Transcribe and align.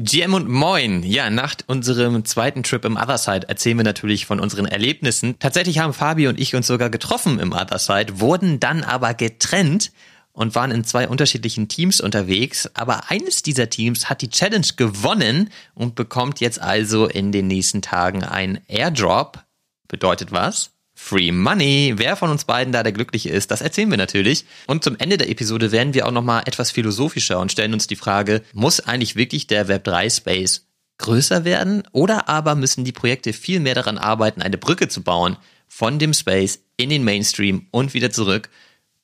GM 0.00 0.32
und 0.32 0.48
Moin. 0.48 1.02
Ja, 1.02 1.28
nach 1.28 1.56
unserem 1.66 2.24
zweiten 2.24 2.62
Trip 2.62 2.84
im 2.84 2.96
Otherside 2.96 3.48
erzählen 3.48 3.78
wir 3.78 3.84
natürlich 3.84 4.26
von 4.26 4.38
unseren 4.38 4.64
Erlebnissen. 4.64 5.36
Tatsächlich 5.40 5.80
haben 5.80 5.92
Fabi 5.92 6.28
und 6.28 6.38
ich 6.38 6.54
uns 6.54 6.68
sogar 6.68 6.88
getroffen 6.88 7.40
im 7.40 7.52
Otherside, 7.52 8.20
wurden 8.20 8.60
dann 8.60 8.84
aber 8.84 9.12
getrennt 9.14 9.90
und 10.30 10.54
waren 10.54 10.70
in 10.70 10.84
zwei 10.84 11.08
unterschiedlichen 11.08 11.66
Teams 11.66 12.00
unterwegs. 12.00 12.70
Aber 12.74 13.10
eines 13.10 13.42
dieser 13.42 13.70
Teams 13.70 14.08
hat 14.08 14.22
die 14.22 14.30
Challenge 14.30 14.68
gewonnen 14.76 15.50
und 15.74 15.96
bekommt 15.96 16.38
jetzt 16.38 16.62
also 16.62 17.08
in 17.08 17.32
den 17.32 17.48
nächsten 17.48 17.82
Tagen 17.82 18.22
ein 18.22 18.60
Airdrop. 18.68 19.42
Bedeutet 19.88 20.30
was? 20.30 20.70
Free 21.00 21.30
Money. 21.30 21.94
Wer 21.96 22.16
von 22.16 22.28
uns 22.28 22.44
beiden 22.44 22.72
da 22.72 22.82
der 22.82 22.92
Glückliche 22.92 23.30
ist, 23.30 23.52
das 23.52 23.62
erzählen 23.62 23.88
wir 23.88 23.96
natürlich. 23.96 24.44
Und 24.66 24.82
zum 24.82 24.96
Ende 24.98 25.16
der 25.16 25.30
Episode 25.30 25.70
werden 25.70 25.94
wir 25.94 26.06
auch 26.06 26.12
nochmal 26.12 26.42
etwas 26.44 26.72
philosophischer 26.72 27.38
und 27.38 27.52
stellen 27.52 27.72
uns 27.72 27.86
die 27.86 27.96
Frage, 27.96 28.42
muss 28.52 28.80
eigentlich 28.80 29.14
wirklich 29.14 29.46
der 29.46 29.68
Web3 29.68 30.14
Space 30.14 30.66
größer 30.98 31.44
werden 31.44 31.84
oder 31.92 32.28
aber 32.28 32.56
müssen 32.56 32.84
die 32.84 32.92
Projekte 32.92 33.32
viel 33.32 33.60
mehr 33.60 33.76
daran 33.76 33.96
arbeiten, 33.96 34.42
eine 34.42 34.58
Brücke 34.58 34.88
zu 34.88 35.02
bauen 35.02 35.36
von 35.68 36.00
dem 36.00 36.12
Space 36.12 36.58
in 36.76 36.90
den 36.90 37.04
Mainstream 37.04 37.68
und 37.70 37.94
wieder 37.94 38.10
zurück? 38.10 38.50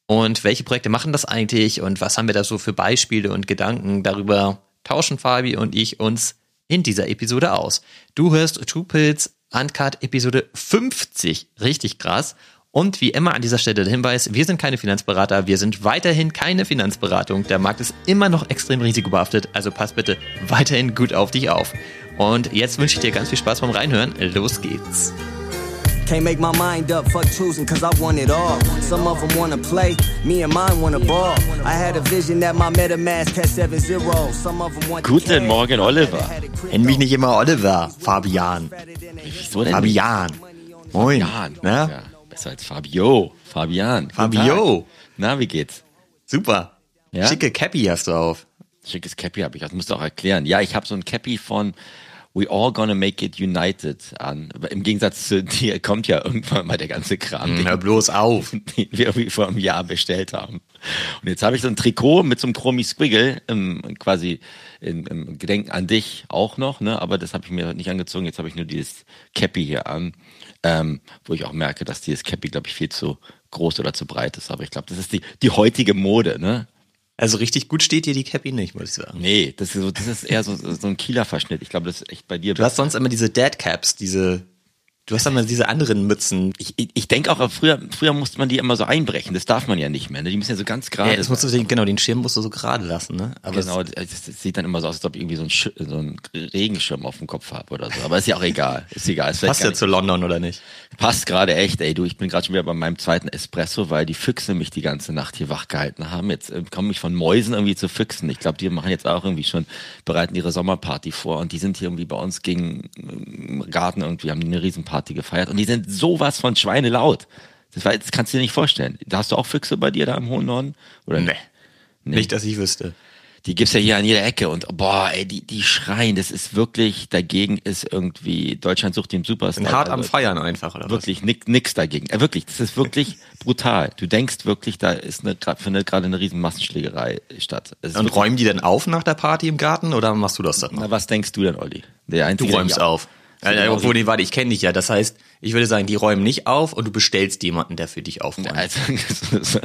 Und 0.07 0.43
welche 0.43 0.65
Projekte 0.65 0.91
machen 0.91 1.13
das 1.13 1.25
eigentlich 1.25 1.81
und 1.81 2.01
was 2.01 2.19
haben 2.19 2.27
wir 2.27 2.35
da 2.35 2.43
so 2.43 2.59
für 2.59 2.73
Beispiele 2.73 3.33
und 3.33 3.47
Gedanken? 3.47 4.03
Darüber 4.03 4.61
tauschen 4.83 5.19
Fabi 5.19 5.57
und 5.57 5.77
ich 5.77 6.01
uns 6.01 6.35
in 6.67 6.83
dieser 6.83 7.09
Episode 7.09 7.53
aus. 7.53 7.83
Du 8.15 8.33
hörst 8.33 8.67
Two 8.67 8.83
Pills 8.83 9.34
Uncut 9.55 10.03
Episode 10.03 10.49
50. 10.55 11.49
Richtig 11.61 11.99
krass. 11.99 12.35
Und 12.73 13.01
wie 13.01 13.11
immer 13.11 13.35
an 13.35 13.41
dieser 13.43 13.59
Stelle 13.59 13.85
der 13.85 13.87
Hinweis, 13.87 14.35
wir 14.35 14.45
sind 14.45 14.61
keine 14.61 14.79
Finanzberater, 14.79 15.47
wir 15.47 15.59
sind 15.59 15.85
weiterhin 15.85 16.33
keine 16.33 16.65
Finanzberatung. 16.65 17.47
Der 17.47 17.61
Markt 17.61 17.81
ist 17.81 17.95
immer 18.07 18.29
noch 18.29 18.51
extrem 18.51 18.81
risikobehaftet, 18.81 19.49
also 19.53 19.71
pass 19.71 19.93
bitte 19.93 20.17
weiterhin 20.49 20.97
gut 20.97 21.13
auf 21.13 21.31
dich 21.31 21.51
auf. 21.51 21.73
Und 22.19 22.53
jetzt 22.53 22.79
wünsche 22.79 22.97
ich 22.97 23.01
dir 23.01 23.13
ganz 23.13 23.29
viel 23.29 23.39
Spaß 23.39 23.61
beim 23.61 23.71
Reinhören. 23.71 24.15
Los 24.19 24.61
geht's. 24.61 25.13
Can't 26.07 26.23
make 26.23 26.39
my 26.39 26.53
mind 26.59 26.93
up, 26.93 27.11
fuck 27.11 27.25
choosing, 27.31 27.65
cause 27.67 27.83
I 27.83 27.91
want 27.99 28.19
it 28.19 28.31
all. 28.31 28.61
Some 28.83 29.07
of 29.07 29.21
them 29.21 29.39
wanna 29.39 29.57
play, 29.57 29.97
me 30.25 30.43
and 30.43 30.53
mine 30.53 30.81
wanna 30.83 31.01
ball. 31.01 31.35
I 31.65 31.73
had 31.73 31.97
a 31.97 32.01
vision 32.01 32.41
that 32.41 32.55
my 32.55 32.71
MetaMask 32.71 33.35
had 33.35 33.47
7-0. 33.47 34.33
Some 34.33 34.61
of 34.61 34.79
them 34.79 34.91
want 34.91 35.07
Guten 35.07 35.47
Morgen, 35.47 35.81
Oliver. 35.81 36.29
Nenn 36.71 36.83
mich 36.85 36.99
nicht 36.99 37.13
immer 37.13 37.37
Oliver, 37.37 37.91
Fabian. 37.99 38.71
Wieso 39.25 39.65
denn? 39.65 39.73
Fabian. 39.73 40.31
Moin. 40.93 41.23
Fabian. 41.23 41.59
Na? 41.63 41.89
Ja, 41.89 42.03
besser 42.29 42.51
als 42.51 42.65
Fabio. 42.65 43.33
Fabian. 43.45 44.11
Fabio. 44.11 44.87
Na, 45.17 45.39
wie 45.39 45.47
geht's? 45.47 45.83
Super. 46.27 46.73
Ja? 47.13 47.27
Schicke 47.29 47.51
Cappy 47.51 47.85
hast 47.85 48.09
du 48.09 48.13
auf. 48.13 48.47
Schickes 48.87 49.17
Cappy 49.17 49.41
habe 49.41 49.57
ich, 49.57 49.63
das 49.63 49.73
musst 49.73 49.91
du 49.91 49.95
auch 49.95 50.03
erklären. 50.03 50.45
Ja, 50.45 50.61
ich 50.61 50.75
habe 50.75 50.87
so 50.87 50.95
ein 50.95 51.05
Cappy 51.05 51.39
von 51.39 51.73
We 52.35 52.51
All 52.51 52.73
Gonna 52.73 52.97
Make 52.97 53.25
It 53.25 53.39
United 53.39 54.21
an. 54.21 54.51
Im 54.71 54.83
Gegensatz 54.83 55.29
zu 55.29 55.45
dir 55.45 55.79
kommt 55.79 56.09
ja 56.09 56.25
irgendwann 56.25 56.67
mal 56.67 56.77
der 56.77 56.89
ganze 56.89 57.17
Kram. 57.17 57.57
Den, 57.57 57.67
Hör 57.67 57.77
bloß 57.77 58.11
auf. 58.11 58.51
Den 58.77 58.89
wir 58.91 59.07
irgendwie 59.07 59.31
vor 59.31 59.47
einem 59.47 59.59
Jahr 59.59 59.85
bestellt 59.85 60.33
haben. 60.33 60.61
Und 61.23 61.29
jetzt 61.29 61.45
habe 61.45 61.55
ich 61.55 61.63
so 61.63 61.69
ein 61.69 61.77
Trikot 61.77 62.25
mit 62.25 62.41
so 62.41 62.49
einem 62.49 62.55
Chromie 62.55 62.83
Squiggle, 62.83 63.41
ähm, 63.47 63.83
quasi 64.01 64.41
im, 64.81 65.07
im 65.07 65.39
Gedenken 65.39 65.71
an 65.71 65.87
dich 65.87 66.25
auch 66.29 66.57
noch, 66.57 66.81
ne? 66.81 67.01
aber 67.01 67.19
das 67.19 67.35
habe 67.35 67.45
ich 67.45 67.53
mir 67.53 67.73
nicht 67.73 67.89
angezogen. 67.89 68.27
Jetzt 68.27 68.39
habe 68.39 68.49
ich 68.49 68.57
nur 68.57 68.67
dieses 68.67 69.05
Cappy 69.35 69.65
hier 69.65 69.87
an, 69.87 70.13
ähm, 70.65 71.01
wo 71.25 71.35
ich 71.35 71.45
auch 71.45 71.53
merke, 71.53 71.85
dass 71.85 72.01
dieses 72.01 72.25
Cappy, 72.25 72.49
glaube 72.49 72.67
ich, 72.67 72.75
viel 72.75 72.89
zu 72.89 73.17
groß 73.53 73.79
oder 73.79 73.93
zu 73.93 74.07
breit 74.07 74.37
ist. 74.37 74.51
Aber 74.51 74.65
ich 74.65 74.71
glaube, 74.71 74.87
das 74.89 74.99
ist 74.99 75.13
die, 75.13 75.21
die 75.43 75.51
heutige 75.51 75.95
Mode, 75.95 76.39
ne? 76.41 76.67
Also 77.17 77.37
richtig 77.37 77.69
gut 77.69 77.83
steht 77.83 78.07
dir 78.07 78.15
die 78.15 78.25
Cappy 78.25 78.51
nicht, 78.51 78.75
muss 78.75 78.89
ich 78.89 78.95
sagen. 78.95 79.21
Nee, 79.21 79.55
das 79.57 79.75
ist, 79.75 79.83
so, 79.83 79.91
das 79.91 80.07
ist 80.07 80.25
eher 80.25 80.43
so, 80.43 80.57
so 80.57 80.87
ein 80.89 80.97
Kieler-Verschnitt. 80.97 81.63
Ich 81.63 81.69
glaube, 81.69 81.87
das 81.87 82.03
ist 82.03 82.11
echt 82.11 82.27
bei 82.27 82.39
dir. 82.39 82.55
Du 82.55 82.65
hast 82.65 82.77
sonst 82.77 82.95
immer 82.95 83.09
diese 83.09 83.31
Dead 83.31 83.57
Caps, 83.59 83.95
diese 83.95 84.43
Du 85.07 85.15
hast 85.15 85.27
dann 85.27 85.47
diese 85.47 85.69
anderen 85.69 86.07
Mützen. 86.07 86.55
Ich, 86.57 86.73
ich, 86.79 86.89
ich 86.95 87.09
denke 87.09 87.31
auch, 87.31 87.51
früher, 87.51 87.79
früher 87.91 88.15
musste 88.15 88.39
man 88.39 88.49
die 88.49 88.57
immer 88.57 88.75
so 88.75 88.85
einbrechen. 88.85 89.35
Das 89.35 89.45
darf 89.45 89.67
man 89.67 89.79
ja 89.79 89.91
nicht 89.91 90.09
mehr. 90.09 90.23
Ne? 90.23 90.31
Die 90.31 90.37
müssen 90.39 90.53
ja 90.53 90.57
so 90.57 90.65
ganz 90.65 90.91
gerade. 90.91 91.11
Ja, 91.11 91.17
das 91.17 91.29
musst 91.29 91.45
du, 91.45 91.65
genau, 91.65 91.85
den 91.85 91.99
Schirm 91.99 92.21
musst 92.21 92.39
du 92.39 92.41
so 92.41 92.49
gerade 92.49 92.87
lassen. 92.87 93.17
Ne? 93.17 93.33
Aber 93.43 93.61
genau, 93.61 93.83
das, 93.83 94.25
das, 94.25 94.41
sieht 94.41 94.57
dann 94.57 94.65
immer 94.65 94.81
so 94.81 94.89
aus, 94.89 94.97
als 94.97 95.05
ob 95.05 95.15
ich 95.15 95.21
irgendwie 95.21 95.37
so 95.37 95.43
einen, 95.43 95.51
Sch 95.51 95.69
so 95.77 95.99
einen 95.99 96.17
Regenschirm 96.35 97.05
auf 97.05 97.19
dem 97.19 97.27
Kopf 97.27 97.53
habe 97.53 97.75
oder 97.75 97.91
so. 97.91 98.01
Aber 98.03 98.17
ist 98.17 98.27
ja 98.27 98.37
auch 98.37 98.43
egal. 98.43 98.87
Ist 98.95 99.07
egal. 99.07 99.33
Ist 99.33 99.43
Passt 99.43 99.63
ja 99.63 99.75
zu 99.75 99.85
London 99.85 100.25
oder 100.25 100.41
nicht? 100.41 100.63
Passt 100.97 101.27
gerade 101.27 101.55
echt, 101.55 101.83
ey. 101.83 101.93
Du, 101.93 102.05
ich 102.05 102.17
bin 102.17 102.31
gerade 102.31 102.47
schon 102.47 102.55
wieder 102.55 102.63
bei 102.63 102.73
meinem 102.73 102.99
zweiten 102.99 103.29
Espresso, 103.29 103.91
weil 103.91 104.07
die 104.07 104.15
Füchse 104.15 104.55
mich 104.55 104.71
die 104.71 104.81
ganze 104.81 105.13
Nacht 105.13 105.37
hier 105.37 105.51
wach 105.51 105.69
gehalten 105.69 106.13
haben. 106.13 106.31
Jetzt 106.31 106.49
äh, 106.49 106.63
komme 106.71 106.93
ich 106.93 106.99
von 106.99 107.13
Mäusen 107.13 107.53
irgendwie 107.53 107.77
zu 107.77 107.89
Füchsen. 107.89 108.31
Ich 108.31 108.39
glaube, 108.39 108.57
die 108.57 108.71
machen 108.71 108.89
jetzt 108.89 109.07
auch 109.07 109.25
irgendwie 109.25 109.45
schon, 109.45 109.67
bereiten 110.07 110.35
ihre 110.35 110.51
Sommerparty 110.51 111.13
vor 111.13 111.41
und 111.41 111.53
die 111.53 111.59
sind 111.59 111.77
hier 111.77 111.89
irgendwie 111.89 112.07
bei 112.07 112.17
uns 112.17 112.41
gegen 112.41 112.89
im 112.97 113.71
Garten 113.71 114.01
irgendwie, 114.01 114.31
haben 114.31 114.41
die 114.41 114.47
eine 114.47 114.63
Riesenparty 114.95 115.15
gefeiert 115.15 115.49
und 115.49 115.57
die 115.57 115.65
sind 115.65 115.91
sowas 115.91 116.39
von 116.39 116.57
schweinelaut. 116.57 117.27
Das, 117.75 117.85
war, 117.85 117.97
das 117.97 118.13
kannst 118.13 118.33
du 118.33 118.39
dir 118.39 118.43
nicht 118.43 118.53
vorstellen. 118.53 118.99
Da 119.07 119.19
hast 119.19 119.33
du 119.33 119.37
auch 119.37 119.47
Füchse 119.47 119.77
bei 119.77 119.91
dir 119.91 120.07
da 120.07 120.17
im 120.17 120.29
hohen 120.29 120.47
Norden? 120.47 120.75
Oder 121.07 121.21
nee. 121.21 121.33
nee. 122.05 122.17
Nicht, 122.17 122.33
dass 122.33 122.45
ich 122.45 122.57
wüsste. 122.57 122.95
Die 123.47 123.55
gibt's 123.55 123.75
ja 123.75 123.81
hier 123.81 123.99
an 123.99 124.07
jeder 124.07 124.25
Ecke 124.25 124.49
und 124.49 124.67
boah, 124.75 125.11
ey, 125.13 125.27
die, 125.27 125.47
die 125.47 125.63
schreien, 125.63 126.17
das 126.17 126.31
ist 126.31 126.55
wirklich, 126.55 127.11
dagegen 127.11 127.59
ist 127.59 127.87
irgendwie, 127.93 128.57
Deutschland 128.57 128.95
sucht 128.95 129.13
den 129.13 129.23
Superstar. 129.23 129.65
Sind 129.65 129.71
hart 129.71 129.91
am 129.91 130.01
also 130.01 130.09
Feiern 130.09 130.39
einfach, 130.39 130.75
oder 130.75 130.89
Wirklich, 130.89 131.19
was? 131.19 131.27
nix, 131.27 131.47
nix 131.47 131.75
dagegen. 131.75 132.09
Äh, 132.09 132.21
wirklich, 132.21 132.47
das 132.47 132.59
ist 132.61 132.79
wirklich 132.79 133.19
brutal. 133.41 133.91
Du 133.99 134.07
denkst 134.07 134.47
wirklich, 134.47 134.79
da 134.79 134.93
ist 134.93 135.27
eine, 135.27 135.37
findet 135.59 135.87
gerade 135.87 136.07
eine 136.07 136.19
riesen 136.21 136.41
Massenschlägerei 136.41 137.21
statt. 137.37 137.77
Und 137.83 138.17
räumen 138.17 138.39
die 138.39 138.45
denn 138.45 138.61
auf 138.61 138.87
nach 138.87 139.03
der 139.03 139.15
Party 139.15 139.49
im 139.49 139.59
Garten 139.59 139.93
oder 139.93 140.15
machst 140.15 140.39
du 140.39 140.43
das 140.43 140.61
dann 140.61 140.75
noch? 140.75 140.81
Na, 140.81 140.91
was 140.91 141.07
denkst 141.07 141.33
du 141.33 141.43
denn, 141.43 141.57
Olli? 141.57 141.83
Der 142.07 142.25
Einzige, 142.25 142.51
du 142.51 142.57
räumst 142.57 142.81
auf. 142.81 143.09
Ja, 143.45 143.71
obwohl, 143.73 143.95
nee, 143.95 144.07
warte, 144.07 144.23
ich 144.23 144.31
kenne 144.31 144.51
dich 144.51 144.63
ja. 144.63 144.73
Das 144.73 144.91
heißt, 144.91 145.17
ich 145.41 145.53
würde 145.53 145.67
sagen, 145.67 145.87
die 145.87 145.95
räumen 145.95 146.23
nicht 146.23 146.47
auf 146.47 146.73
und 146.73 146.87
du 146.87 146.91
bestellst 146.91 147.43
jemanden, 147.43 147.77
der 147.77 147.89
für 147.89 148.03
dich 148.03 148.23
aufräumt. 148.23 148.53
Also, 148.53 148.81
so, 149.43 149.61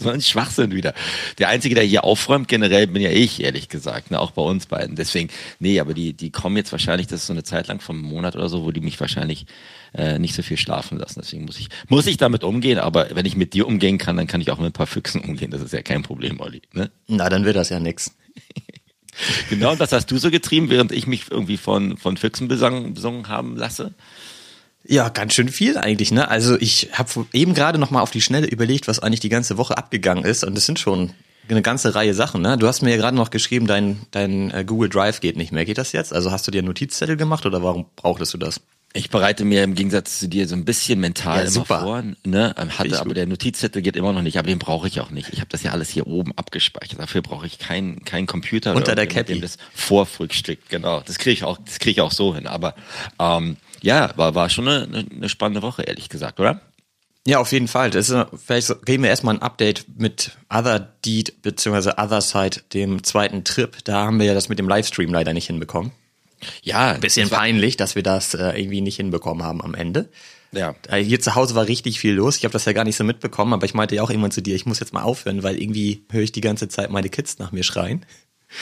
so 0.00 0.10
ein 0.10 0.22
Schwachsinn 0.22 0.72
wieder. 0.72 0.94
Der 1.38 1.48
Einzige, 1.48 1.74
der 1.74 1.84
hier 1.84 2.04
aufräumt, 2.04 2.48
generell 2.48 2.86
bin 2.86 3.02
ja 3.02 3.10
ich, 3.10 3.42
ehrlich 3.42 3.68
gesagt, 3.68 4.10
ne? 4.10 4.18
auch 4.18 4.30
bei 4.30 4.42
uns 4.42 4.66
beiden. 4.66 4.96
Deswegen, 4.96 5.28
nee, 5.58 5.80
aber 5.80 5.92
die, 5.94 6.14
die 6.14 6.30
kommen 6.30 6.56
jetzt 6.56 6.72
wahrscheinlich, 6.72 7.06
das 7.06 7.20
ist 7.20 7.26
so 7.26 7.32
eine 7.32 7.42
Zeit 7.42 7.68
lang 7.68 7.80
vom 7.80 8.00
Monat 8.00 8.36
oder 8.36 8.48
so, 8.48 8.64
wo 8.64 8.70
die 8.70 8.80
mich 8.80 8.98
wahrscheinlich 8.98 9.46
äh, 9.94 10.18
nicht 10.18 10.34
so 10.34 10.42
viel 10.42 10.56
schlafen 10.56 10.98
lassen. 10.98 11.20
Deswegen 11.20 11.44
muss 11.44 11.58
ich, 11.58 11.68
muss 11.88 12.06
ich 12.06 12.16
damit 12.16 12.44
umgehen. 12.44 12.78
Aber 12.78 13.08
wenn 13.12 13.26
ich 13.26 13.36
mit 13.36 13.52
dir 13.54 13.66
umgehen 13.66 13.98
kann, 13.98 14.16
dann 14.16 14.26
kann 14.26 14.40
ich 14.40 14.50
auch 14.50 14.58
mit 14.58 14.70
ein 14.70 14.72
paar 14.72 14.86
Füchsen 14.86 15.20
umgehen. 15.20 15.50
Das 15.50 15.60
ist 15.60 15.72
ja 15.72 15.82
kein 15.82 16.02
Problem, 16.02 16.40
Olli. 16.40 16.62
Ne? 16.72 16.90
Na, 17.08 17.28
dann 17.28 17.44
wird 17.44 17.56
das 17.56 17.68
ja 17.68 17.80
nix. 17.80 18.14
Genau, 19.50 19.74
das 19.74 19.92
hast 19.92 20.10
du 20.10 20.18
so 20.18 20.30
getrieben, 20.30 20.70
während 20.70 20.92
ich 20.92 21.06
mich 21.06 21.30
irgendwie 21.30 21.56
von, 21.56 21.96
von 21.96 22.16
Füchsen 22.16 22.48
besungen, 22.48 22.94
besungen 22.94 23.28
haben 23.28 23.56
lasse. 23.56 23.94
Ja, 24.84 25.08
ganz 25.08 25.34
schön 25.34 25.48
viel 25.48 25.76
eigentlich, 25.76 26.10
ne? 26.10 26.28
Also 26.28 26.56
ich 26.58 26.90
habe 26.92 27.26
eben 27.32 27.54
gerade 27.54 27.78
noch 27.78 27.90
mal 27.90 28.00
auf 28.00 28.10
die 28.10 28.22
Schnelle 28.22 28.46
überlegt, 28.46 28.88
was 28.88 28.98
eigentlich 28.98 29.20
die 29.20 29.28
ganze 29.28 29.58
Woche 29.58 29.76
abgegangen 29.76 30.24
ist 30.24 30.42
und 30.42 30.56
es 30.56 30.66
sind 30.66 30.78
schon 30.78 31.12
eine 31.48 31.62
ganze 31.62 31.94
Reihe 31.94 32.14
Sachen, 32.14 32.42
ne? 32.42 32.56
Du 32.56 32.66
hast 32.66 32.80
mir 32.80 32.90
ja 32.90 32.96
gerade 32.96 33.16
noch 33.16 33.30
geschrieben, 33.30 33.66
dein 33.66 34.00
dein 34.10 34.50
äh, 34.52 34.64
Google 34.64 34.88
Drive 34.88 35.20
geht 35.20 35.36
nicht 35.36 35.52
mehr. 35.52 35.64
Geht 35.64 35.78
das 35.78 35.92
jetzt? 35.92 36.12
Also 36.12 36.30
hast 36.30 36.46
du 36.46 36.50
dir 36.50 36.62
Notizzettel 36.62 37.16
gemacht 37.16 37.44
oder 37.44 37.62
warum 37.62 37.86
brauchtest 37.96 38.32
du 38.34 38.38
das? 38.38 38.60
Ich 38.92 39.08
bereite 39.10 39.44
mir 39.44 39.62
im 39.62 39.76
Gegensatz 39.76 40.18
zu 40.18 40.28
dir 40.28 40.48
so 40.48 40.56
ein 40.56 40.64
bisschen 40.64 40.98
mental 40.98 41.36
ja, 41.36 41.42
immer 41.42 41.50
super. 41.50 41.80
vor. 41.80 42.02
Ne? 42.24 42.54
Hatte, 42.56 43.00
aber 43.00 43.14
der 43.14 43.26
Notizzettel 43.26 43.82
geht 43.82 43.94
immer 43.94 44.12
noch 44.12 44.22
nicht, 44.22 44.36
aber 44.36 44.48
den 44.48 44.58
brauche 44.58 44.88
ich 44.88 45.00
auch 45.00 45.10
nicht. 45.10 45.32
Ich 45.32 45.38
habe 45.38 45.48
das 45.48 45.62
ja 45.62 45.70
alles 45.70 45.90
hier 45.90 46.08
oben 46.08 46.32
abgespeichert. 46.36 46.98
Dafür 46.98 47.22
brauche 47.22 47.46
ich 47.46 47.60
keinen 47.60 48.04
keinen 48.04 48.26
Computer. 48.26 48.74
Unter 48.74 48.96
der 48.96 49.06
Cappy. 49.06 49.38
Das 49.38 49.58
vorfrühstückt, 49.72 50.68
genau. 50.70 51.02
Das 51.06 51.18
kriege 51.18 51.34
ich 51.34 51.44
auch, 51.44 51.58
das 51.58 51.78
kriege 51.78 51.92
ich 51.92 52.00
auch 52.00 52.10
so 52.10 52.34
hin. 52.34 52.48
Aber 52.48 52.74
ähm, 53.20 53.58
ja, 53.80 54.12
war, 54.16 54.34
war 54.34 54.50
schon 54.50 54.66
eine, 54.66 55.06
eine 55.08 55.28
spannende 55.28 55.62
Woche, 55.62 55.82
ehrlich 55.82 56.08
gesagt, 56.08 56.40
oder? 56.40 56.60
Ja, 57.26 57.38
auf 57.38 57.52
jeden 57.52 57.68
Fall. 57.68 57.90
Das 57.90 58.08
ist, 58.08 58.26
vielleicht 58.44 58.84
geben 58.86 59.04
wir 59.04 59.10
erstmal 59.10 59.36
ein 59.36 59.42
Update 59.42 59.86
mit 59.98 60.32
Other 60.48 60.80
Deed 61.04 61.42
bzw. 61.42 61.92
Other 61.96 62.22
Side, 62.22 62.62
dem 62.72 63.04
zweiten 63.04 63.44
Trip. 63.44 63.76
Da 63.84 64.04
haben 64.04 64.18
wir 64.18 64.26
ja 64.26 64.34
das 64.34 64.48
mit 64.48 64.58
dem 64.58 64.68
Livestream 64.68 65.12
leider 65.12 65.32
nicht 65.32 65.46
hinbekommen. 65.46 65.92
Ja, 66.62 66.92
ein 66.92 67.00
bisschen 67.00 67.28
peinlich, 67.28 67.76
dass 67.76 67.94
wir 67.94 68.02
das 68.02 68.34
äh, 68.34 68.58
irgendwie 68.58 68.80
nicht 68.80 68.96
hinbekommen 68.96 69.42
haben 69.44 69.62
am 69.62 69.74
Ende. 69.74 70.08
Ja. 70.52 70.74
Äh, 70.88 71.02
hier 71.02 71.20
zu 71.20 71.34
Hause 71.34 71.54
war 71.54 71.66
richtig 71.66 72.00
viel 72.00 72.14
los. 72.14 72.36
Ich 72.36 72.44
habe 72.44 72.52
das 72.52 72.64
ja 72.64 72.72
gar 72.72 72.84
nicht 72.84 72.96
so 72.96 73.04
mitbekommen, 73.04 73.52
aber 73.52 73.64
ich 73.66 73.74
meinte 73.74 73.94
ja 73.94 74.02
auch 74.02 74.10
irgendwann 74.10 74.30
zu 74.30 74.42
dir, 74.42 74.54
ich 74.54 74.66
muss 74.66 74.80
jetzt 74.80 74.92
mal 74.92 75.02
aufhören, 75.02 75.42
weil 75.42 75.60
irgendwie 75.60 76.04
höre 76.10 76.22
ich 76.22 76.32
die 76.32 76.40
ganze 76.40 76.68
Zeit 76.68 76.90
meine 76.90 77.08
Kids 77.08 77.38
nach 77.38 77.52
mir 77.52 77.62
schreien. 77.62 78.04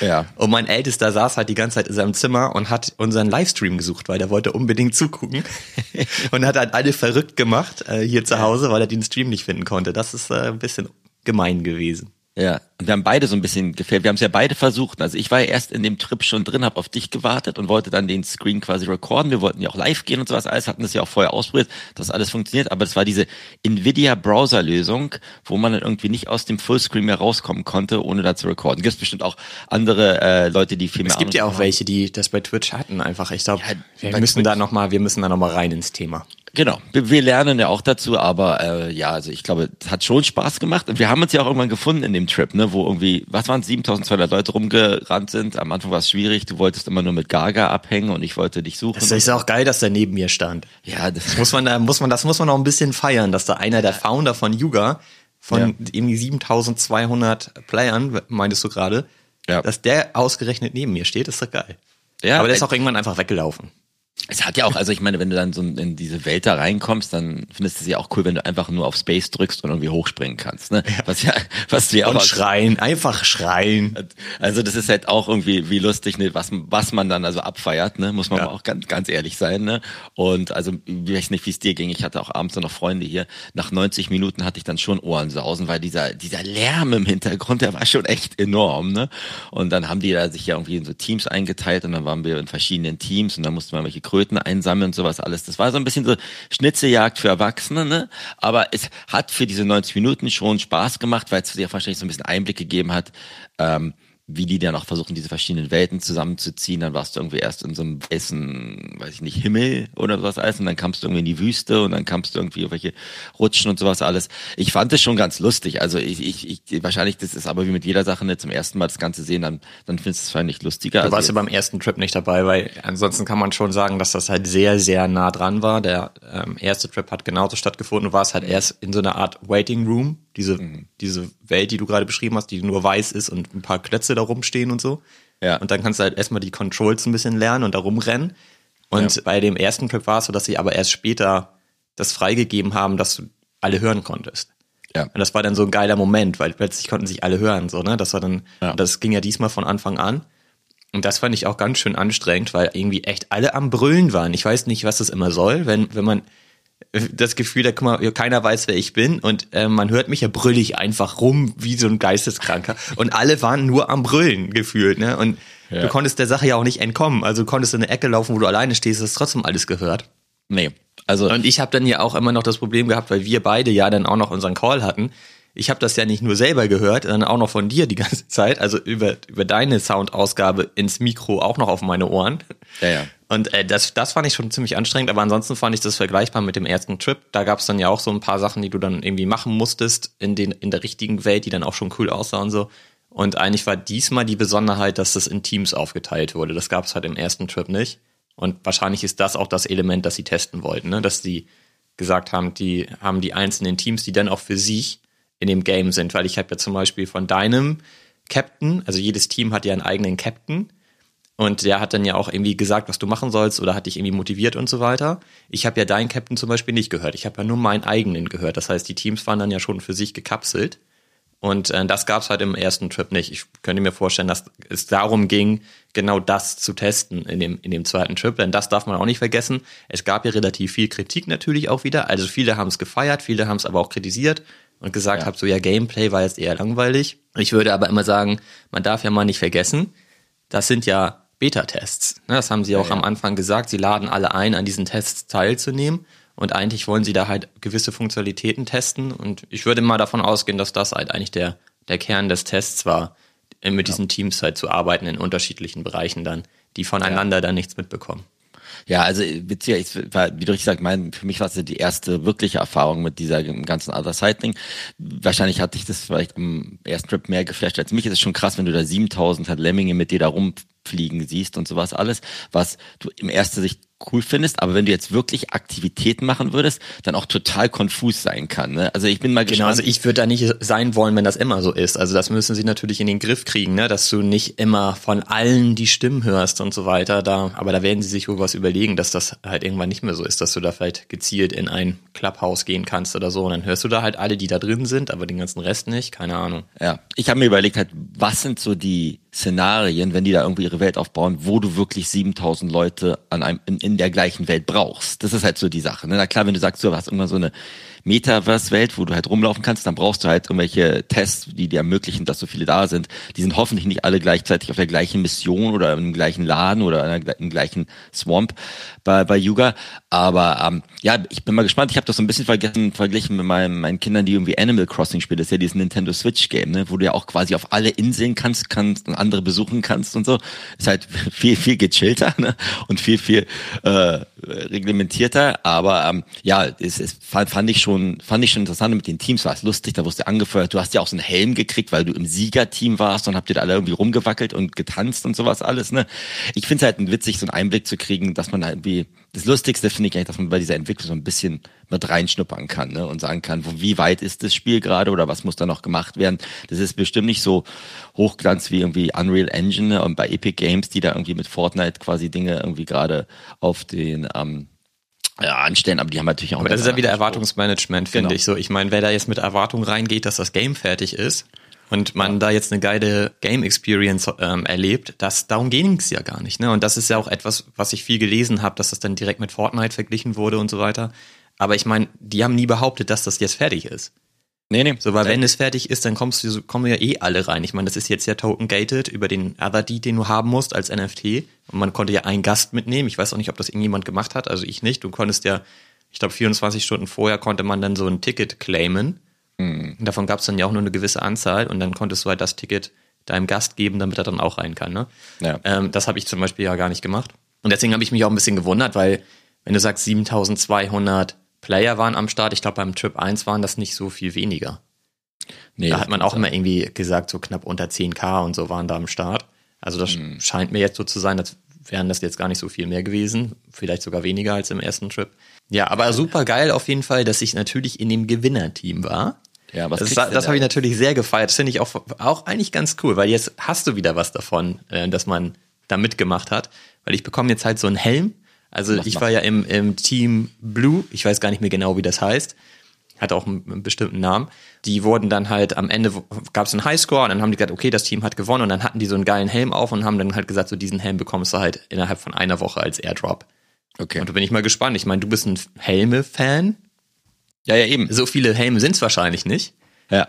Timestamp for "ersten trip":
121.48-121.96, 139.56-140.06, 186.64-187.18, 197.16-197.68, 222.56-223.12, 266.84-267.28, 424.80-425.30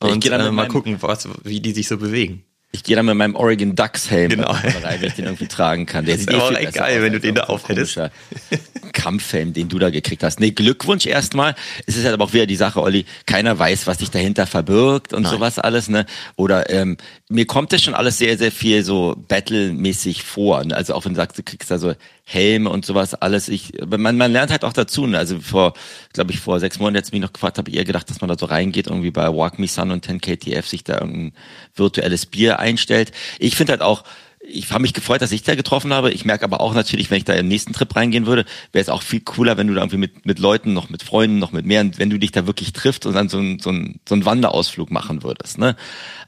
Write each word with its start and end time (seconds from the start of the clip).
Und 0.00 0.24
äh, 0.24 0.50
mal 0.50 0.68
gucken, 0.68 0.96
was, 1.00 1.28
wie 1.44 1.60
die 1.60 1.72
sich 1.72 1.86
so 1.86 1.98
bewegen. 1.98 2.44
Ich 2.70 2.82
gehe 2.82 2.96
dann 2.96 3.06
mit 3.06 3.14
meinem 3.14 3.34
Oregon 3.34 3.74
Ducks 3.74 4.10
Helm 4.10 4.30
genau. 4.30 4.50
rein, 4.50 5.00
wenn 5.00 5.08
ich 5.08 5.14
den 5.14 5.24
irgendwie 5.24 5.48
tragen 5.48 5.86
kann. 5.86 6.04
Der 6.04 6.18
sieht 6.18 6.34
auch 6.34 6.52
echt 6.52 6.74
geil, 6.74 7.02
wenn 7.02 7.12
du 7.12 7.20
den 7.20 7.34
da 7.34 7.44
aufhättest. 7.44 7.96
Kampfhelm, 8.98 9.52
den 9.52 9.68
du 9.68 9.78
da 9.78 9.90
gekriegt 9.90 10.24
hast. 10.24 10.40
Nee, 10.40 10.50
Glückwunsch 10.50 11.06
erstmal. 11.06 11.54
Es 11.86 11.96
ist 11.96 12.04
halt 12.04 12.14
aber 12.14 12.24
auch 12.24 12.32
wieder 12.32 12.46
die 12.46 12.56
Sache, 12.56 12.82
Olli, 12.82 13.06
keiner 13.26 13.56
weiß, 13.56 13.86
was 13.86 13.98
sich 13.98 14.10
dahinter 14.10 14.44
verbirgt 14.44 15.12
und 15.12 15.22
Nein. 15.22 15.32
sowas 15.32 15.60
alles, 15.60 15.88
ne? 15.88 16.04
Oder 16.34 16.68
ähm, 16.68 16.96
mir 17.28 17.46
kommt 17.46 17.72
das 17.72 17.80
schon 17.80 17.94
alles 17.94 18.18
sehr, 18.18 18.36
sehr 18.36 18.50
viel 18.50 18.82
so 18.82 19.14
Battle-mäßig 19.28 20.24
vor. 20.24 20.64
Ne? 20.64 20.74
Also 20.74 20.94
auch 20.94 21.04
wenn 21.04 21.12
du 21.12 21.16
sagst, 21.16 21.38
du 21.38 21.44
kriegst 21.44 21.70
da 21.70 21.78
so 21.78 21.94
Helme 22.24 22.70
und 22.70 22.84
sowas 22.84 23.14
alles. 23.14 23.48
Ich, 23.48 23.72
man, 23.86 24.16
man 24.16 24.32
lernt 24.32 24.50
halt 24.50 24.64
auch 24.64 24.72
dazu. 24.72 25.06
Ne? 25.06 25.16
Also 25.16 25.38
vor, 25.38 25.74
glaube 26.12 26.32
ich, 26.32 26.40
vor 26.40 26.58
sechs 26.58 26.80
Monaten 26.80 26.96
jetzt 26.96 27.12
mich 27.12 27.22
noch 27.22 27.32
gefragt, 27.32 27.58
habe 27.58 27.70
ich 27.70 27.76
eher 27.76 27.84
gedacht, 27.84 28.10
dass 28.10 28.20
man 28.20 28.28
da 28.28 28.36
so 28.36 28.46
reingeht, 28.46 28.88
irgendwie 28.88 29.12
bei 29.12 29.32
Walk 29.32 29.60
Me 29.60 29.68
Sun 29.68 29.92
und 29.92 30.04
10KTF 30.04 30.66
sich 30.66 30.82
da 30.82 30.94
irgendein 30.94 31.34
virtuelles 31.76 32.26
Bier 32.26 32.58
einstellt. 32.58 33.12
Ich 33.38 33.54
finde 33.54 33.74
halt 33.74 33.82
auch, 33.82 34.02
ich 34.50 34.70
habe 34.70 34.82
mich 34.82 34.94
gefreut, 34.94 35.22
dass 35.22 35.32
ich 35.32 35.42
da 35.42 35.54
getroffen 35.54 35.92
habe. 35.92 36.10
Ich 36.10 36.24
merke 36.24 36.44
aber 36.44 36.60
auch 36.60 36.74
natürlich, 36.74 37.10
wenn 37.10 37.18
ich 37.18 37.24
da 37.24 37.34
im 37.34 37.48
nächsten 37.48 37.72
Trip 37.72 37.94
reingehen 37.94 38.26
würde, 38.26 38.44
wäre 38.72 38.82
es 38.82 38.88
auch 38.88 39.02
viel 39.02 39.20
cooler, 39.20 39.56
wenn 39.56 39.66
du 39.66 39.74
da 39.74 39.80
irgendwie 39.80 39.98
mit, 39.98 40.26
mit 40.26 40.38
Leuten, 40.38 40.72
noch 40.72 40.88
mit 40.88 41.02
Freunden, 41.02 41.38
noch 41.38 41.52
mit 41.52 41.66
mehr, 41.66 41.88
wenn 41.98 42.10
du 42.10 42.18
dich 42.18 42.32
da 42.32 42.46
wirklich 42.46 42.72
triffst 42.72 43.06
und 43.06 43.14
dann 43.14 43.28
so, 43.28 43.38
ein, 43.38 43.58
so, 43.58 43.70
ein, 43.70 44.00
so 44.08 44.14
einen 44.14 44.24
Wanderausflug 44.24 44.90
machen 44.90 45.22
würdest. 45.22 45.58
Ne? 45.58 45.76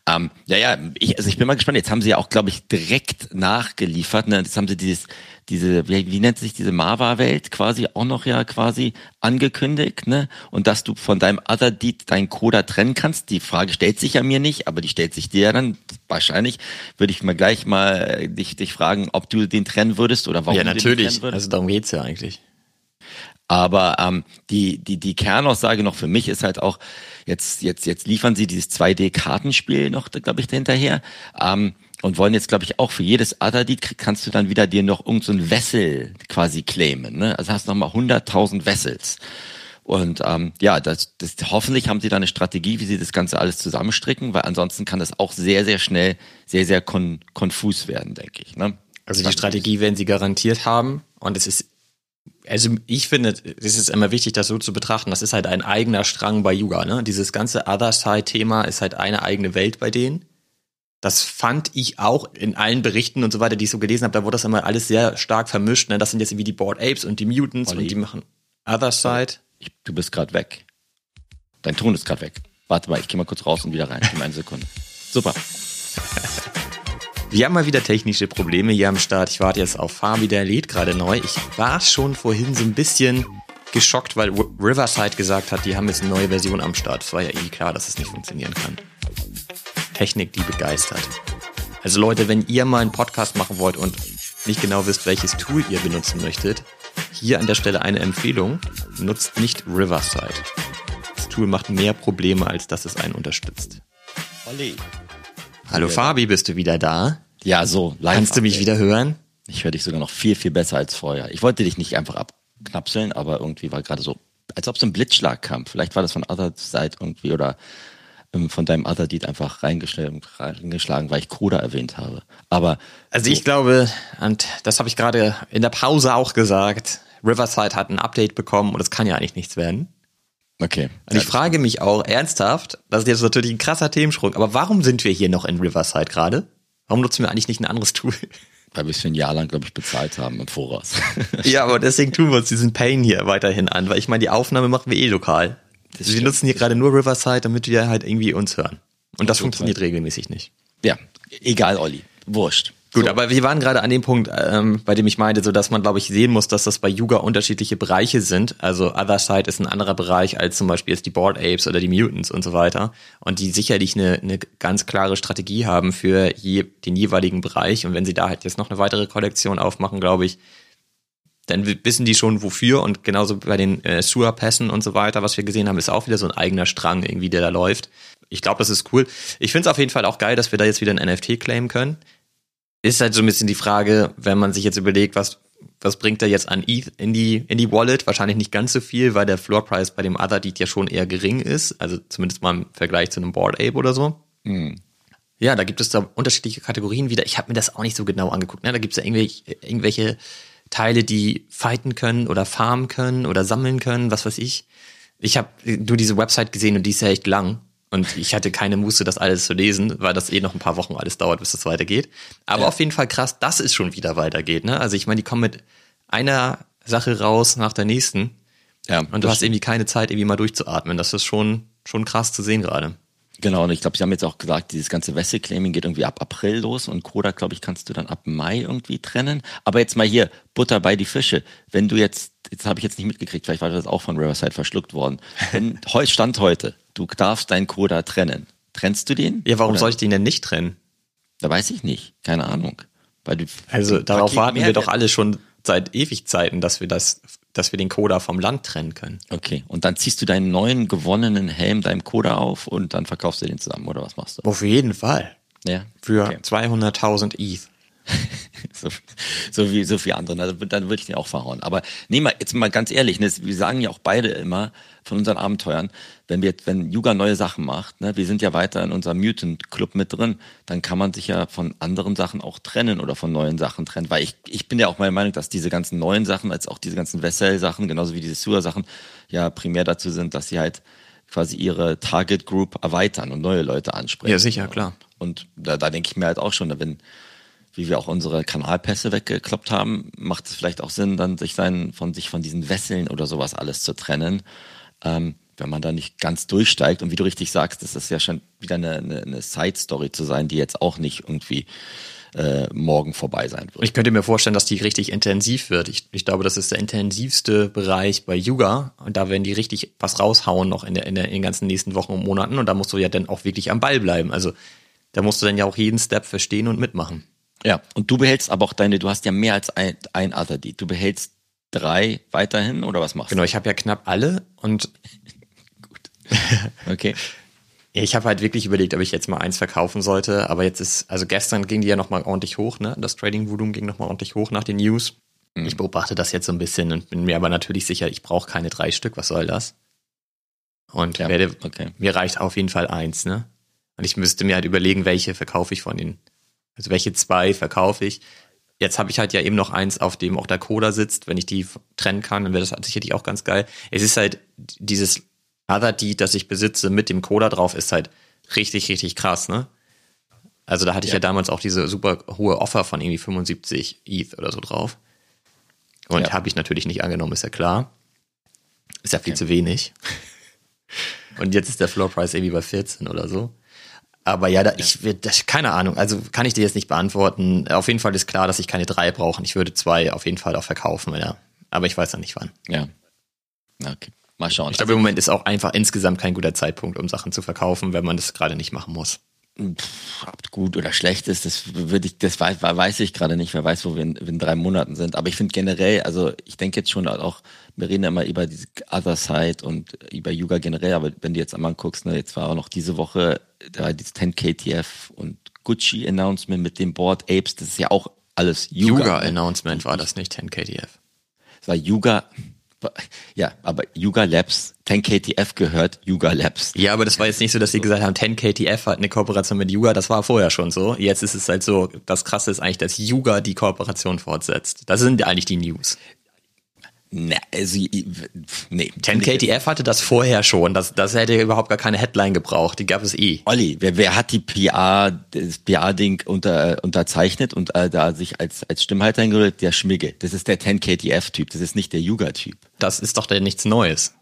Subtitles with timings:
[0.07, 1.77] Ähm, ja, ja, ich, also ich bin mal gespannt.
[1.77, 4.29] Jetzt haben sie ja auch, glaube ich, direkt nachgeliefert.
[4.29, 4.37] Ne?
[4.37, 5.07] Jetzt haben sie dieses
[5.51, 10.29] diese, wie, wie nennt sich diese Mava-Welt quasi auch noch ja quasi angekündigt, ne?
[10.51, 13.31] Und dass du von deinem Other Deed deinen Coder trennen kannst.
[13.31, 15.77] Die Frage stellt sich ja mir nicht, aber die stellt sich dir ja dann
[16.09, 16.59] wahrscheinlich.
[16.97, 20.57] Würde ich mal gleich mal dich, dich fragen, ob du den trennen würdest oder warum
[20.57, 20.97] ja, du natürlich.
[20.97, 21.35] den trennen würdest.
[21.35, 22.41] Also darum geht's ja eigentlich.
[23.49, 26.79] Aber ähm, die, die, die Kernaussage noch für mich ist halt auch,
[27.27, 31.03] jetzt, jetzt, jetzt liefern sie dieses 2D-Kartenspiel noch, glaube ich, dahinterher.
[31.41, 34.83] Ähm, und wollen jetzt, glaube ich, auch für jedes Other-Deed kannst du dann wieder dir
[34.83, 37.19] noch irgendein so Wessel quasi claimen.
[37.19, 37.39] Ne?
[37.39, 39.19] Also hast nochmal 100.000 Vessels.
[39.83, 43.41] Und ähm, ja, das, das, hoffentlich haben sie da eine Strategie, wie sie das Ganze
[43.41, 46.17] alles zusammenstricken, weil ansonsten kann das auch sehr, sehr schnell
[46.47, 48.57] sehr, sehr kon konfus werden, denke ich.
[48.57, 48.79] Ne?
[49.05, 51.03] Also die Strategie werden sie garantiert haben.
[51.19, 51.67] Und es ist,
[52.47, 55.11] also ich finde, es ist immer wichtig, das so zu betrachten.
[55.11, 56.85] Das ist halt ein eigener Strang bei Yuga.
[56.85, 57.03] Ne?
[57.03, 60.25] Dieses ganze Other-Side-Thema ist halt eine eigene Welt bei denen.
[61.01, 64.13] Das fand ich auch in allen Berichten und so weiter, die ich so gelesen habe,
[64.13, 65.89] da wurde das immer alles sehr stark vermischt.
[65.89, 65.97] Ne?
[65.99, 67.83] Das sind jetzt irgendwie die Board Apes und die Mutants Olli.
[67.83, 68.23] und die machen
[68.67, 69.35] Other Side.
[69.59, 70.67] Ich, du bist gerade weg.
[71.63, 72.35] Dein Ton ist gerade weg.
[72.69, 74.03] Warte mal, ich gehe mal kurz raus und wieder rein.
[74.15, 74.67] In eine Sekunde.
[75.11, 75.35] Super.
[77.31, 79.31] Wir haben mal wieder technische Probleme hier am Start.
[79.31, 81.19] Ich warte jetzt auf Fabi, der lädt gerade neu.
[81.19, 83.25] Ich war schon vorhin so ein bisschen
[83.73, 87.05] geschockt, weil Riverside gesagt hat, die haben jetzt eine neue Version am Start.
[87.05, 88.77] Es war ja eh klar, dass es nicht funktionieren kann.
[90.01, 91.07] Technik, die begeistert.
[91.83, 93.95] Also Leute, wenn ihr mal einen Podcast machen wollt und
[94.47, 96.65] nicht genau wisst, welches Tool ihr benutzen möchtet,
[97.13, 98.61] hier an der Stelle eine Empfehlung.
[98.99, 100.33] Nutzt nicht Riverside.
[101.29, 103.83] Tool macht mehr Probleme, als dass es einen unterstützt.
[104.47, 104.75] Olli.
[105.71, 107.21] Hallo Fabi, bist du wieder da?
[107.45, 107.95] Ja, so.
[108.01, 109.17] Live Kannst du mich wieder hören?
[109.49, 111.31] Ich höre dich sogar noch viel, viel besser als vorher.
[111.31, 114.19] Ich wollte dich nicht einfach abknapseln, aber irgendwie war gerade so,
[114.55, 115.67] als ob es ein Blitzschlag kam.
[115.67, 117.59] Vielleicht war das von Other Side irgendwie oder
[118.49, 122.23] von deinem Other Deed einfach reingeschlagen, weil ich Kruder erwähnt habe.
[122.49, 122.79] Aber
[123.11, 123.33] also so.
[123.33, 127.99] ich glaube, und das habe ich gerade in der Pause auch gesagt, Riverside hat ein
[127.99, 129.89] Update bekommen und es kann ja eigentlich nichts werden.
[130.63, 130.91] Okay.
[131.09, 134.83] Und ich frage mich auch ernsthaft, das ist jetzt natürlich ein krasser Themensprung, aber warum
[134.83, 136.47] sind wir hier noch in Riverside gerade?
[136.87, 138.15] Warum nutzen wir eigentlich nicht ein anderes Tool?
[138.73, 140.93] Weil wir es für ein Jahr lang, glaube ich, bezahlt haben im Voraus.
[141.43, 144.31] ja, aber deswegen tun wir uns diesen Pain hier weiterhin an, weil ich meine, die
[144.31, 145.57] Aufnahme machen wir eh lokal.
[145.99, 146.25] Das wir stimmt.
[146.25, 148.81] nutzen hier gerade nur Riverside, damit wir halt irgendwie uns hören.
[149.19, 149.89] Und das, das funktioniert total.
[149.89, 150.53] regelmäßig nicht.
[150.85, 150.99] Ja,
[151.43, 152.03] egal, Olli.
[152.27, 152.73] Wurscht.
[152.93, 153.11] Gut, so.
[153.11, 155.81] aber wir waren gerade an dem Punkt, ähm, bei dem ich meinte, so dass man,
[155.81, 158.57] glaube ich, sehen muss, dass das bei Yuga unterschiedliche Bereiche sind.
[158.59, 161.79] Also Other Side ist ein anderer Bereich als zum Beispiel jetzt die Board Apes oder
[161.79, 162.93] die Mutants und so weiter.
[163.21, 167.87] Und die sicherlich eine, eine ganz klare Strategie haben für je, den jeweiligen Bereich.
[167.87, 170.39] Und wenn sie da halt jetzt noch eine weitere Kollektion aufmachen, glaube ich,
[171.51, 172.83] dann wissen die schon wofür.
[172.83, 176.07] Und genauso bei den äh, Sewer-Pässen und so weiter, was wir gesehen haben, ist auch
[176.07, 177.91] wieder so ein eigener Strang irgendwie, der da läuft.
[178.29, 179.07] Ich glaube, das ist cool.
[179.39, 181.41] Ich finde es auf jeden Fall auch geil, dass wir da jetzt wieder ein NFT
[181.41, 181.99] claimen können
[182.83, 185.41] ist halt so ein bisschen die Frage, wenn man sich jetzt überlegt, was,
[185.81, 188.07] was bringt er jetzt an ETH in die, in die Wallet?
[188.07, 190.87] Wahrscheinlich nicht ganz so viel, weil der Floor Price bei dem Other Deed ja schon
[190.87, 191.81] eher gering ist.
[191.81, 194.21] Also zumindest mal im Vergleich zu einem Board Ape oder so.
[194.45, 194.81] Mhm.
[195.39, 197.25] Ja, da gibt es da unterschiedliche Kategorien wieder.
[197.25, 198.63] Ich habe mir das auch nicht so genau angeguckt.
[198.63, 198.73] Ne?
[198.73, 200.19] Da gibt es ja irgendwelche, irgendwelche
[200.71, 204.65] Teile, die fighten können oder farmen können oder sammeln können, was weiß ich.
[205.19, 207.61] Ich habe nur diese Website gesehen und die ist ja echt lang.
[207.91, 210.77] Und ich hatte keine Muße, das alles zu lesen, weil das eh noch ein paar
[210.77, 212.09] Wochen alles dauert, bis das weitergeht.
[212.47, 212.69] Aber ja.
[212.69, 214.65] auf jeden Fall krass, dass es schon wieder weitergeht.
[214.65, 214.81] Ne?
[214.81, 215.59] Also ich meine, die kommen mit
[216.07, 218.37] einer Sache raus nach der nächsten.
[218.89, 220.97] Ja, und du hast irgendwie keine Zeit, irgendwie mal durchzuatmen.
[220.97, 222.95] Das ist schon, schon krass zu sehen gerade.
[223.41, 226.21] Genau, und ich glaube, Sie haben jetzt auch gesagt, dieses ganze Wessel-Claiming geht irgendwie ab
[226.21, 229.43] April los und Koda, glaube ich, kannst du dann ab Mai irgendwie trennen.
[229.65, 231.43] Aber jetzt mal hier, Butter bei die Fische.
[231.71, 234.53] Wenn du jetzt, jetzt habe ich jetzt nicht mitgekriegt, vielleicht war das auch von Riverside
[234.53, 235.21] verschluckt worden.
[235.53, 238.47] Wenn, Stand heute, du darfst deinen Koda trennen.
[238.73, 239.43] Trennst du den?
[239.47, 239.81] Ja, warum oder?
[239.81, 240.77] soll ich den denn nicht trennen?
[241.41, 242.15] Da weiß ich nicht.
[242.23, 242.83] Keine Ahnung.
[243.71, 247.21] Also darauf warten wir doch alle schon seit Ewigzeiten, dass wir das,
[247.53, 249.19] dass wir den Coda vom Land trennen können.
[249.31, 249.65] Okay.
[249.69, 253.47] Und dann ziehst du deinen neuen gewonnenen Helm deinem Coda auf und dann verkaufst du
[253.47, 254.49] den zusammen oder was machst du?
[254.49, 255.37] Auf jeden Fall.
[255.67, 255.85] Ja.
[256.03, 256.39] Für okay.
[256.43, 257.69] 200.000 ETH.
[258.73, 258.89] so,
[259.51, 260.41] so, wie so viele andere.
[260.41, 261.63] Also, dann würde ich den auch verhauen.
[261.63, 264.73] Aber nehmen wir jetzt mal ganz ehrlich, ne, wir sagen ja auch beide immer
[265.05, 265.91] von unseren Abenteuern,
[266.31, 269.71] wenn wir, wenn Yuga neue Sachen macht, ne, wir sind ja weiter in unserem Mutant
[269.71, 273.33] Club mit drin, dann kann man sich ja von anderen Sachen auch trennen oder von
[273.33, 274.09] neuen Sachen trennen.
[274.11, 276.79] Weil ich, ich bin ja auch meiner Meinung, dass diese ganzen neuen Sachen, als auch
[276.79, 278.85] diese ganzen Vessel-Sachen, genauso wie diese Sewer-Sachen,
[279.29, 280.83] ja primär dazu sind, dass sie halt
[281.29, 284.31] quasi ihre Target Group erweitern und neue Leute ansprechen.
[284.31, 284.95] Ja, sicher, klar.
[285.19, 286.99] Und da, da denke ich mir halt auch schon, wenn
[287.75, 291.93] wie wir auch unsere Kanalpässe weggekloppt haben, macht es vielleicht auch Sinn, dann sich sein,
[291.93, 294.43] von sich von diesen Wesseln oder sowas alles zu trennen.
[295.05, 297.03] Ähm, wenn man da nicht ganz durchsteigt.
[297.03, 300.25] Und wie du richtig sagst, das ist ja schon wieder eine, eine, eine Side-Story zu
[300.25, 301.67] sein, die jetzt auch nicht irgendwie
[302.35, 303.85] äh, morgen vorbei sein wird.
[303.85, 305.89] Ich könnte mir vorstellen, dass die richtig intensiv wird.
[305.89, 309.95] Ich, ich glaube, das ist der intensivste Bereich bei Yuga und da werden die richtig
[309.99, 312.67] was raushauen noch in, der, in, der, in den ganzen nächsten Wochen und Monaten und
[312.67, 314.33] da musst du ja dann auch wirklich am Ball bleiben.
[314.33, 314.53] Also
[315.13, 317.25] da musst du dann ja auch jeden Step verstehen und mitmachen.
[317.65, 320.81] Ja, und du behältst aber auch deine, du hast ja mehr als ein, ein Deed.
[320.81, 321.33] Du behältst
[321.71, 323.35] drei weiterhin oder was machst du?
[323.35, 324.91] Genau, ich habe ja knapp alle und.
[326.87, 327.15] Okay.
[327.93, 331.11] Ich habe halt wirklich überlegt, ob ich jetzt mal eins verkaufen sollte, aber jetzt ist,
[331.11, 332.95] also gestern ging die ja nochmal ordentlich hoch, ne?
[332.99, 335.17] Das Trading-Volumen ging nochmal ordentlich hoch nach den News.
[335.57, 335.67] Mhm.
[335.67, 338.49] Ich beobachte das jetzt so ein bisschen und bin mir aber natürlich sicher, ich brauche
[338.49, 339.75] keine drei Stück, was soll das?
[340.93, 341.89] Und ja, werde, okay.
[341.99, 343.47] mir reicht auf jeden Fall eins, ne?
[343.97, 346.19] Und ich müsste mir halt überlegen, welche verkaufe ich von den
[346.81, 348.23] also welche zwei verkaufe ich?
[348.79, 351.27] Jetzt habe ich halt ja eben noch eins, auf dem auch der Coda sitzt.
[351.27, 351.67] Wenn ich die
[351.97, 353.67] trennen kann, dann wäre das sicherlich auch ganz geil.
[353.91, 354.39] Es ist halt
[354.79, 355.23] dieses
[355.71, 358.11] Other Deed, das ich besitze mit dem Coda drauf, ist halt
[358.57, 359.67] richtig, richtig krass, ne?
[360.67, 364.03] Also da hatte ich ja, ja damals auch diese super hohe Offer von irgendwie 75
[364.05, 364.99] ETH oder so drauf.
[366.09, 366.33] Und ja.
[366.33, 367.93] habe ich natürlich nicht angenommen, ist ja klar.
[369.03, 369.39] Ist ja viel okay.
[369.39, 369.93] zu wenig.
[371.39, 373.53] Und jetzt ist der Floor Price irgendwie bei 14 oder so.
[374.25, 377.67] Aber ja, da, ich würde, keine Ahnung, also kann ich dir jetzt nicht beantworten.
[377.69, 379.43] Auf jeden Fall ist klar, dass ich keine drei brauche.
[379.43, 381.37] Ich würde zwei auf jeden Fall auch verkaufen, ja.
[381.71, 382.51] Aber ich weiß noch nicht wann.
[382.69, 382.89] Ja.
[383.83, 384.13] Okay.
[384.41, 384.73] Mal schauen.
[384.73, 387.93] Ich glaube, im Moment ist auch einfach insgesamt kein guter Zeitpunkt, um Sachen zu verkaufen,
[387.93, 389.21] wenn man das gerade nicht machen muss.
[389.59, 393.53] Pff, gut oder schlecht ist, das würde ich, das weiß, weiß ich gerade nicht.
[393.53, 395.17] Wer weiß, wo wir in, in drei Monaten sind.
[395.17, 397.43] Aber ich finde generell, also ich denke jetzt schon auch,
[397.77, 401.41] wir reden ja immer über diese Other Side und über Yuga generell, aber wenn du
[401.41, 403.41] jetzt einmal guckst, ne, jetzt war auch noch diese Woche
[403.73, 408.11] da dieses 10 KTF und Gucci Announcement mit dem Board Apes, das ist ja auch
[408.35, 409.01] alles Yuga.
[409.01, 410.99] Yuga Announcement war das nicht 10 KTF.
[411.61, 412.25] Es war Yuga,
[413.35, 416.73] ja, aber Yuga Labs, 10KTF gehört Yuga Labs.
[416.77, 419.59] Ja, aber das war jetzt nicht so, dass sie gesagt haben, 10KTF hat eine Kooperation
[419.59, 420.95] mit Yuga, das war vorher schon so.
[420.99, 424.83] Jetzt ist es halt so, das krasse ist eigentlich, dass Yuga die Kooperation fortsetzt.
[424.87, 425.99] Das sind eigentlich die News.
[427.13, 427.81] Ne, also,
[428.71, 428.93] nee.
[429.01, 430.75] 10KTF hatte das vorher schon.
[430.75, 432.79] Das, das hätte überhaupt gar keine Headline gebraucht.
[432.79, 433.41] Die gab es eh.
[433.47, 438.63] Olli, wer, wer hat die PR, das PR-Ding unter, unterzeichnet und äh, da sich als,
[438.69, 439.61] als Stimmhalter hingerührt?
[439.61, 440.15] Der Schmigge.
[440.21, 441.51] Das ist der 10KTF-Typ.
[441.51, 442.57] Das ist nicht der Yuga-Typ.
[442.79, 444.15] Das ist doch der nichts Neues.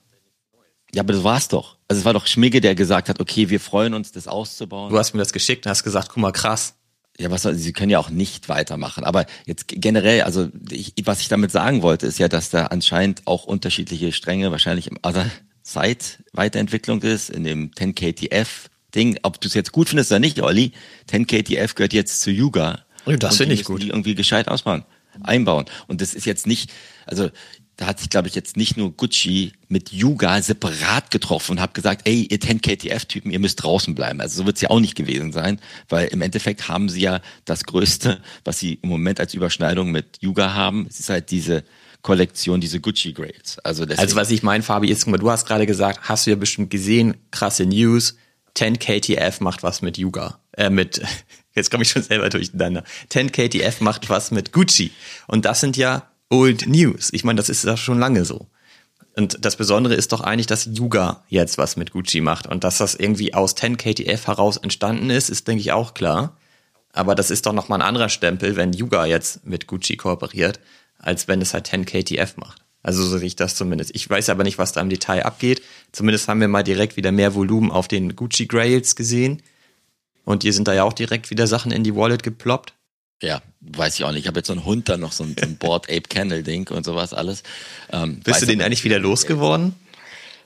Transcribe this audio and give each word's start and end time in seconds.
Ja, 0.94 1.02
aber 1.02 1.12
das 1.12 1.24
war's 1.24 1.48
doch. 1.48 1.76
Also 1.88 2.00
es 2.00 2.04
war 2.06 2.14
doch 2.14 2.26
Schmigge, 2.26 2.62
der 2.62 2.74
gesagt 2.74 3.10
hat, 3.10 3.20
okay, 3.20 3.50
wir 3.50 3.60
freuen 3.60 3.92
uns, 3.92 4.12
das 4.12 4.28
auszubauen. 4.28 4.90
Du 4.90 4.98
hast 4.98 5.12
mir 5.12 5.18
das 5.18 5.34
geschickt 5.34 5.66
und 5.66 5.70
hast 5.70 5.84
gesagt, 5.84 6.08
guck 6.08 6.18
mal, 6.18 6.32
krass. 6.32 6.74
Ja, 7.20 7.30
was 7.32 7.42
soll, 7.42 7.56
sie 7.56 7.72
können 7.72 7.90
ja 7.90 7.98
auch 7.98 8.10
nicht 8.10 8.48
weitermachen. 8.48 9.02
Aber 9.02 9.26
jetzt 9.44 9.66
generell, 9.66 10.22
also 10.22 10.48
ich, 10.70 10.94
was 11.04 11.20
ich 11.20 11.28
damit 11.28 11.50
sagen 11.50 11.82
wollte, 11.82 12.06
ist 12.06 12.18
ja, 12.18 12.28
dass 12.28 12.50
da 12.50 12.66
anscheinend 12.66 13.22
auch 13.24 13.44
unterschiedliche 13.44 14.12
Stränge 14.12 14.52
wahrscheinlich 14.52 14.86
im 14.86 14.98
Other 15.02 15.28
Side 15.62 15.98
Weiterentwicklung 16.32 17.02
ist, 17.02 17.28
in 17.28 17.42
dem 17.44 17.72
10KTF 17.72 18.46
Ding. 18.94 19.18
Ob 19.22 19.40
du 19.40 19.48
es 19.48 19.54
jetzt 19.54 19.72
gut 19.72 19.88
findest 19.88 20.12
oder 20.12 20.20
nicht, 20.20 20.40
Olli, 20.40 20.72
10KTF 21.10 21.74
gehört 21.74 21.92
jetzt 21.92 22.20
zu 22.20 22.30
Yuga. 22.30 22.84
Das 23.18 23.36
finde 23.36 23.54
ich 23.54 23.64
gut. 23.64 23.82
Die 23.82 23.88
irgendwie 23.88 24.14
gescheit 24.14 24.48
ausbauen, 24.48 24.84
einbauen. 25.22 25.66
Und 25.88 26.00
das 26.00 26.14
ist 26.14 26.24
jetzt 26.24 26.46
nicht, 26.46 26.70
also 27.04 27.30
da 27.78 27.86
hat 27.86 28.00
sich, 28.00 28.10
glaube 28.10 28.26
ich, 28.26 28.34
jetzt 28.34 28.56
nicht 28.56 28.76
nur 28.76 28.92
Gucci 28.92 29.52
mit 29.68 29.92
Yuga 29.92 30.42
separat 30.42 31.12
getroffen 31.12 31.52
und 31.52 31.60
habe 31.60 31.72
gesagt, 31.74 32.08
ey, 32.08 32.26
ihr 32.28 32.38
10KTF-Typen, 32.38 33.30
ihr 33.30 33.38
müsst 33.38 33.62
draußen 33.62 33.94
bleiben. 33.94 34.20
Also 34.20 34.38
so 34.38 34.46
wird 34.46 34.56
es 34.56 34.62
ja 34.62 34.70
auch 34.70 34.80
nicht 34.80 34.96
gewesen 34.96 35.32
sein, 35.32 35.60
weil 35.88 36.08
im 36.08 36.20
Endeffekt 36.20 36.68
haben 36.68 36.88
sie 36.88 37.02
ja 37.02 37.20
das 37.44 37.62
Größte, 37.62 38.20
was 38.44 38.58
sie 38.58 38.80
im 38.82 38.88
Moment 38.88 39.20
als 39.20 39.32
Überschneidung 39.32 39.92
mit 39.92 40.18
Yuga 40.20 40.54
haben. 40.54 40.88
Es 40.90 40.98
ist 40.98 41.08
halt 41.08 41.30
diese 41.30 41.62
Kollektion, 42.02 42.60
diese 42.60 42.80
Gucci 42.80 43.12
Grades. 43.12 43.60
Also, 43.60 43.84
also 43.84 44.16
was 44.16 44.32
ich 44.32 44.42
meine, 44.42 44.64
Fabi, 44.64 44.90
ist, 44.90 45.06
du 45.06 45.30
hast 45.30 45.46
gerade 45.46 45.66
gesagt, 45.66 46.00
hast 46.02 46.26
du 46.26 46.30
ja 46.30 46.36
bestimmt 46.36 46.70
gesehen, 46.70 47.16
krasse 47.30 47.64
News, 47.64 48.16
10KTF 48.56 49.40
macht 49.40 49.62
was 49.62 49.82
mit 49.82 49.98
Yuga. 49.98 50.40
Äh, 50.56 50.70
mit, 50.70 51.00
jetzt 51.54 51.70
komme 51.70 51.84
ich 51.84 51.90
schon 51.90 52.02
selber 52.02 52.28
durcheinander. 52.28 52.82
10KTF 53.12 53.84
macht 53.84 54.10
was 54.10 54.32
mit 54.32 54.52
Gucci. 54.52 54.90
Und 55.28 55.44
das 55.44 55.60
sind 55.60 55.76
ja 55.76 56.08
Old 56.30 56.66
News. 56.66 57.10
Ich 57.12 57.24
meine, 57.24 57.38
das 57.38 57.48
ist 57.48 57.64
ja 57.64 57.76
schon 57.76 57.98
lange 57.98 58.24
so. 58.24 58.48
Und 59.16 59.44
das 59.44 59.56
Besondere 59.56 59.94
ist 59.94 60.12
doch 60.12 60.20
eigentlich, 60.20 60.46
dass 60.46 60.66
Yuga 60.66 61.24
jetzt 61.28 61.58
was 61.58 61.76
mit 61.76 61.90
Gucci 61.90 62.20
macht. 62.20 62.46
Und 62.46 62.62
dass 62.64 62.78
das 62.78 62.94
irgendwie 62.94 63.34
aus 63.34 63.56
10KTF 63.56 64.26
heraus 64.26 64.58
entstanden 64.58 65.10
ist, 65.10 65.28
ist, 65.28 65.48
denke 65.48 65.60
ich, 65.60 65.72
auch 65.72 65.94
klar. 65.94 66.36
Aber 66.92 67.14
das 67.14 67.30
ist 67.30 67.46
doch 67.46 67.52
nochmal 67.52 67.80
ein 67.80 67.86
anderer 67.86 68.08
Stempel, 68.08 68.56
wenn 68.56 68.72
Yuga 68.72 69.06
jetzt 69.06 69.44
mit 69.44 69.66
Gucci 69.66 69.96
kooperiert, 69.96 70.60
als 70.98 71.28
wenn 71.28 71.40
es 71.40 71.52
halt 71.52 71.68
10KTF 71.68 72.34
macht. 72.36 72.62
Also 72.82 73.02
so 73.02 73.18
sehe 73.18 73.26
ich 73.26 73.36
das 73.36 73.56
zumindest. 73.56 73.94
Ich 73.94 74.08
weiß 74.08 74.28
aber 74.28 74.44
nicht, 74.44 74.58
was 74.58 74.72
da 74.72 74.80
im 74.80 74.88
Detail 74.88 75.24
abgeht. 75.24 75.62
Zumindest 75.92 76.28
haben 76.28 76.40
wir 76.40 76.48
mal 76.48 76.62
direkt 76.62 76.96
wieder 76.96 77.10
mehr 77.10 77.34
Volumen 77.34 77.70
auf 77.70 77.88
den 77.88 78.14
Gucci 78.14 78.46
Grails 78.46 78.94
gesehen. 78.94 79.42
Und 80.24 80.42
hier 80.42 80.52
sind 80.52 80.68
da 80.68 80.74
ja 80.74 80.84
auch 80.84 80.92
direkt 80.92 81.30
wieder 81.30 81.46
Sachen 81.46 81.72
in 81.72 81.82
die 81.82 81.96
Wallet 81.96 82.22
geploppt. 82.22 82.74
Ja, 83.20 83.42
weiß 83.60 83.98
ich 83.98 84.04
auch 84.04 84.12
nicht. 84.12 84.20
Ich 84.20 84.26
habe 84.26 84.38
jetzt 84.38 84.46
so 84.46 84.52
einen 84.52 84.64
Hund 84.64 84.88
da 84.88 84.96
noch, 84.96 85.12
so 85.12 85.24
ein, 85.24 85.36
so 85.38 85.46
ein 85.46 85.56
Board 85.56 85.88
Ape 85.90 86.02
Candle 86.08 86.42
Ding 86.42 86.68
und 86.70 86.84
sowas 86.84 87.12
alles. 87.12 87.42
Ähm, 87.92 88.20
Bist 88.20 88.42
du 88.42 88.46
den 88.46 88.62
eigentlich 88.62 88.84
wieder 88.84 88.98
losgeworden? 88.98 89.74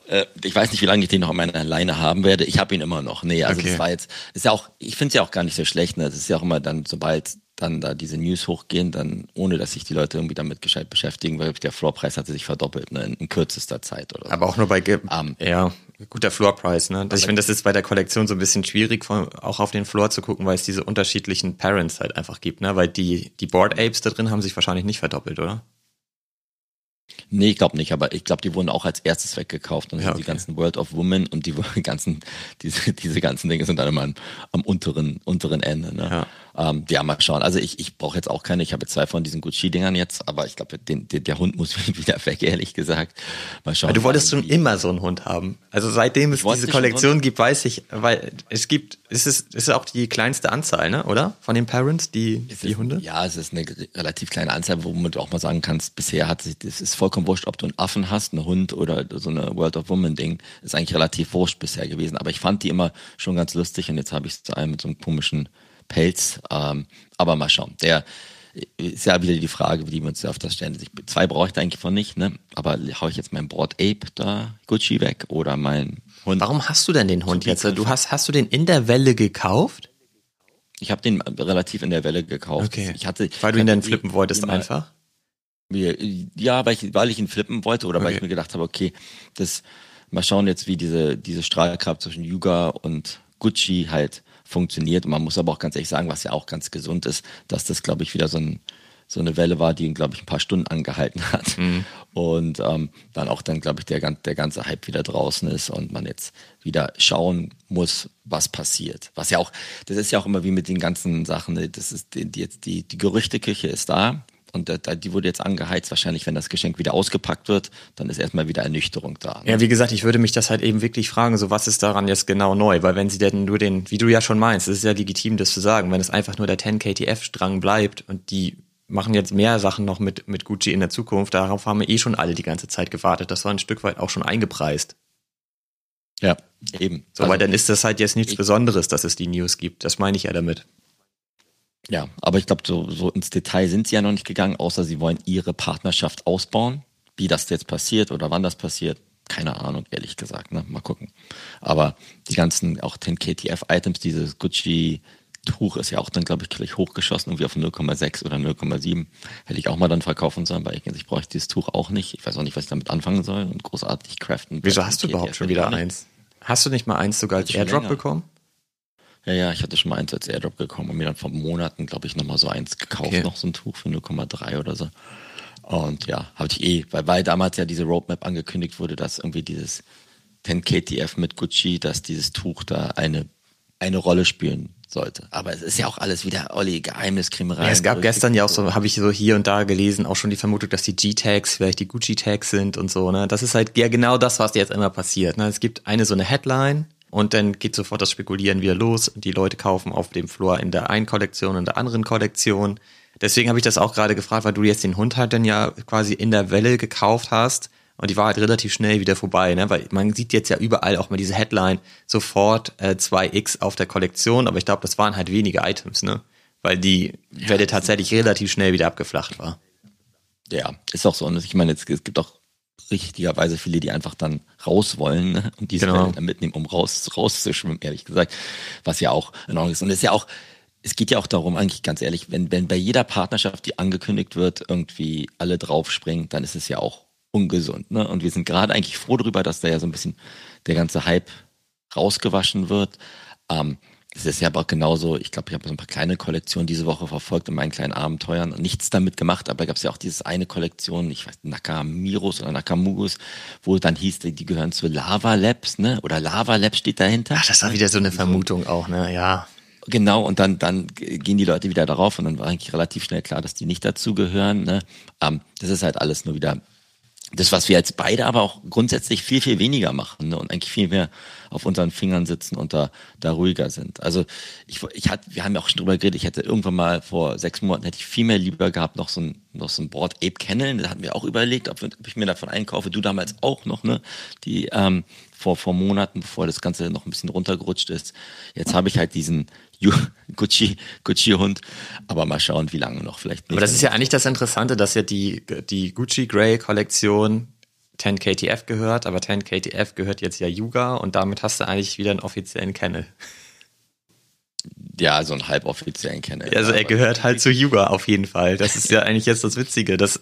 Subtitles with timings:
[0.09, 2.45] Äh, ich weiß nicht, wie lange ich den noch an meiner Leine haben werde.
[2.45, 3.23] Ich habe ihn immer noch.
[3.23, 3.71] Nee, also okay.
[3.71, 5.97] das war jetzt, ist ja auch, ich finde es ja auch gar nicht so schlecht.
[5.97, 6.05] Ne?
[6.05, 9.73] Das ist ja auch immer dann, sobald dann da diese News hochgehen, dann ohne dass
[9.73, 13.15] sich die Leute irgendwie damit gescheit beschäftigen, weil der Floorpreis hatte sich verdoppelt ne, in,
[13.15, 14.33] in kürzester Zeit oder so.
[14.33, 15.73] Aber auch nur bei Ge um, ja
[16.09, 16.91] guter Floorpreis.
[16.91, 17.09] Ne?
[17.15, 20.11] ich finde, das ist bei der Kollektion so ein bisschen schwierig, auch auf den Floor
[20.11, 22.61] zu gucken, weil es diese unterschiedlichen Parents halt einfach gibt.
[22.61, 22.77] Ne?
[22.77, 25.63] Weil die die Board Apes da drin haben sich wahrscheinlich nicht verdoppelt, oder?
[27.31, 30.11] Nee, ich glaube nicht, aber ich glaube, die wurden auch als erstes weggekauft und ja,
[30.11, 30.19] okay.
[30.19, 32.21] die ganzen World of Women und die ganzen,
[32.63, 34.15] diese, diese ganzen Dinge sind dann immer am,
[34.53, 35.95] am unteren, unteren Ende.
[35.95, 36.09] Ne?
[36.11, 36.27] Ja.
[36.57, 37.43] Ähm, ja, mal schauen.
[37.43, 40.47] Also ich, ich brauche jetzt auch keine, ich habe zwei von diesen Gucci-Dingern jetzt, aber
[40.47, 43.19] ich glaube, der Hund muss wieder weg, ehrlich gesagt.
[43.65, 43.89] Mal schauen.
[43.89, 45.59] Aber du wolltest schon immer so einen Hund haben.
[45.71, 49.71] Also seitdem es diese Kollektion gibt, weiß ich, weil es gibt, es ist, es ist
[49.71, 51.35] auch die kleinste Anzahl, ne, oder?
[51.41, 52.99] Von den Parents, die, die ist, Hunde?
[53.01, 56.43] Ja, es ist eine relativ kleine Anzahl, wo du auch mal sagen kannst, bisher hat
[56.43, 59.57] sich, das ist vollkommen wurscht, ob du einen Affen hast, einen Hund oder so eine
[59.57, 62.19] World of Women Ding, ist eigentlich relativ wurscht bisher gewesen.
[62.19, 64.73] Aber ich fand die immer schon ganz lustig und jetzt habe ich es zu einem
[64.73, 65.49] mit so einem komischen
[65.93, 66.41] Pelz.
[66.51, 66.87] Ähm,
[67.19, 67.75] aber mal schauen.
[67.83, 68.05] Der
[68.77, 70.77] ist ja wieder die Frage, wie wir uns auf das stellen.
[71.07, 72.33] Zwei brauche ich da eigentlich von nicht, ne?
[72.55, 76.41] Aber hau ich jetzt mein Board Ape da Gucci weg oder mein Hund?
[76.41, 77.65] Warum hast du denn den Hund jetzt?
[77.65, 79.89] Du hast, hast du den in der Welle gekauft?
[80.81, 82.67] Ich habe den relativ in der Welle gekauft.
[82.67, 82.93] Okay.
[82.95, 84.93] Ich hatte, weil du ihn dann flippen wolltest einfach?
[85.71, 88.07] Ja, weil ich, weil ich ihn flippen wollte oder okay.
[88.07, 88.93] weil ich mir gedacht habe, okay,
[89.35, 89.63] das
[90.11, 95.05] mal schauen jetzt, wie diese, diese Strahlkraft zwischen Yuga und Gucci halt funktioniert.
[95.05, 97.65] Und man muss aber auch ganz ehrlich sagen, was ja auch ganz gesund ist, dass
[97.65, 98.61] das, glaube ich, wieder so, ein,
[99.09, 101.59] so eine Welle war, die ihn, glaube ich, ein paar Stunden angehalten hat.
[101.59, 101.85] Mhm.
[102.15, 105.93] Und ähm, dann auch dann, glaube ich, der, der ganze Hype wieder draußen ist und
[105.93, 109.11] man jetzt wieder schauen muss, was passiert.
[109.15, 109.51] Was ja auch,
[109.87, 112.49] das ist ja auch immer wie mit den ganzen Sachen, ne, das ist die, die,
[112.49, 114.71] die, die Gerüchteküche ist da, und
[115.05, 115.91] die wurde jetzt angeheizt.
[115.91, 119.41] Wahrscheinlich, wenn das Geschenk wieder ausgepackt wird, dann ist erstmal wieder Ernüchterung da.
[119.45, 119.53] Ne?
[119.53, 122.07] Ja, wie gesagt, ich würde mich das halt eben wirklich fragen, so was ist daran
[122.07, 122.83] jetzt genau neu?
[122.83, 125.39] Weil wenn sie denn nur den, wie du ja schon meinst, es ist ja legitim,
[125.39, 129.59] das zu sagen, wenn es einfach nur der 10KTF-Strang bleibt und die machen jetzt mehr
[129.59, 132.43] Sachen noch mit, mit Gucci in der Zukunft, darauf haben wir eh schon alle die
[132.43, 133.31] ganze Zeit gewartet.
[133.31, 134.97] Das war ein Stück weit auch schon eingepreist.
[136.21, 136.37] Ja,
[136.79, 137.07] eben.
[137.15, 139.85] So, also, weil dann ist das halt jetzt nichts Besonderes, dass es die News gibt.
[139.85, 140.67] Das meine ich ja damit.
[141.89, 144.85] Ja, aber ich glaube, so, so ins Detail sind sie ja noch nicht gegangen, außer
[144.85, 146.83] sie wollen ihre Partnerschaft ausbauen.
[147.17, 150.53] Wie das jetzt passiert oder wann das passiert, keine Ahnung, ehrlich gesagt.
[150.53, 150.65] Ne?
[150.67, 151.13] Mal gucken.
[151.61, 151.97] Aber
[152.29, 155.03] die ganzen, auch 10 KTF-Items, dieses Gucci
[155.45, 159.07] Tuch ist ja auch dann, glaube ich, gleich hochgeschossen, irgendwie auf 0,6 oder 0,7.
[159.45, 162.15] Hätte ich auch mal dann verkaufen sollen, weil ich, ich brauche dieses Tuch auch nicht.
[162.15, 164.61] Ich weiß auch nicht, was ich damit anfangen soll und großartig craften.
[164.63, 166.07] Wieso hast du überhaupt schon wieder eins?
[166.41, 167.89] Hast du nicht mal eins sogar als Airdrop länger.
[167.89, 168.23] bekommen?
[169.25, 171.87] Ja, ja, ich hatte schon mal eins als Airdrop bekommen und mir dann vor Monaten,
[171.87, 173.23] glaube ich, nochmal so eins gekauft, okay.
[173.23, 174.89] noch so ein Tuch für 0,3 oder so.
[175.63, 179.43] Und ja, habe ich eh, weil, weil damals ja diese Roadmap angekündigt wurde, dass irgendwie
[179.43, 179.85] dieses
[180.45, 183.27] 10 KTF mit Gucci, dass dieses Tuch da eine,
[183.79, 185.29] eine Rolle spielen sollte.
[185.31, 187.65] Aber es ist ja auch alles wieder Olli Geheimniskrimerei.
[187.65, 190.17] Ja, es gab gestern ja auch so, habe ich so hier und da gelesen, auch
[190.17, 193.11] schon die Vermutung, dass die G-Tags vielleicht die Gucci-Tags sind und so.
[193.13, 195.37] Ne, das ist halt ja genau das, was jetzt immer passiert.
[195.37, 199.13] Ne, es gibt eine so eine Headline und dann geht sofort das Spekulieren wieder los.
[199.15, 202.81] Die Leute kaufen auf dem Floor in der einen Kollektion und der anderen Kollektion.
[203.21, 205.73] Deswegen habe ich das auch gerade gefragt, weil du jetzt den Hund halt dann ja
[205.85, 207.69] quasi in der Welle gekauft hast.
[207.99, 209.69] Und die war halt relativ schnell wieder vorbei, ne?
[209.69, 213.85] Weil man sieht jetzt ja überall auch mal diese Headline, sofort äh, 2x auf der
[213.85, 216.23] Kollektion, aber ich glaube, das waren halt wenige Items, ne?
[216.63, 219.61] Weil die ja, Welle tatsächlich relativ schnell wieder abgeflacht war.
[220.51, 221.27] Ja, ist auch so.
[221.27, 222.33] Und ich meine, es, es gibt auch
[222.91, 225.51] richtigerweise viele, die einfach dann raus wollen ne?
[225.61, 226.11] und diese genau.
[226.11, 228.33] dann mitnehmen, um raus, rauszuschwimmen, ehrlich gesagt.
[228.85, 229.83] Was ja auch in Ordnung ist.
[229.83, 230.27] Und es ist ja auch,
[230.83, 234.37] es geht ja auch darum, eigentlich ganz ehrlich, wenn, wenn bei jeder Partnerschaft, die angekündigt
[234.37, 237.91] wird, irgendwie alle draufspringen, dann ist es ja auch ungesund.
[237.91, 238.07] Ne?
[238.07, 240.17] Und wir sind gerade eigentlich froh darüber, dass da ja so ein bisschen
[240.67, 241.31] der ganze Hype
[241.97, 242.99] rausgewaschen wird.
[243.49, 243.79] Ähm,
[244.15, 246.67] es ist ja aber auch genauso, ich glaube, ich habe so ein paar kleine Kollektionen
[246.67, 249.83] diese Woche verfolgt in meinen kleinen Abenteuern und nichts damit gemacht, aber da gab es
[249.83, 253.17] ja auch dieses eine Kollektion, ich weiß, Nakamiros oder Nakamugus,
[253.63, 255.99] wo dann hieß, die gehören zu Lava Labs, ne?
[256.03, 257.37] Oder Lava Labs steht dahinter.
[257.39, 259.13] Ach, das war wieder so eine Vermutung auch, ne?
[259.13, 259.47] Ja.
[259.87, 263.23] Genau, und dann, dann gehen die Leute wieder darauf und dann war eigentlich relativ schnell
[263.23, 264.63] klar, dass die nicht dazugehören.
[264.63, 264.81] Ne?
[265.21, 266.59] Ähm, das ist halt alles nur wieder
[267.35, 270.39] das, was wir jetzt beide aber auch grundsätzlich viel, viel weniger machen ne?
[270.39, 271.09] und eigentlich viel mehr
[271.51, 272.91] auf unseren Fingern sitzen und da,
[273.21, 274.03] da ruhiger sind.
[274.03, 274.25] Also
[274.67, 277.39] ich, ich hatte, wir haben ja auch schon drüber geredet, ich hätte irgendwann mal vor
[277.39, 280.17] sechs Monaten hätte ich viel mehr lieber gehabt, noch so ein, noch so ein Board
[280.17, 280.77] Ape Kennel.
[280.79, 282.91] Da hatten wir auch überlegt, ob, ob ich mir davon einkaufe.
[282.91, 284.01] Du damals auch noch, ne?
[284.45, 285.05] Die ähm,
[285.43, 288.15] vor, vor Monaten, bevor das Ganze noch ein bisschen runtergerutscht ist.
[288.55, 289.47] Jetzt habe ich halt diesen
[290.37, 291.61] Gucci, Gucci-Hund.
[292.07, 293.51] Aber mal schauen, wie lange noch vielleicht.
[293.51, 293.53] Nicht.
[293.53, 297.49] Aber das ist ja eigentlich das Interessante, dass ja die, die Gucci Grey Kollektion
[297.99, 301.99] 10 KTF gehört, aber 10 KTF gehört jetzt ja Yuga und damit hast du eigentlich
[301.99, 303.07] wieder einen offiziellen Kennel.
[305.03, 306.57] Ja, so einen halboffiziellen Kennel.
[306.57, 308.57] Also er gehört halt zu Yuga auf jeden Fall.
[308.57, 310.21] Das ist ja eigentlich jetzt das Witzige, dass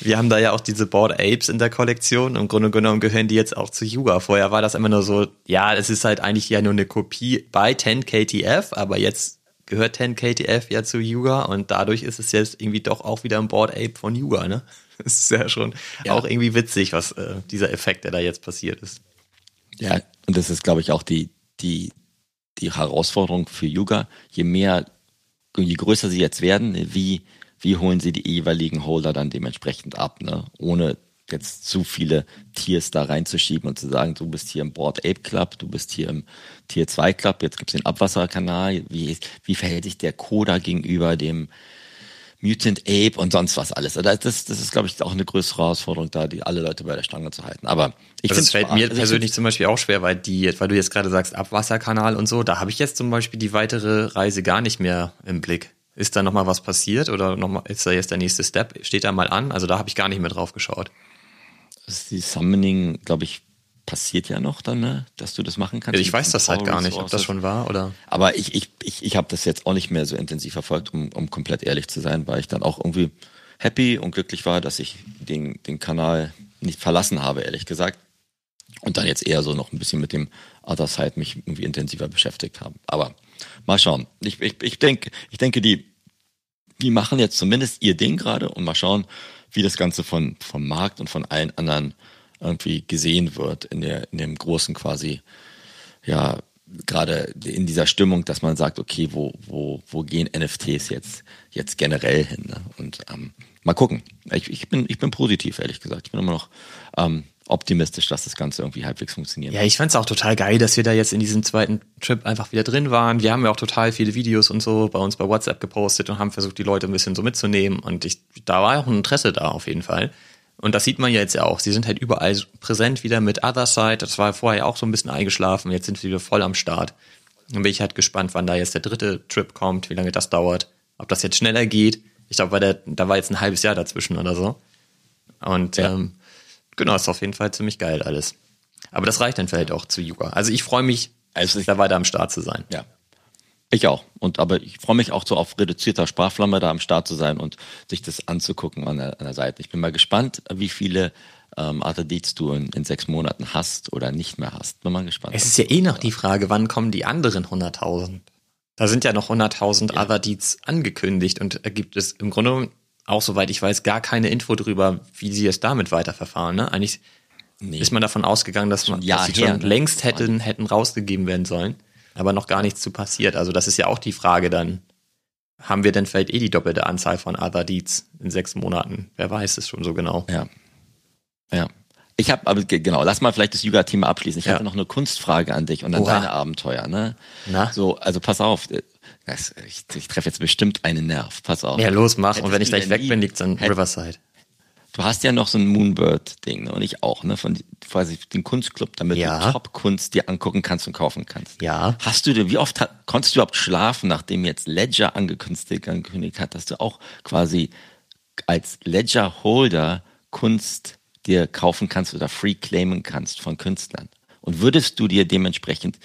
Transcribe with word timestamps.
wir 0.00 0.16
haben 0.16 0.28
da 0.28 0.38
ja 0.38 0.52
auch 0.52 0.60
diese 0.60 0.86
Board 0.86 1.14
Apes 1.14 1.48
in 1.48 1.58
der 1.58 1.70
Kollektion. 1.70 2.36
Im 2.36 2.46
Grunde 2.46 2.70
genommen 2.70 3.00
gehören 3.00 3.26
die 3.26 3.34
jetzt 3.34 3.56
auch 3.56 3.68
zu 3.68 3.84
Yuga. 3.84 4.20
Vorher 4.20 4.52
war 4.52 4.62
das 4.62 4.76
immer 4.76 4.88
nur 4.88 5.02
so, 5.02 5.26
ja, 5.44 5.74
es 5.74 5.90
ist 5.90 6.04
halt 6.04 6.20
eigentlich 6.20 6.48
ja 6.48 6.62
nur 6.62 6.70
eine 6.70 6.86
Kopie 6.86 7.48
bei 7.50 7.72
10KTF, 7.72 8.74
aber 8.74 8.96
jetzt 8.96 9.40
gehört 9.66 9.98
10KTF 9.98 10.72
ja 10.72 10.84
zu 10.84 10.98
Yuga 10.98 11.42
und 11.42 11.72
dadurch 11.72 12.04
ist 12.04 12.20
es 12.20 12.30
jetzt 12.30 12.62
irgendwie 12.62 12.80
doch 12.80 13.00
auch 13.00 13.24
wieder 13.24 13.40
ein 13.40 13.48
Board 13.48 13.72
Ape 13.72 13.94
von 13.98 14.14
Yuga, 14.14 14.46
ne? 14.46 14.62
Das 15.02 15.18
ist 15.18 15.30
ja 15.32 15.48
schon 15.48 15.74
ja. 16.04 16.12
auch 16.12 16.24
irgendwie 16.24 16.54
witzig, 16.54 16.92
was 16.92 17.10
äh, 17.12 17.34
dieser 17.50 17.72
Effekt, 17.72 18.04
der 18.04 18.12
da 18.12 18.20
jetzt 18.20 18.40
passiert 18.40 18.82
ist. 18.82 19.00
Ja, 19.80 20.00
und 20.28 20.36
das 20.36 20.48
ist, 20.48 20.62
glaube 20.62 20.80
ich, 20.80 20.92
auch 20.92 21.02
die, 21.02 21.30
die, 21.58 21.90
die 22.58 22.72
Herausforderung 22.72 23.48
für 23.48 23.66
Yuga. 23.66 24.08
Je 24.30 24.44
mehr, 24.44 24.86
je 25.56 25.74
größer 25.74 26.10
sie 26.10 26.20
jetzt 26.20 26.40
werden, 26.40 26.94
wie 26.94 27.22
wie 27.62 27.76
holen 27.76 28.00
sie 28.00 28.12
die 28.12 28.28
jeweiligen 28.28 28.84
Holder 28.84 29.12
dann 29.12 29.30
dementsprechend 29.30 29.96
ab, 29.96 30.20
ne? 30.20 30.44
ohne 30.58 30.98
jetzt 31.30 31.66
zu 31.66 31.84
viele 31.84 32.26
Tiers 32.54 32.90
da 32.90 33.04
reinzuschieben 33.04 33.68
und 33.68 33.78
zu 33.78 33.88
sagen, 33.88 34.14
du 34.14 34.26
bist 34.26 34.48
hier 34.48 34.62
im 34.62 34.72
Board 34.72 34.98
Ape 35.06 35.20
Club, 35.22 35.58
du 35.58 35.68
bist 35.68 35.92
hier 35.92 36.08
im 36.08 36.24
Tier 36.68 36.86
2 36.86 37.12
Club, 37.12 37.42
jetzt 37.42 37.56
gibt's 37.56 37.72
den 37.72 37.86
Abwasserkanal, 37.86 38.82
wie, 38.88 39.16
wie 39.44 39.54
verhält 39.54 39.84
sich 39.84 39.96
der 39.96 40.12
Coda 40.12 40.58
gegenüber 40.58 41.16
dem 41.16 41.48
Mutant 42.42 42.80
Ape 42.88 43.12
und 43.16 43.32
sonst 43.32 43.56
was 43.56 43.72
alles. 43.72 43.96
Also 43.96 44.10
das, 44.10 44.44
das 44.44 44.60
ist, 44.60 44.72
glaube 44.72 44.88
ich, 44.88 45.00
auch 45.00 45.12
eine 45.12 45.24
größere 45.24 45.62
Herausforderung, 45.62 46.10
da 46.10 46.26
die 46.26 46.42
alle 46.42 46.60
Leute 46.60 46.82
bei 46.82 46.96
der 46.96 47.04
Stange 47.04 47.30
zu 47.30 47.44
halten. 47.44 47.68
Aber 47.68 47.94
ich 48.20 48.32
also 48.32 48.42
es 48.42 48.50
fällt 48.50 48.72
mir 48.72 48.84
also 48.84 48.96
persönlich 48.96 49.32
zum 49.32 49.44
Beispiel 49.44 49.66
auch 49.66 49.78
schwer, 49.78 50.02
weil 50.02 50.16
die, 50.16 50.52
weil 50.58 50.66
du 50.66 50.74
jetzt 50.74 50.90
gerade 50.90 51.08
sagst 51.08 51.36
Abwasserkanal 51.36 52.16
und 52.16 52.28
so, 52.28 52.42
da 52.42 52.58
habe 52.58 52.70
ich 52.70 52.80
jetzt 52.80 52.96
zum 52.96 53.10
Beispiel 53.10 53.38
die 53.38 53.52
weitere 53.52 54.06
Reise 54.06 54.42
gar 54.42 54.60
nicht 54.60 54.80
mehr 54.80 55.12
im 55.24 55.40
Blick. 55.40 55.70
Ist 55.94 56.16
da 56.16 56.24
nochmal 56.24 56.46
was 56.46 56.62
passiert 56.62 57.10
oder 57.10 57.36
noch 57.36 57.48
mal, 57.48 57.62
ist 57.68 57.86
da 57.86 57.92
jetzt 57.92 58.10
der 58.10 58.18
nächste 58.18 58.42
Step? 58.42 58.84
Steht 58.84 59.04
da 59.04 59.12
mal 59.12 59.28
an? 59.28 59.52
Also 59.52 59.68
da 59.68 59.78
habe 59.78 59.88
ich 59.88 59.94
gar 59.94 60.08
nicht 60.08 60.20
mehr 60.20 60.30
drauf 60.30 60.52
geschaut. 60.52 60.90
Also 61.86 62.00
die 62.10 62.20
Summoning, 62.20 62.98
glaube 63.04 63.22
ich, 63.22 63.42
passiert 63.92 64.30
ja 64.30 64.40
noch 64.40 64.62
dann, 64.62 64.80
ne? 64.80 65.04
dass 65.18 65.34
du 65.34 65.42
das 65.42 65.58
machen 65.58 65.80
kannst. 65.80 66.00
Ich 66.00 66.10
weiß 66.10 66.30
das 66.30 66.48
halt 66.48 66.64
gar 66.64 66.80
nicht, 66.80 66.96
ob 66.96 67.10
das 67.10 67.22
schon 67.22 67.42
war 67.42 67.68
oder. 67.68 67.92
Aber 68.06 68.34
ich, 68.36 68.54
ich, 68.54 68.70
ich, 68.82 69.04
ich 69.04 69.16
habe 69.16 69.28
das 69.28 69.44
jetzt 69.44 69.66
auch 69.66 69.74
nicht 69.74 69.90
mehr 69.90 70.06
so 70.06 70.16
intensiv 70.16 70.54
verfolgt, 70.54 70.94
um, 70.94 71.10
um 71.12 71.28
komplett 71.28 71.62
ehrlich 71.62 71.88
zu 71.88 72.00
sein, 72.00 72.26
weil 72.26 72.40
ich 72.40 72.48
dann 72.48 72.62
auch 72.62 72.78
irgendwie 72.78 73.10
happy 73.58 73.98
und 73.98 74.12
glücklich 74.12 74.46
war, 74.46 74.62
dass 74.62 74.78
ich 74.78 74.96
den, 75.20 75.60
den 75.66 75.78
Kanal 75.78 76.32
nicht 76.62 76.80
verlassen 76.80 77.20
habe, 77.22 77.42
ehrlich 77.42 77.66
gesagt. 77.66 77.98
Und 78.80 78.96
dann 78.96 79.06
jetzt 79.06 79.26
eher 79.26 79.42
so 79.42 79.52
noch 79.52 79.74
ein 79.74 79.78
bisschen 79.78 80.00
mit 80.00 80.14
dem 80.14 80.28
Other 80.62 80.86
Side 80.86 81.12
mich 81.16 81.36
irgendwie 81.36 81.64
intensiver 81.64 82.08
beschäftigt 82.08 82.62
haben. 82.62 82.76
Aber 82.86 83.14
mal 83.66 83.78
schauen. 83.78 84.06
Ich, 84.20 84.40
ich, 84.40 84.54
ich, 84.62 84.78
denke, 84.78 85.10
ich 85.30 85.36
denke, 85.36 85.60
die, 85.60 85.84
die 86.80 86.90
machen 86.90 87.18
jetzt 87.18 87.36
zumindest 87.36 87.82
ihr 87.82 87.94
Ding 87.94 88.16
gerade 88.16 88.48
und 88.48 88.64
mal 88.64 88.74
schauen, 88.74 89.06
wie 89.50 89.62
das 89.62 89.76
Ganze 89.76 90.02
von, 90.02 90.36
vom 90.40 90.66
Markt 90.66 90.98
und 90.98 91.10
von 91.10 91.26
allen 91.26 91.52
anderen 91.58 91.92
irgendwie 92.42 92.84
gesehen 92.86 93.36
wird 93.36 93.64
in 93.66 93.80
der, 93.80 94.12
in 94.12 94.18
dem 94.18 94.34
großen 94.34 94.74
quasi, 94.74 95.20
ja, 96.04 96.38
gerade 96.86 97.32
in 97.44 97.66
dieser 97.66 97.86
Stimmung, 97.86 98.24
dass 98.24 98.42
man 98.42 98.56
sagt, 98.56 98.78
okay, 98.78 99.08
wo, 99.12 99.32
wo, 99.46 99.82
wo 99.86 100.02
gehen 100.02 100.28
NFTs 100.36 100.88
jetzt, 100.88 101.24
jetzt 101.50 101.78
generell 101.78 102.24
hin? 102.24 102.44
Ne? 102.48 102.60
Und 102.78 103.00
ähm, 103.12 103.32
mal 103.62 103.74
gucken. 103.74 104.02
Ich, 104.32 104.50
ich, 104.50 104.68
bin, 104.68 104.86
ich 104.88 104.98
bin 104.98 105.10
positiv, 105.10 105.58
ehrlich 105.58 105.80
gesagt. 105.80 106.06
Ich 106.06 106.12
bin 106.12 106.20
immer 106.20 106.32
noch 106.32 106.48
ähm, 106.96 107.24
optimistisch, 107.46 108.06
dass 108.06 108.24
das 108.24 108.36
Ganze 108.36 108.62
irgendwie 108.62 108.84
halbwegs 108.84 109.14
funktioniert. 109.14 109.52
Ja, 109.52 109.62
ich 109.62 109.76
fand 109.76 109.90
es 109.90 109.96
auch 109.96 110.06
total 110.06 110.36
geil, 110.36 110.58
dass 110.58 110.76
wir 110.76 110.84
da 110.84 110.92
jetzt 110.92 111.12
in 111.12 111.20
diesem 111.20 111.42
zweiten 111.42 111.80
Trip 112.00 112.24
einfach 112.24 112.52
wieder 112.52 112.62
drin 112.62 112.90
waren. 112.90 113.20
Wir 113.20 113.32
haben 113.32 113.44
ja 113.44 113.50
auch 113.50 113.56
total 113.56 113.92
viele 113.92 114.14
Videos 114.14 114.50
und 114.50 114.62
so 114.62 114.88
bei 114.88 114.98
uns 114.98 115.16
bei 115.16 115.28
WhatsApp 115.28 115.60
gepostet 115.60 116.08
und 116.10 116.18
haben 116.18 116.30
versucht, 116.30 116.58
die 116.58 116.62
Leute 116.62 116.86
ein 116.86 116.92
bisschen 116.92 117.14
so 117.14 117.22
mitzunehmen. 117.22 117.78
Und 117.80 118.04
ich, 118.04 118.20
da 118.44 118.62
war 118.62 118.78
auch 118.78 118.86
ein 118.86 118.98
Interesse 118.98 119.32
da 119.32 119.48
auf 119.48 119.66
jeden 119.66 119.82
Fall. 119.82 120.12
Und 120.62 120.74
das 120.74 120.84
sieht 120.84 120.98
man 120.98 121.12
ja 121.12 121.20
jetzt 121.20 121.34
ja 121.34 121.42
auch. 121.42 121.60
Sie 121.60 121.72
sind 121.72 121.86
halt 121.86 121.98
überall 121.98 122.40
präsent 122.60 123.04
wieder 123.04 123.20
mit 123.20 123.44
Other 123.44 123.66
Side. 123.66 123.98
Das 123.98 124.16
war 124.16 124.32
vorher 124.32 124.64
auch 124.64 124.78
so 124.78 124.86
ein 124.86 124.90
bisschen 124.90 125.10
eingeschlafen. 125.10 125.70
Jetzt 125.70 125.84
sind 125.84 125.98
sie 125.98 126.08
wieder 126.08 126.20
voll 126.20 126.40
am 126.40 126.54
Start. 126.54 126.94
Dann 127.50 127.62
bin 127.62 127.70
ich 127.70 127.82
halt 127.82 127.94
gespannt, 127.94 128.32
wann 128.32 128.46
da 128.46 128.54
jetzt 128.54 128.72
der 128.72 128.80
dritte 128.80 129.26
Trip 129.28 129.52
kommt, 129.52 129.90
wie 129.90 129.94
lange 129.94 130.12
das 130.12 130.30
dauert. 130.30 130.68
Ob 130.96 131.08
das 131.08 131.22
jetzt 131.22 131.36
schneller 131.36 131.66
geht. 131.66 132.02
Ich 132.30 132.36
glaube, 132.38 132.80
da 132.86 133.08
war 133.08 133.16
jetzt 133.16 133.30
ein 133.30 133.40
halbes 133.40 133.62
Jahr 133.62 133.74
dazwischen 133.74 134.16
oder 134.16 134.34
so. 134.34 134.58
Und 135.40 135.76
ja. 135.76 135.92
ähm, 135.92 136.12
Genau, 136.76 136.94
ist 136.94 137.08
auf 137.08 137.20
jeden 137.20 137.34
Fall 137.34 137.52
ziemlich 137.52 137.78
geil 137.78 138.02
alles. 138.02 138.34
Aber 138.90 139.06
das 139.06 139.20
reicht 139.20 139.38
dann 139.38 139.48
vielleicht 139.48 139.72
auch 139.72 139.86
zu 139.86 140.00
Yuga. 140.00 140.30
Also 140.30 140.52
ich 140.52 140.62
freue 140.62 140.82
mich, 140.82 141.10
also 141.34 141.60
da 141.62 141.78
weiter 141.78 141.96
am 141.96 142.04
Start 142.04 142.32
zu 142.32 142.40
sein. 142.40 142.64
Ja. 142.72 142.84
Ich 143.72 143.86
auch. 143.86 144.04
Und 144.18 144.38
aber 144.38 144.62
ich 144.62 144.76
freue 144.78 144.96
mich 144.96 145.12
auch 145.12 145.26
so 145.26 145.34
auf 145.34 145.58
reduzierter 145.58 146.06
Sprachflamme 146.06 146.60
da 146.60 146.70
am 146.70 146.78
Start 146.78 147.08
zu 147.08 147.14
sein 147.14 147.38
und 147.38 147.56
sich 147.88 148.02
das 148.02 148.28
anzugucken 148.28 148.86
an 148.86 148.98
der, 148.98 149.18
an 149.18 149.24
der 149.24 149.32
Seite. 149.32 149.62
Ich 149.62 149.70
bin 149.70 149.80
mal 149.80 149.90
gespannt, 149.90 150.42
wie 150.52 150.68
viele 150.68 151.10
ähm, 151.56 151.82
Deeds 151.96 152.34
du 152.34 152.52
in, 152.52 152.68
in, 152.68 152.84
sechs 152.84 153.08
Monaten 153.08 153.54
hast 153.54 153.94
oder 153.94 154.12
nicht 154.12 154.38
mehr 154.38 154.52
hast. 154.52 154.82
Bin 154.82 154.92
mal 154.92 155.06
gespannt. 155.06 155.34
Es 155.34 155.46
ist 155.46 155.56
ja 155.56 155.64
eh 155.70 155.80
noch 155.80 155.96
die 155.96 156.12
Frage, 156.12 156.50
wann 156.50 156.68
kommen 156.68 156.90
die 156.90 157.06
anderen 157.06 157.46
100.000? 157.46 158.20
Da 158.76 158.88
sind 158.88 159.04
ja 159.04 159.14
noch 159.14 159.30
100.000 159.30 159.94
ja. 159.94 160.18
Deeds 160.18 160.58
angekündigt 160.64 161.40
und 161.40 161.62
gibt 161.74 161.96
es 161.96 162.12
im 162.12 162.28
Grunde 162.28 162.68
auch, 163.06 163.22
soweit 163.22 163.48
ich 163.48 163.60
weiß, 163.60 163.84
gar 163.84 164.02
keine 164.02 164.28
Info 164.28 164.54
darüber, 164.54 165.00
wie 165.16 165.32
sie 165.32 165.46
es 165.46 165.60
damit 165.60 165.92
weiterverfahren. 165.92 166.56
Ne? 166.56 166.70
Eigentlich 166.70 167.00
nee. 167.58 167.78
ist 167.78 167.90
man 167.90 168.02
davon 168.02 168.26
ausgegangen, 168.26 168.68
dass, 168.68 168.88
man, 168.88 169.00
dass 169.00 169.26
sie 169.26 169.34
schon 169.34 169.60
ne? 169.60 169.66
längst 169.66 170.04
hätten, 170.04 170.40
hätten 170.40 170.66
rausgegeben 170.66 171.26
werden 171.26 171.46
sollen 171.46 171.76
aber 172.14 172.32
noch 172.32 172.46
gar 172.46 172.62
nichts 172.62 172.80
zu 172.80 172.90
passiert. 172.90 173.36
Also 173.36 173.52
das 173.52 173.68
ist 173.68 173.76
ja 173.76 173.86
auch 173.86 173.98
die 173.98 174.12
Frage 174.12 174.50
dann, 174.50 174.82
haben 175.60 175.84
wir 175.84 175.92
denn 175.92 176.06
vielleicht 176.06 176.30
eh 176.30 176.38
die 176.38 176.50
doppelte 176.50 176.86
Anzahl 176.86 177.18
von 177.18 177.36
Other 177.36 177.64
Deeds 177.64 178.10
in 178.18 178.30
sechs 178.30 178.54
Monaten? 178.54 179.10
Wer 179.16 179.30
weiß 179.30 179.58
es 179.58 179.68
schon 179.68 179.84
so 179.84 179.94
genau. 179.94 180.26
Ja. 180.28 180.48
Ja. 181.52 181.68
Ich 182.16 182.30
habe, 182.30 182.46
aber 182.46 182.62
genau, 182.64 183.02
lass 183.04 183.20
mal 183.20 183.32
vielleicht 183.32 183.54
das 183.54 183.62
Yuga-Thema 183.62 184.06
abschließen. 184.08 184.38
Ich 184.38 184.44
ja. 184.44 184.54
hatte 184.54 184.64
noch 184.64 184.74
eine 184.74 184.84
Kunstfrage 184.84 185.54
an 185.54 185.66
dich 185.66 185.84
und 185.84 185.94
an 185.94 186.02
Oha. 186.02 186.14
deine 186.14 186.30
Abenteuer. 186.30 186.86
Ne? 186.86 187.16
Na? 187.46 187.72
So, 187.72 187.96
also 187.96 188.20
pass 188.20 188.40
auf, 188.40 188.68
das, 189.24 189.54
ich, 189.66 189.84
ich 189.94 190.08
treffe 190.08 190.28
jetzt 190.28 190.38
bestimmt 190.38 190.84
einen 190.84 191.06
Nerv. 191.06 191.42
Pass 191.42 191.64
auf. 191.64 191.80
Ja, 191.80 191.88
los, 191.88 192.18
mach. 192.18 192.30
Hättest 192.30 192.44
und 192.44 192.52
wenn 192.52 192.62
ich 192.62 192.68
gleich 192.68 192.88
weg 192.90 193.08
bin, 193.08 193.20
liegt's 193.20 193.40
an 193.40 193.54
Riverside 193.54 194.18
du 194.92 195.02
hast 195.02 195.24
ja 195.24 195.32
noch 195.32 195.48
so 195.48 195.58
ein 195.58 195.66
Moonbird-Ding, 195.66 196.64
ne? 196.64 196.72
Und 196.72 196.82
ich 196.82 197.02
auch, 197.02 197.24
ne? 197.24 197.36
Von 197.36 197.58
quasi 197.80 198.18
den 198.32 198.44
Kunstclub, 198.44 198.96
damit 198.96 199.18
ja. 199.18 199.46
du 199.46 199.52
Top-Kunst 199.52 200.14
dir 200.14 200.28
angucken 200.28 200.62
kannst 200.62 200.86
und 200.86 200.92
kaufen 200.92 201.26
kannst. 201.26 201.60
Ja. 201.62 201.96
Hast 202.00 202.26
du 202.26 202.32
denn, 202.32 202.50
wie 202.50 202.58
oft 202.58 202.80
hat, 202.80 203.06
konntest 203.06 203.34
du 203.34 203.38
überhaupt 203.38 203.56
schlafen, 203.56 204.08
nachdem 204.08 204.44
jetzt 204.44 204.68
Ledger 204.68 205.16
angekündigt, 205.16 205.88
angekündigt 205.88 206.40
hat, 206.40 206.54
dass 206.54 206.66
du 206.66 206.80
auch 206.80 207.00
quasi 207.24 207.70
als 208.46 208.78
Ledger-Holder 208.84 210.02
Kunst 210.30 210.98
dir 211.26 211.46
kaufen 211.46 211.88
kannst 211.88 212.14
oder 212.14 212.28
free 212.28 212.54
claimen 212.54 213.02
kannst 213.02 213.40
von 213.40 213.56
Künstlern? 213.56 214.08
Und 214.40 214.60
würdest 214.60 214.98
du 214.98 215.08
dir 215.08 215.26
dementsprechend 215.26 215.98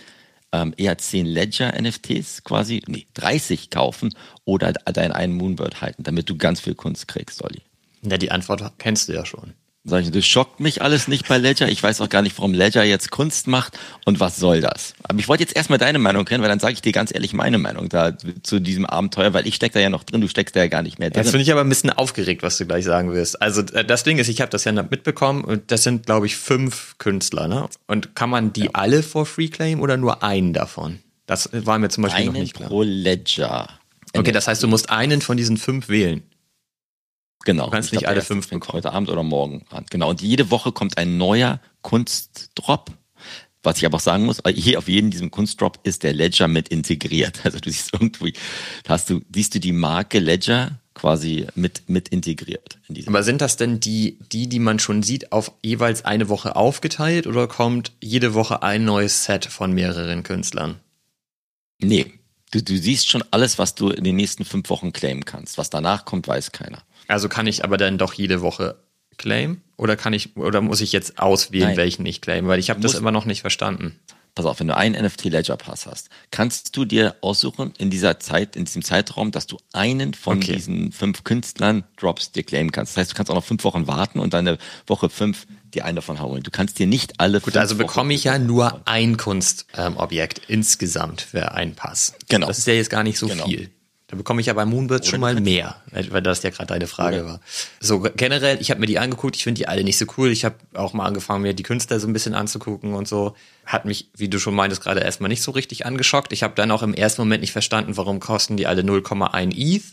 ähm, 0.51 0.73
eher 0.77 0.97
10 0.97 1.25
Ledger-NFTs 1.25 2.43
quasi, 2.43 2.81
nee, 2.87 3.07
30 3.15 3.69
kaufen 3.69 4.13
oder 4.45 4.73
deinen 4.73 5.11
einen 5.11 5.33
Moonbird 5.33 5.81
halten, 5.81 6.03
damit 6.03 6.29
du 6.29 6.37
ganz 6.37 6.61
viel 6.61 6.75
Kunst 6.75 7.07
kriegst, 7.07 7.43
Olli? 7.43 7.61
Ja, 8.01 8.17
die 8.17 8.31
Antwort 8.31 8.63
kennst 8.77 9.09
du 9.09 9.13
ja 9.13 9.25
schon. 9.25 9.53
Sag 9.89 10.03
ich, 10.03 10.11
das 10.11 10.25
schockt 10.25 10.59
mich 10.59 10.81
alles 10.81 11.07
nicht 11.07 11.29
bei 11.29 11.37
Ledger. 11.37 11.69
Ich 11.69 11.81
weiß 11.81 12.01
auch 12.01 12.09
gar 12.09 12.21
nicht, 12.21 12.37
warum 12.37 12.53
Ledger 12.53 12.83
jetzt 12.83 13.09
Kunst 13.09 13.47
macht 13.47 13.79
und 14.03 14.19
was 14.19 14.35
soll 14.35 14.59
das. 14.59 14.93
Aber 15.03 15.17
ich 15.17 15.29
wollte 15.29 15.43
jetzt 15.43 15.55
erstmal 15.55 15.79
deine 15.79 15.97
Meinung 15.97 16.25
kennen, 16.25 16.41
weil 16.41 16.49
dann 16.49 16.59
sage 16.59 16.73
ich 16.73 16.81
dir 16.81 16.91
ganz 16.91 17.13
ehrlich 17.13 17.31
meine 17.31 17.57
Meinung 17.57 17.87
da 17.87 18.11
zu 18.43 18.59
diesem 18.59 18.85
Abenteuer, 18.85 19.33
weil 19.33 19.47
ich 19.47 19.55
steck 19.55 19.71
da 19.71 19.79
ja 19.79 19.89
noch 19.89 20.03
drin, 20.03 20.19
du 20.19 20.27
steckst 20.27 20.57
da 20.57 20.59
ja 20.59 20.67
gar 20.67 20.83
nicht 20.83 20.99
mehr 20.99 21.09
drin. 21.09 21.23
Jetzt 21.23 21.31
bin 21.31 21.39
ich 21.39 21.53
aber 21.53 21.61
ein 21.61 21.69
bisschen 21.69 21.89
aufgeregt, 21.89 22.43
was 22.43 22.57
du 22.57 22.65
gleich 22.65 22.83
sagen 22.83 23.13
wirst. 23.13 23.41
Also 23.41 23.61
äh, 23.61 23.85
das 23.85 24.03
Ding 24.03 24.17
ist, 24.17 24.27
ich 24.27 24.41
habe 24.41 24.51
das 24.51 24.65
ja 24.65 24.73
mitbekommen 24.73 25.45
und 25.45 25.71
das 25.71 25.83
sind, 25.83 26.05
glaube 26.05 26.25
ich, 26.25 26.35
fünf 26.35 26.97
Künstler. 26.97 27.47
Ne? 27.47 27.69
Und 27.87 28.13
kann 28.13 28.29
man 28.29 28.51
die 28.51 28.65
ja. 28.65 28.71
alle 28.73 29.03
for 29.03 29.25
free 29.25 29.47
claim 29.47 29.79
oder 29.79 29.95
nur 29.95 30.21
einen 30.21 30.51
davon? 30.51 30.99
Das 31.27 31.49
war 31.53 31.79
mir 31.79 31.87
zum 31.87 32.03
Beispiel 32.03 32.23
einen 32.23 32.33
noch 32.33 32.41
nicht 32.41 32.55
klar. 32.55 32.67
pro 32.67 32.83
Ledger. 32.83 33.69
Okay, 34.13 34.33
das 34.33 34.49
heißt, 34.49 34.61
du 34.61 34.67
musst 34.67 34.89
einen 34.89 35.21
von 35.21 35.37
diesen 35.37 35.55
fünf 35.55 35.87
wählen. 35.87 36.23
Genau. 37.45 37.65
Du 37.65 37.71
kannst 37.71 37.91
nicht 37.91 38.01
glaub, 38.01 38.11
alle 38.11 38.21
fünf 38.21 38.49
bekommen. 38.49 38.73
Heute 38.73 38.91
Abend 38.91 39.09
oder 39.09 39.23
morgen. 39.23 39.65
Genau. 39.89 40.09
Und 40.09 40.21
jede 40.21 40.51
Woche 40.51 40.71
kommt 40.71 40.97
ein 40.97 41.17
neuer 41.17 41.59
Kunstdrop. 41.81 42.91
Was 43.63 43.77
ich 43.77 43.85
aber 43.85 43.97
auch 43.97 44.01
sagen 44.01 44.25
muss, 44.25 44.41
hier 44.53 44.77
auf 44.77 44.87
jedem 44.87 45.11
diesem 45.11 45.31
Kunstdrop 45.31 45.79
ist 45.83 46.03
der 46.03 46.13
Ledger 46.13 46.47
mit 46.47 46.69
integriert. 46.69 47.41
Also 47.43 47.59
du 47.59 47.69
siehst 47.69 47.93
irgendwie, 47.93 48.33
hast 48.87 49.09
du, 49.09 49.21
siehst 49.33 49.55
du 49.55 49.59
die 49.59 49.71
Marke 49.71 50.19
Ledger 50.19 50.79
quasi 50.93 51.47
mit, 51.53 51.87
mit 51.87 52.09
integriert. 52.09 52.79
aber 53.05 53.23
sind 53.23 53.41
das 53.41 53.55
denn 53.55 53.79
die, 53.79 54.17
die, 54.31 54.49
die 54.49 54.59
man 54.59 54.79
schon 54.79 55.03
sieht, 55.03 55.31
auf 55.31 55.51
jeweils 55.61 56.05
eine 56.05 56.27
Woche 56.27 56.55
aufgeteilt 56.55 57.27
oder 57.27 57.47
kommt 57.47 57.91
jede 58.01 58.33
Woche 58.33 58.63
ein 58.63 58.83
neues 58.83 59.23
Set 59.23 59.45
von 59.45 59.73
mehreren 59.73 60.23
Künstlern? 60.23 60.79
Nee. 61.79 62.13
Du, 62.51 62.63
du 62.63 62.77
siehst 62.77 63.09
schon 63.09 63.23
alles, 63.31 63.59
was 63.59 63.75
du 63.75 63.89
in 63.89 64.03
den 64.05 64.15
nächsten 64.15 64.45
fünf 64.45 64.69
Wochen 64.69 64.93
claimen 64.93 65.25
kannst. 65.25 65.57
Was 65.57 65.69
danach 65.69 66.05
kommt, 66.05 66.27
weiß 66.27 66.51
keiner. 66.51 66.81
Also 67.07 67.29
kann 67.29 67.47
ich 67.47 67.63
aber 67.63 67.77
dann 67.77 67.97
doch 67.97 68.13
jede 68.13 68.41
Woche 68.41 68.75
claim 69.17 69.61
oder 69.77 69.95
kann 69.95 70.13
ich 70.13 70.35
oder 70.37 70.61
muss 70.61 70.81
ich 70.81 70.91
jetzt 70.91 71.19
auswählen, 71.19 71.69
Nein. 71.69 71.77
welchen 71.77 72.05
ich 72.05 72.21
claim, 72.21 72.47
weil 72.47 72.59
ich 72.59 72.69
habe 72.69 72.79
das 72.79 72.95
immer 72.95 73.11
noch 73.11 73.25
nicht 73.25 73.41
verstanden. 73.41 73.99
Pass 74.35 74.45
auf, 74.45 74.59
wenn 74.59 74.67
du 74.67 74.77
einen 74.77 75.03
NFT 75.03 75.25
Ledger 75.25 75.57
Pass 75.57 75.87
hast, 75.87 76.09
kannst 76.29 76.77
du 76.77 76.85
dir 76.85 77.15
aussuchen 77.21 77.73
in 77.79 77.89
dieser 77.89 78.19
Zeit, 78.19 78.55
in 78.55 78.65
diesem 78.65 78.83
Zeitraum, 78.83 79.31
dass 79.31 79.47
du 79.47 79.57
einen 79.73 80.13
von 80.13 80.37
okay. 80.37 80.53
diesen 80.53 80.91
fünf 80.91 81.23
Künstlern 81.23 81.85
Drops 81.95 82.33
dir 82.33 82.43
claimen 82.43 82.71
kannst. 82.71 82.91
Das 82.91 83.01
heißt, 83.01 83.11
du 83.11 83.15
kannst 83.15 83.31
auch 83.31 83.35
noch 83.35 83.43
fünf 83.43 83.63
Wochen 83.63 83.87
warten 83.87 84.19
und 84.19 84.35
dann 84.35 84.47
eine 84.47 84.59
Woche 84.85 85.09
fünf 85.09 85.47
dir 85.73 85.85
einen 85.85 85.95
davon 85.95 86.21
holen. 86.21 86.43
Du 86.43 86.51
kannst 86.51 86.77
dir 86.77 86.85
nicht 86.85 87.19
alle. 87.19 87.41
Gut, 87.41 87.57
also 87.57 87.77
bekomme 87.77 88.13
ich 88.13 88.25
ja 88.25 88.37
nur 88.37 88.83
ein 88.85 89.17
Kunstobjekt 89.17 90.39
ähm, 90.39 90.45
insgesamt 90.49 91.21
für 91.21 91.53
einen 91.53 91.73
Pass. 91.73 92.13
Genau. 92.29 92.45
Das 92.45 92.59
ist 92.59 92.67
ja 92.67 92.75
jetzt 92.75 92.91
gar 92.91 93.03
nicht 93.03 93.17
so 93.17 93.25
genau. 93.25 93.45
viel. 93.45 93.71
Da 94.09 94.15
bekomme 94.15 94.39
ich 94.39 94.47
ja 94.47 94.53
bei 94.53 94.65
Moonbirds 94.65 95.09
schon 95.09 95.19
mal 95.19 95.37
mehr, 95.41 95.81
weil 95.91 96.21
das 96.21 96.41
ja 96.41 96.49
gerade 96.49 96.67
deine 96.67 96.87
Frage 96.87 97.23
Oder? 97.23 97.25
war. 97.25 97.41
So 97.81 97.99
generell, 97.99 98.57
ich 98.61 98.71
habe 98.71 98.79
mir 98.79 98.85
die 98.85 98.99
angeguckt, 98.99 99.35
ich 99.35 99.43
finde 99.43 99.59
die 99.59 99.67
alle 99.67 99.83
nicht 99.83 99.97
so 99.97 100.05
cool. 100.17 100.31
Ich 100.31 100.45
habe 100.45 100.55
auch 100.75 100.93
mal 100.93 101.05
angefangen, 101.05 101.41
mir 101.41 101.53
die 101.53 101.63
Künstler 101.63 101.99
so 101.99 102.07
ein 102.07 102.13
bisschen 102.13 102.33
anzugucken 102.33 102.93
und 102.93 103.05
so. 103.05 103.35
Hat 103.65 103.83
mich, 103.83 104.09
wie 104.15 104.29
du 104.29 104.39
schon 104.39 104.55
meintest, 104.55 104.81
gerade 104.81 105.01
erstmal 105.01 105.27
nicht 105.27 105.43
so 105.43 105.51
richtig 105.51 105.85
angeschockt. 105.85 106.31
Ich 106.31 106.41
habe 106.41 106.55
dann 106.55 106.71
auch 106.71 106.83
im 106.83 106.93
ersten 106.93 107.21
Moment 107.21 107.41
nicht 107.41 107.51
verstanden, 107.51 107.97
warum 107.97 108.21
kosten 108.21 108.55
die 108.55 108.65
alle 108.65 108.81
0,1 108.81 109.53
ETH. 109.57 109.83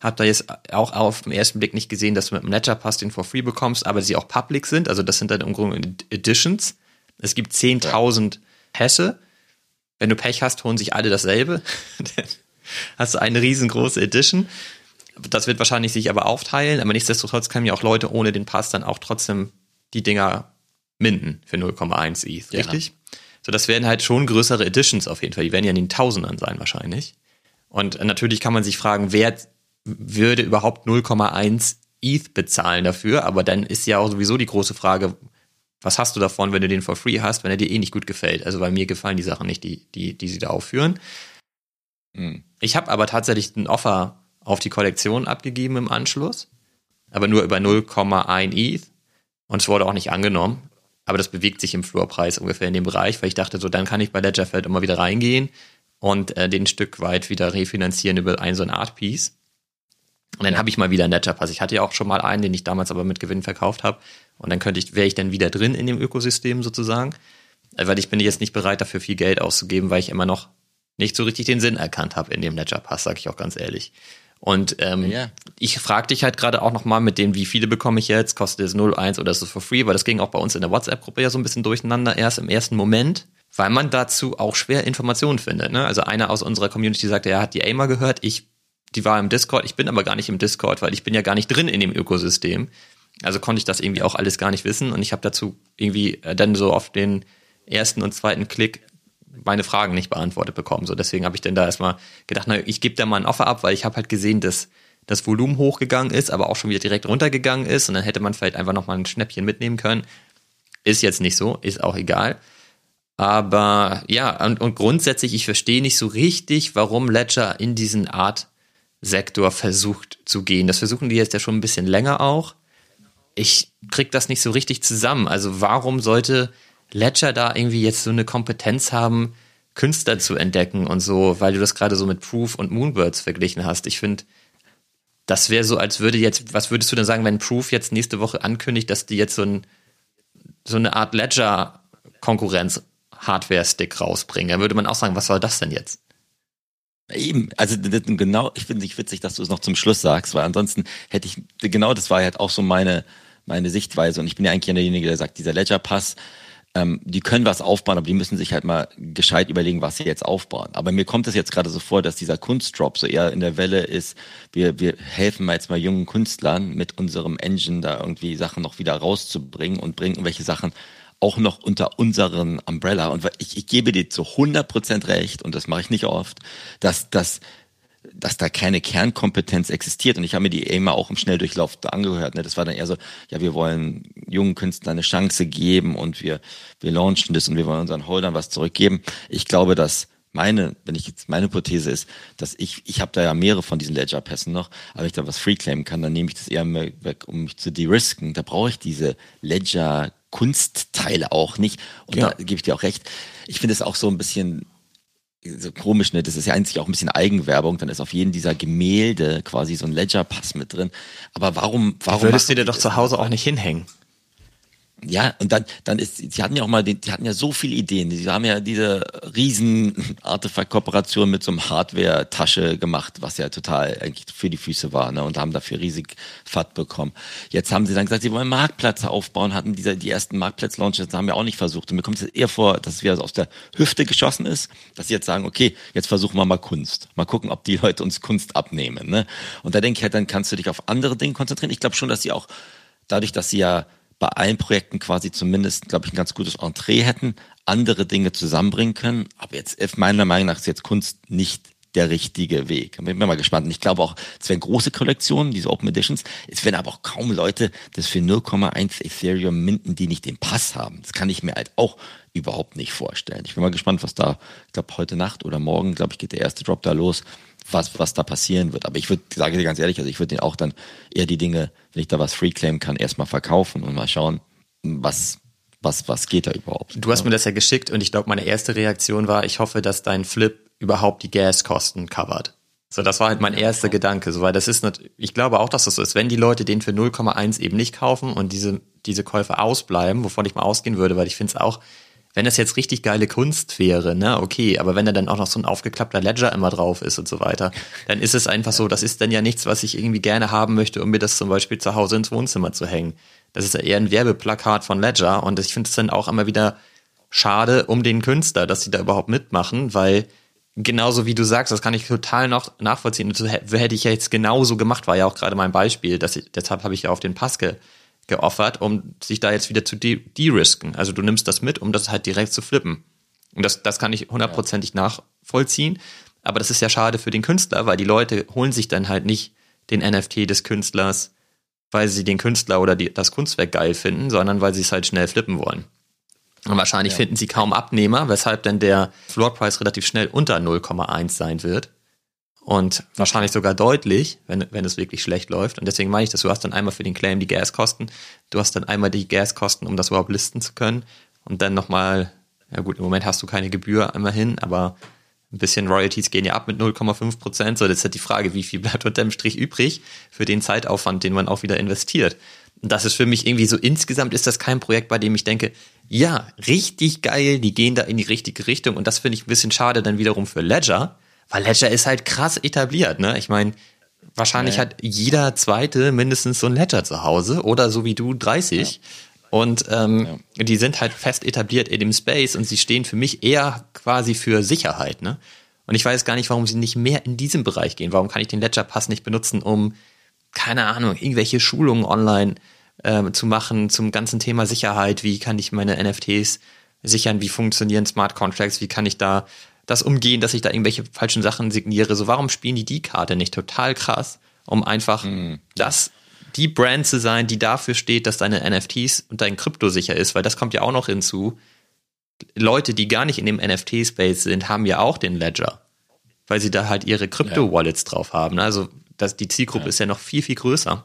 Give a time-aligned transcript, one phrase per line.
[0.00, 2.76] Hab da jetzt auch auf den ersten Blick nicht gesehen, dass du mit dem Ledger
[2.76, 4.88] Pass den for free bekommst, aber sie auch public sind.
[4.88, 6.76] Also das sind dann im Grunde Editions.
[7.18, 8.38] Es gibt 10.000
[8.72, 9.18] Pässe.
[9.98, 11.60] Wenn du Pech hast, holen sich alle dasselbe.
[12.98, 14.48] hast du eine riesengroße Edition.
[15.28, 18.70] Das wird wahrscheinlich sich aber aufteilen, aber nichtsdestotrotz können ja auch Leute ohne den Pass
[18.70, 19.52] dann auch trotzdem
[19.92, 20.52] die Dinger
[20.98, 22.86] minden für 0,1 ETH, richtig?
[22.88, 23.18] Ja.
[23.46, 25.44] So, das werden halt schon größere Editions auf jeden Fall.
[25.44, 27.14] Die werden ja in den Tausendern sein wahrscheinlich.
[27.68, 29.36] Und natürlich kann man sich fragen, wer
[29.84, 33.24] würde überhaupt 0,1 ETH bezahlen dafür?
[33.24, 35.16] Aber dann ist ja auch sowieso die große Frage,
[35.82, 37.92] was hast du davon, wenn du den for free hast, wenn er dir eh nicht
[37.92, 38.46] gut gefällt?
[38.46, 40.98] Also bei mir gefallen die Sachen nicht, die, die, die sie da aufführen.
[42.14, 42.44] Mhm.
[42.60, 46.48] Ich habe aber tatsächlich ein Offer auf die Kollektion abgegeben im Anschluss,
[47.10, 48.86] aber nur über 0,1 ETH
[49.46, 50.70] und es wurde auch nicht angenommen.
[51.06, 53.84] Aber das bewegt sich im Floorpreis ungefähr in dem Bereich, weil ich dachte, so dann
[53.84, 55.50] kann ich bei Ledgerfeld immer wieder reingehen
[55.98, 59.36] und äh, den Stück weit wieder refinanzieren über ein so ein Art Piece.
[60.38, 61.50] Und dann habe ich mal wieder einen Ledger Pass.
[61.50, 63.98] Ich hatte ja auch schon mal einen, den ich damals aber mit Gewinn verkauft habe.
[64.36, 67.14] Und dann könnte ich, wäre ich dann wieder drin in dem Ökosystem sozusagen.
[67.76, 70.48] Weil ich bin jetzt nicht bereit, dafür viel Geld auszugeben, weil ich immer noch
[70.96, 73.58] nicht so richtig den Sinn erkannt habe in dem Ledger Pass, sag ich auch ganz
[73.58, 73.92] ehrlich.
[74.44, 75.30] Und ähm, ja.
[75.58, 78.66] ich frage dich halt gerade auch nochmal mit dem, wie viele bekomme ich jetzt, kostet
[78.66, 80.60] es 0, 1 oder ist es for free, weil das ging auch bei uns in
[80.60, 83.26] der WhatsApp-Gruppe ja so ein bisschen durcheinander erst im ersten Moment,
[83.56, 85.72] weil man dazu auch schwer Informationen findet.
[85.72, 85.86] Ne?
[85.86, 88.48] Also einer aus unserer Community sagte, er hat die AIMA gehört, ich,
[88.94, 91.22] die war im Discord, ich bin aber gar nicht im Discord, weil ich bin ja
[91.22, 92.68] gar nicht drin in dem Ökosystem.
[93.22, 96.22] Also konnte ich das irgendwie auch alles gar nicht wissen und ich habe dazu irgendwie
[96.22, 97.24] äh, dann so auf den
[97.64, 98.82] ersten und zweiten Klick
[99.44, 100.86] meine Fragen nicht beantwortet bekommen.
[100.86, 101.96] So deswegen habe ich dann da erstmal
[102.26, 104.68] gedacht, na, ich gebe da mal ein Offer ab, weil ich habe halt gesehen, dass
[105.06, 108.34] das Volumen hochgegangen ist, aber auch schon wieder direkt runtergegangen ist und dann hätte man
[108.34, 110.02] vielleicht einfach noch mal ein Schnäppchen mitnehmen können.
[110.82, 112.38] Ist jetzt nicht so, ist auch egal.
[113.16, 119.50] Aber ja, und, und grundsätzlich, ich verstehe nicht so richtig, warum Ledger in diesen Art-Sektor
[119.50, 120.66] versucht zu gehen.
[120.66, 122.54] Das versuchen die jetzt ja schon ein bisschen länger auch.
[123.36, 125.28] Ich krieg das nicht so richtig zusammen.
[125.28, 126.52] Also warum sollte
[126.94, 129.34] Ledger da irgendwie jetzt so eine Kompetenz haben,
[129.74, 133.64] Künstler zu entdecken und so, weil du das gerade so mit Proof und Moonbirds verglichen
[133.64, 133.86] hast.
[133.86, 134.22] Ich finde,
[135.26, 138.20] das wäre so, als würde jetzt, was würdest du denn sagen, wenn Proof jetzt nächste
[138.20, 139.66] Woche ankündigt, dass die jetzt so, ein,
[140.66, 142.84] so eine Art Ledger-Konkurrenz
[143.18, 144.50] Hardware-Stick rausbringen.
[144.50, 146.00] Da würde man auch sagen, was soll das denn jetzt?
[147.12, 150.44] Eben, also genau, ich finde es witzig, dass du es noch zum Schluss sagst, weil
[150.44, 153.04] ansonsten hätte ich, genau das war halt auch so meine,
[153.44, 156.16] meine Sichtweise und ich bin ja eigentlich derjenige, der sagt, dieser Ledger-Pass,
[156.74, 160.04] ähm, die können was aufbauen, aber die müssen sich halt mal gescheit überlegen, was sie
[160.04, 160.70] jetzt aufbauen.
[160.72, 163.56] Aber mir kommt es jetzt gerade so vor, dass dieser Kunstdrop so eher in der
[163.56, 164.16] Welle ist,
[164.52, 168.78] wir, wir helfen mal jetzt mal jungen Künstlern mit unserem Engine da irgendwie Sachen noch
[168.80, 170.72] wieder rauszubringen und bringen irgendwelche Sachen
[171.20, 173.06] auch noch unter unseren Umbrella.
[173.08, 176.40] Und ich, ich gebe dir zu 100% recht, und das mache ich nicht oft,
[176.80, 177.40] dass, dass,
[178.24, 180.16] dass da keine Kernkompetenz existiert.
[180.16, 182.34] Und ich habe mir die immer auch im Schnelldurchlauf angehört.
[182.34, 182.42] Ne?
[182.42, 182.96] Das war dann eher so,
[183.28, 186.40] ja, wir wollen jungen Künstlern eine Chance geben und wir,
[186.80, 189.02] wir launchen das und wir wollen unseren Holdern was zurückgeben.
[189.28, 192.08] Ich glaube, dass meine, wenn ich jetzt meine Hypothese ist,
[192.38, 195.26] dass ich, ich habe da ja mehrere von diesen Ledger-Pässen noch, aber wenn ich da
[195.26, 198.32] was freeclaimen kann, dann nehme ich das eher weg, um mich zu de-risken.
[198.32, 201.78] Da brauche ich diese Ledger Kunstteile auch nicht.
[202.06, 202.30] Und ja.
[202.30, 203.08] da gebe ich dir auch recht.
[203.46, 204.64] Ich finde es auch so ein bisschen
[205.44, 206.22] so komisch, ne?
[206.22, 207.78] Das ist ja eigentlich auch ein bisschen Eigenwerbung.
[207.78, 210.90] Dann ist auf jedem dieser Gemälde quasi so ein Ledger-Pass mit drin.
[211.34, 212.22] Aber warum, warum?
[212.22, 213.86] Würdest du dir doch zu Hause auch nicht hinhängen?
[215.06, 217.74] Ja, und dann, dann ist, sie hatten ja auch mal, die, hatten ja so viele
[217.74, 218.10] Ideen.
[218.10, 224.26] Sie haben ja diese riesen Artefakt-Kooperation mit so einem Hardware-Tasche gemacht, was ja total eigentlich
[224.34, 227.12] für die Füße war, ne, und haben dafür riesig Fat bekommen.
[227.50, 231.26] Jetzt haben sie dann gesagt, sie wollen Marktplätze aufbauen, hatten diese, die ersten Marktplatz-Launches, haben
[231.26, 231.90] wir auch nicht versucht.
[231.90, 235.08] Und mir kommt es eher vor, dass es wieder aus der Hüfte geschossen ist, dass
[235.08, 237.08] sie jetzt sagen, okay, jetzt versuchen wir mal Kunst.
[237.14, 239.26] Mal gucken, ob die Leute uns Kunst abnehmen, ne.
[239.62, 241.70] Und da denke ich halt, dann kannst du dich auf andere Dinge konzentrieren.
[241.70, 242.46] Ich glaube schon, dass sie auch,
[243.08, 243.86] dadurch, dass sie ja
[244.18, 247.34] bei allen Projekten quasi zumindest, glaube ich, ein ganz gutes Entree hätten,
[247.66, 249.28] andere Dinge zusammenbringen können.
[249.38, 252.96] Aber jetzt, meiner Meinung nach, ist jetzt Kunst nicht der richtige Weg.
[252.98, 253.66] Ich bin mal gespannt.
[253.66, 256.24] Und ich glaube auch, es werden große Kollektionen, diese Open Editions.
[256.48, 260.74] Es werden aber auch kaum Leute das für 0,1 Ethereum minden, die nicht den Pass
[260.74, 261.00] haben.
[261.02, 261.96] Das kann ich mir halt auch
[262.32, 263.44] überhaupt nicht vorstellen.
[263.46, 266.32] Ich bin mal gespannt, was da, ich glaube, heute Nacht oder morgen, glaube ich, geht
[266.32, 267.22] der erste Drop da los
[267.70, 268.86] was, was da passieren wird.
[268.86, 270.74] Aber ich würde, sage dir ganz ehrlich, also ich würde den auch dann
[271.12, 274.40] eher die Dinge, wenn ich da was free claim kann, erstmal verkaufen und mal schauen,
[274.82, 275.38] was,
[275.80, 276.96] was, was geht da überhaupt.
[276.96, 279.82] Du hast mir das ja geschickt und ich glaube, meine erste Reaktion war, ich hoffe,
[279.82, 282.54] dass dein Flip überhaupt die Gaskosten covert.
[282.90, 285.68] So, das war halt mein erster Gedanke, so, weil das ist nicht, ich glaube auch,
[285.68, 288.80] dass das so ist, wenn die Leute den für 0,1 eben nicht kaufen und diese,
[289.04, 291.80] diese Käufe ausbleiben, wovon ich mal ausgehen würde, weil ich finde es auch,
[292.34, 295.46] wenn das jetzt richtig geile Kunst wäre, ne, okay, aber wenn da dann auch noch
[295.46, 297.70] so ein aufgeklappter Ledger immer drauf ist und so weiter,
[298.08, 300.74] dann ist es einfach so, das ist dann ja nichts, was ich irgendwie gerne haben
[300.74, 303.14] möchte, um mir das zum Beispiel zu Hause ins Wohnzimmer zu hängen.
[303.52, 306.46] Das ist ja eher ein Werbeplakat von Ledger und ich finde es dann auch immer
[306.46, 306.76] wieder
[307.30, 310.26] schade um den Künstler, dass sie da überhaupt mitmachen, weil
[310.76, 313.32] genauso wie du sagst, das kann ich total noch nachvollziehen.
[313.32, 316.82] Das hätte ich ja jetzt genauso gemacht, war ja auch gerade mein Beispiel, ich, deshalb
[316.82, 317.76] habe ich ja auf den Pass ge
[318.26, 320.94] geoffert, um sich da jetzt wieder zu de-risken.
[320.96, 323.04] Also du nimmst das mit, um das halt direkt zu flippen.
[323.54, 325.98] Und das, das kann ich hundertprozentig nachvollziehen.
[326.42, 329.24] Aber das ist ja schade für den Künstler, weil die Leute holen sich dann halt
[329.24, 329.54] nicht
[329.90, 331.32] den NFT des Künstlers,
[331.90, 335.06] weil sie den Künstler oder die, das Kunstwerk geil finden, sondern weil sie es halt
[335.06, 335.84] schnell flippen wollen.
[336.66, 337.18] Und wahrscheinlich ja.
[337.18, 341.90] finden sie kaum Abnehmer, weshalb dann der Floorpreis relativ schnell unter 0,1 sein wird
[342.64, 345.78] und wahrscheinlich sogar deutlich, wenn, wenn es wirklich schlecht läuft.
[345.78, 348.10] Und deswegen meine ich, dass du hast dann einmal für den Claim die Gaskosten,
[348.50, 351.04] du hast dann einmal die Gaskosten, um das überhaupt listen zu können
[351.44, 352.32] und dann nochmal,
[352.74, 354.96] ja gut, im Moment hast du keine Gebühr immerhin, aber
[355.52, 357.78] ein bisschen Royalties gehen ja ab mit 0,5 Prozent.
[357.78, 360.00] So, das ist halt die Frage, wie viel bleibt unterm Strich übrig
[360.30, 362.36] für den Zeitaufwand, den man auch wieder investiert.
[362.82, 365.44] Und das ist für mich irgendwie so, insgesamt ist das kein Projekt, bei dem ich
[365.44, 365.72] denke,
[366.08, 368.96] ja, richtig geil, die gehen da in die richtige Richtung.
[368.96, 371.18] Und das finde ich ein bisschen schade dann wiederum für Ledger,
[371.48, 373.38] weil Ledger ist halt krass etabliert, ne?
[373.38, 373.72] Ich meine,
[374.34, 374.82] wahrscheinlich ja.
[374.82, 378.94] hat jeder Zweite mindestens so ein Ledger zu Hause oder so wie du 30.
[378.94, 379.00] Ja.
[379.50, 380.64] Und ähm, ja.
[380.64, 384.34] die sind halt fest etabliert in dem Space und sie stehen für mich eher quasi
[384.34, 385.38] für Sicherheit, ne?
[385.86, 388.12] Und ich weiß gar nicht, warum sie nicht mehr in diesem Bereich gehen.
[388.12, 389.94] Warum kann ich den Ledger Pass nicht benutzen, um,
[390.52, 392.54] keine Ahnung, irgendwelche Schulungen online
[393.02, 395.22] äh, zu machen zum ganzen Thema Sicherheit?
[395.24, 396.60] Wie kann ich meine NFTs
[397.02, 397.40] sichern?
[397.40, 398.80] Wie funktionieren Smart Contracts?
[398.80, 399.46] Wie kann ich da
[399.86, 402.14] das umgehen, dass ich da irgendwelche falschen Sachen signiere.
[402.16, 405.60] So, warum spielen die die Karte nicht total krass, um einfach mhm.
[405.74, 406.10] das
[406.56, 410.34] die Brand zu sein, die dafür steht, dass deine NFTs und dein Krypto sicher ist,
[410.34, 411.58] weil das kommt ja auch noch hinzu.
[412.54, 415.82] Leute, die gar nicht in dem NFT-Space sind, haben ja auch den Ledger,
[416.46, 418.58] weil sie da halt ihre Krypto-Wallets drauf haben.
[418.58, 419.88] Also das, die Zielgruppe ja.
[419.88, 421.04] ist ja noch viel, viel größer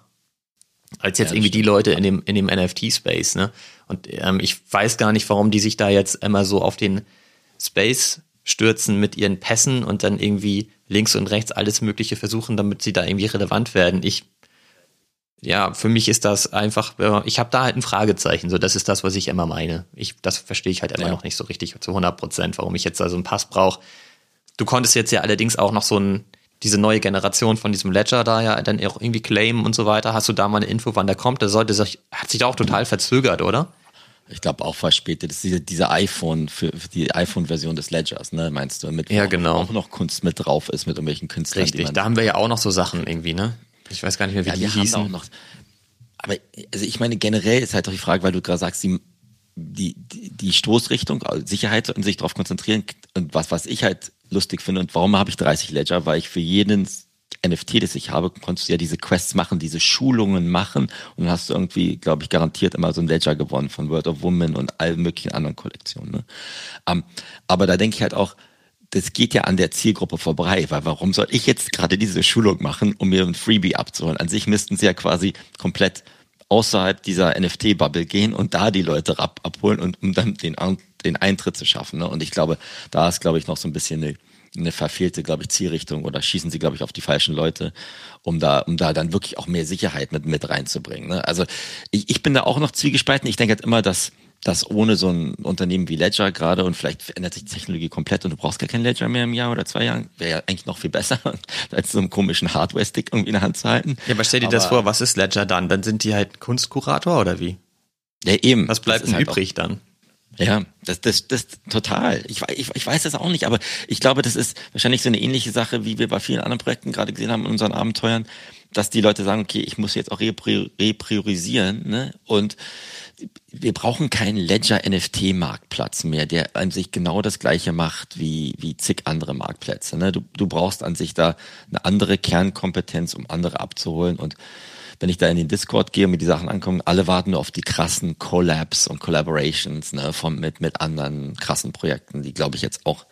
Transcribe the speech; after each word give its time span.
als 0.97 1.19
jetzt 1.19 1.29
ja, 1.29 1.35
irgendwie 1.35 1.51
die 1.51 1.61
Leute 1.61 1.91
in 1.91 2.03
dem, 2.03 2.23
in 2.25 2.35
dem 2.35 2.47
NFT-Space. 2.47 3.35
Ne? 3.35 3.51
Und 3.87 4.07
ähm, 4.09 4.39
ich 4.39 4.57
weiß 4.71 4.97
gar 4.97 5.11
nicht, 5.11 5.29
warum 5.29 5.51
die 5.51 5.59
sich 5.59 5.77
da 5.77 5.89
jetzt 5.89 6.15
immer 6.23 6.45
so 6.45 6.61
auf 6.61 6.77
den 6.77 7.01
Space 7.61 8.21
stürzen 8.43 8.99
mit 8.99 9.17
ihren 9.17 9.39
Pässen 9.39 9.83
und 9.83 10.03
dann 10.03 10.19
irgendwie 10.19 10.71
links 10.87 11.15
und 11.15 11.27
rechts 11.27 11.51
alles 11.51 11.81
Mögliche 11.81 12.15
versuchen, 12.15 12.57
damit 12.57 12.81
sie 12.81 12.93
da 12.93 13.05
irgendwie 13.05 13.27
relevant 13.27 13.73
werden. 13.73 14.01
Ich 14.03 14.25
ja, 15.41 15.73
für 15.73 15.87
mich 15.87 16.09
ist 16.09 16.25
das 16.25 16.51
einfach, 16.51 16.95
ich 17.23 17.39
habe 17.39 17.49
da 17.49 17.63
halt 17.63 17.77
ein 17.77 17.81
Fragezeichen, 17.81 18.49
so 18.49 18.57
das 18.57 18.75
ist 18.75 18.89
das, 18.89 19.03
was 19.03 19.15
ich 19.15 19.29
immer 19.29 19.45
meine. 19.45 19.85
Ich, 19.93 20.19
das 20.21 20.37
verstehe 20.37 20.71
ich 20.71 20.81
halt 20.81 20.91
immer 20.91 21.07
ja. 21.07 21.11
noch 21.11 21.23
nicht 21.23 21.37
so 21.37 21.45
richtig 21.45 21.79
zu 21.79 21.91
100 21.91 22.17
Prozent, 22.17 22.57
warum 22.57 22.75
ich 22.75 22.83
jetzt 22.83 22.99
da 22.99 23.07
so 23.07 23.15
einen 23.15 23.23
Pass 23.23 23.45
brauche. 23.49 23.79
Du 24.57 24.65
konntest 24.65 24.95
jetzt 24.95 25.11
ja 25.11 25.21
allerdings 25.21 25.57
auch 25.57 25.71
noch 25.71 25.83
so 25.83 25.97
ein, 25.97 26.25
diese 26.61 26.77
neue 26.77 26.99
Generation 26.99 27.55
von 27.55 27.71
diesem 27.71 27.93
Ledger 27.93 28.25
da 28.25 28.41
ja 28.41 28.61
dann 28.61 28.85
auch 28.85 28.99
irgendwie 28.99 29.21
claimen 29.21 29.65
und 29.65 29.75
so 29.75 29.85
weiter. 29.85 30.13
Hast 30.13 30.27
du 30.27 30.33
da 30.33 30.49
mal 30.49 30.57
eine 30.57 30.65
Info, 30.65 30.93
wann 30.95 31.07
der 31.07 31.15
kommt? 31.15 31.41
Der 31.41 31.47
sollte 31.47 31.73
sich, 31.73 31.99
hat 32.11 32.29
sich 32.29 32.39
da 32.39 32.47
auch 32.47 32.55
total 32.55 32.85
verzögert, 32.85 33.41
oder? 33.41 33.71
Ich 34.31 34.41
glaube 34.41 34.63
auch 34.63 34.75
verspätet. 34.75 35.31
Das 35.31 35.37
ist 35.37 35.43
diese, 35.43 35.61
diese 35.61 35.89
iPhone 35.89 36.49
für, 36.49 36.71
für 36.75 36.87
die 36.87 37.11
iPhone-Version 37.13 37.75
des 37.75 37.89
Ledgers, 37.89 38.31
ne? 38.31 38.51
Meinst 38.51 38.83
du? 38.83 38.91
Mit 38.91 39.09
ja, 39.09 39.25
genau. 39.25 39.55
Auch 39.55 39.71
noch 39.71 39.89
Kunst 39.89 40.23
mit 40.23 40.35
drauf 40.37 40.69
ist 40.69 40.85
mit 40.85 40.97
irgendwelchen 40.97 41.27
Künstlern. 41.27 41.63
Richtig. 41.63 41.89
Da 41.89 42.03
haben 42.03 42.15
wir 42.15 42.23
ja 42.23 42.35
auch 42.35 42.47
noch 42.47 42.59
so 42.59 42.69
Sachen 42.69 43.07
irgendwie, 43.07 43.33
ne? 43.33 43.55
Ich 43.89 44.03
weiß 44.03 44.17
gar 44.17 44.27
nicht 44.27 44.35
mehr, 44.35 44.45
wie 44.45 44.49
ja, 44.49 44.55
die 44.55 44.67
hießen. 44.67 45.01
Auch 45.01 45.09
noch, 45.09 45.25
aber 46.19 46.35
also 46.73 46.85
ich 46.85 46.99
meine, 46.99 47.15
generell 47.15 47.61
ist 47.61 47.73
halt 47.73 47.87
doch 47.87 47.91
die 47.91 47.97
Frage, 47.97 48.23
weil 48.23 48.31
du 48.31 48.41
gerade 48.41 48.59
sagst, 48.59 48.83
die, 48.83 48.99
die, 49.55 49.95
die 49.97 50.53
Stoßrichtung, 50.53 51.23
also 51.23 51.45
Sicherheit 51.45 51.89
und 51.89 52.03
sich 52.03 52.17
darauf 52.17 52.35
konzentrieren 52.35 52.83
und 53.15 53.33
was, 53.33 53.51
was 53.51 53.65
ich 53.65 53.83
halt 53.83 54.11
lustig 54.29 54.61
finde 54.61 54.81
und 54.81 54.93
warum 54.93 55.15
habe 55.15 55.29
ich 55.29 55.37
30 55.37 55.71
Ledger, 55.71 56.05
weil 56.05 56.19
ich 56.19 56.29
für 56.29 56.39
jeden 56.39 56.87
NFT, 57.47 57.81
das 57.81 57.95
ich 57.95 58.09
habe, 58.09 58.29
konntest 58.29 58.67
du 58.67 58.73
ja 58.73 58.77
diese 58.77 58.97
Quests 58.97 59.33
machen, 59.33 59.59
diese 59.59 59.79
Schulungen 59.79 60.49
machen 60.49 60.91
und 61.15 61.23
dann 61.23 61.29
hast 61.29 61.49
du 61.49 61.53
irgendwie, 61.53 61.97
glaube 61.97 62.23
ich, 62.23 62.29
garantiert 62.29 62.75
immer 62.75 62.93
so 62.93 63.01
ein 63.01 63.07
Ledger 63.07 63.35
gewonnen 63.35 63.69
von 63.69 63.89
World 63.89 64.07
of 64.07 64.21
Women 64.21 64.55
und 64.55 64.79
allen 64.79 65.01
möglichen 65.01 65.31
anderen 65.31 65.55
Kollektionen. 65.55 66.11
Ne? 66.11 66.23
Um, 66.85 66.97
ähm, 66.99 67.03
aber 67.47 67.65
da 67.65 67.77
denke 67.77 67.95
ich 67.95 68.01
halt 68.01 68.13
auch, 68.13 68.35
das 68.91 69.13
geht 69.13 69.33
ja 69.33 69.41
an 69.41 69.57
der 69.57 69.71
Zielgruppe 69.71 70.17
vorbei, 70.17 70.65
weil 70.69 70.83
warum 70.83 71.13
soll 71.13 71.27
ich 71.29 71.45
jetzt 71.45 71.71
gerade 71.71 71.97
diese 71.97 72.23
Schulung 72.23 72.61
machen, 72.61 72.95
um 72.97 73.09
mir 73.09 73.23
ein 73.23 73.35
Freebie 73.35 73.75
abzuholen? 73.75 74.17
An 74.17 74.29
sich 74.29 74.47
müssten 74.47 74.77
sie 74.77 74.87
ja 74.87 74.93
quasi 74.93 75.33
komplett 75.57 76.03
außerhalb 76.49 77.01
dieser 77.03 77.39
NFT-Bubble 77.39 78.05
gehen 78.05 78.33
und 78.33 78.55
da 78.55 78.71
die 78.71 78.81
Leute 78.81 79.19
ab, 79.19 79.39
abholen 79.43 79.79
und 79.79 80.01
um 80.01 80.13
dann 80.13 80.33
den, 80.33 80.55
den 81.05 81.15
Eintritt 81.15 81.55
zu 81.55 81.65
schaffen. 81.65 81.99
Ne? 81.99 82.07
Und 82.07 82.23
ich 82.23 82.31
glaube, 82.31 82.57
da 82.89 83.07
ist, 83.07 83.21
glaube 83.21 83.37
ich, 83.37 83.45
noch 83.45 83.57
so 83.57 83.67
ein 83.67 83.73
bisschen 83.73 84.03
eine, 84.03 84.15
eine 84.57 84.71
verfehlte, 84.71 85.23
glaube 85.23 85.43
ich, 85.43 85.49
Zielrichtung 85.49 86.05
oder 86.05 86.21
schießen 86.21 86.51
sie, 86.51 86.59
glaube 86.59 86.75
ich, 86.75 86.83
auf 86.83 86.93
die 86.93 87.01
falschen 87.01 87.35
Leute, 87.35 87.73
um 88.23 88.39
da, 88.39 88.59
um 88.59 88.77
da 88.77 88.93
dann 88.93 89.13
wirklich 89.13 89.37
auch 89.37 89.47
mehr 89.47 89.65
Sicherheit 89.65 90.11
mit, 90.11 90.25
mit 90.25 90.49
reinzubringen. 90.49 91.09
Ne? 91.09 91.27
Also 91.27 91.45
ich, 91.91 92.09
ich 92.09 92.23
bin 92.23 92.33
da 92.33 92.43
auch 92.43 92.59
noch 92.59 92.71
zwiegespalten. 92.71 93.29
Ich 93.29 93.35
denke 93.35 93.55
halt 93.55 93.61
immer, 93.61 93.81
dass 93.81 94.11
dass 94.43 94.69
ohne 94.69 94.95
so 94.95 95.09
ein 95.09 95.33
Unternehmen 95.35 95.89
wie 95.89 95.97
Ledger 95.97 96.31
gerade 96.31 96.63
und 96.63 96.73
vielleicht 96.73 97.03
verändert 97.03 97.33
sich 97.33 97.45
die 97.45 97.53
Technologie 97.53 97.89
komplett 97.89 98.23
und 98.23 98.31
du 98.31 98.37
brauchst 98.37 98.59
gar 98.59 98.69
keinen 98.69 98.83
Ledger 98.83 99.09
mehr 99.09 99.25
im 99.25 99.33
Jahr 99.33 99.51
oder 99.51 99.65
zwei 99.65 99.83
Jahren, 99.83 100.09
wäre 100.17 100.31
ja 100.31 100.37
eigentlich 100.47 100.65
noch 100.65 100.77
viel 100.77 100.89
besser, 100.89 101.19
als 101.71 101.91
so 101.91 101.99
einen 101.99 102.09
komischen 102.09 102.53
Hardware-Stick 102.53 103.09
irgendwie 103.11 103.29
in 103.29 103.33
der 103.33 103.41
Hand 103.41 103.57
zu 103.57 103.67
halten. 103.67 103.97
Ja, 104.07 104.13
aber 104.13 104.23
stell 104.23 104.39
dir 104.39 104.47
aber, 104.47 104.55
das 104.55 104.67
vor, 104.67 104.85
was 104.85 105.01
ist 105.01 105.17
Ledger 105.17 105.45
dann? 105.45 105.67
Dann 105.67 105.83
sind 105.83 106.03
die 106.03 106.13
halt 106.13 106.39
Kunstkurator 106.39 107.19
oder 107.19 107.39
wie? 107.39 107.57
Ja, 108.23 108.35
eben. 108.35 108.67
Was 108.67 108.79
bleibt 108.79 109.05
denn 109.05 109.15
halt 109.15 109.27
übrig 109.27 109.53
dann? 109.53 109.81
Ja, 110.37 110.63
das, 110.83 111.01
das, 111.01 111.27
das 111.27 111.47
total. 111.69 112.23
Ich, 112.27 112.41
ich, 112.55 112.73
ich 112.73 112.87
weiß 112.87 113.03
das 113.03 113.15
auch 113.15 113.29
nicht, 113.29 113.45
aber 113.45 113.59
ich 113.87 113.99
glaube, 113.99 114.21
das 114.21 114.35
ist 114.35 114.57
wahrscheinlich 114.71 115.01
so 115.01 115.09
eine 115.09 115.19
ähnliche 115.19 115.51
Sache, 115.51 115.83
wie 115.83 115.97
wir 115.97 116.07
bei 116.07 116.19
vielen 116.19 116.39
anderen 116.39 116.59
Projekten 116.59 116.91
gerade 116.91 117.11
gesehen 117.11 117.31
haben 117.31 117.45
in 117.45 117.51
unseren 117.51 117.73
Abenteuern, 117.73 118.25
dass 118.71 118.89
die 118.89 119.01
Leute 119.01 119.23
sagen, 119.23 119.41
okay, 119.41 119.59
ich 119.59 119.77
muss 119.77 119.95
jetzt 119.95 120.11
auch 120.11 120.19
repriorisieren, 120.21 121.89
ne? 121.89 122.13
Und 122.25 122.55
wir 123.51 123.73
brauchen 123.73 124.09
keinen 124.09 124.37
Ledger-NFT-Marktplatz 124.37 126.03
mehr, 126.03 126.25
der 126.25 126.55
an 126.55 126.71
sich 126.71 126.91
genau 126.91 127.21
das 127.21 127.39
gleiche 127.39 127.71
macht 127.71 128.19
wie, 128.19 128.53
wie 128.57 128.77
zig 128.77 129.01
andere 129.05 129.33
Marktplätze. 129.33 129.97
Ne? 129.97 130.11
Du, 130.11 130.21
du 130.37 130.47
brauchst 130.47 130.83
an 130.83 130.95
sich 130.95 131.13
da 131.13 131.35
eine 131.69 131.83
andere 131.83 132.17
Kernkompetenz, 132.17 133.13
um 133.13 133.25
andere 133.29 133.59
abzuholen. 133.59 134.17
Und 134.17 134.35
wenn 134.99 135.09
ich 135.09 135.17
da 135.17 135.29
in 135.29 135.37
den 135.37 135.47
Discord 135.47 135.93
gehe 135.93 136.05
und 136.05 136.11
mir 136.11 136.17
die 136.17 136.25
Sachen 136.25 136.49
angucke, 136.49 136.81
alle 136.85 137.07
warten 137.07 137.31
nur 137.31 137.39
auf 137.39 137.51
die 137.51 137.61
krassen 137.61 138.19
Collabs 138.19 138.87
und 138.87 138.99
Collaborations 138.99 139.93
ne, 139.93 140.13
von, 140.13 140.39
mit, 140.39 140.61
mit 140.61 140.81
anderen 140.81 141.35
krassen 141.35 141.71
Projekten, 141.71 142.21
die, 142.21 142.33
glaube 142.33 142.55
ich, 142.55 142.61
jetzt 142.61 142.85
auch 142.85 143.05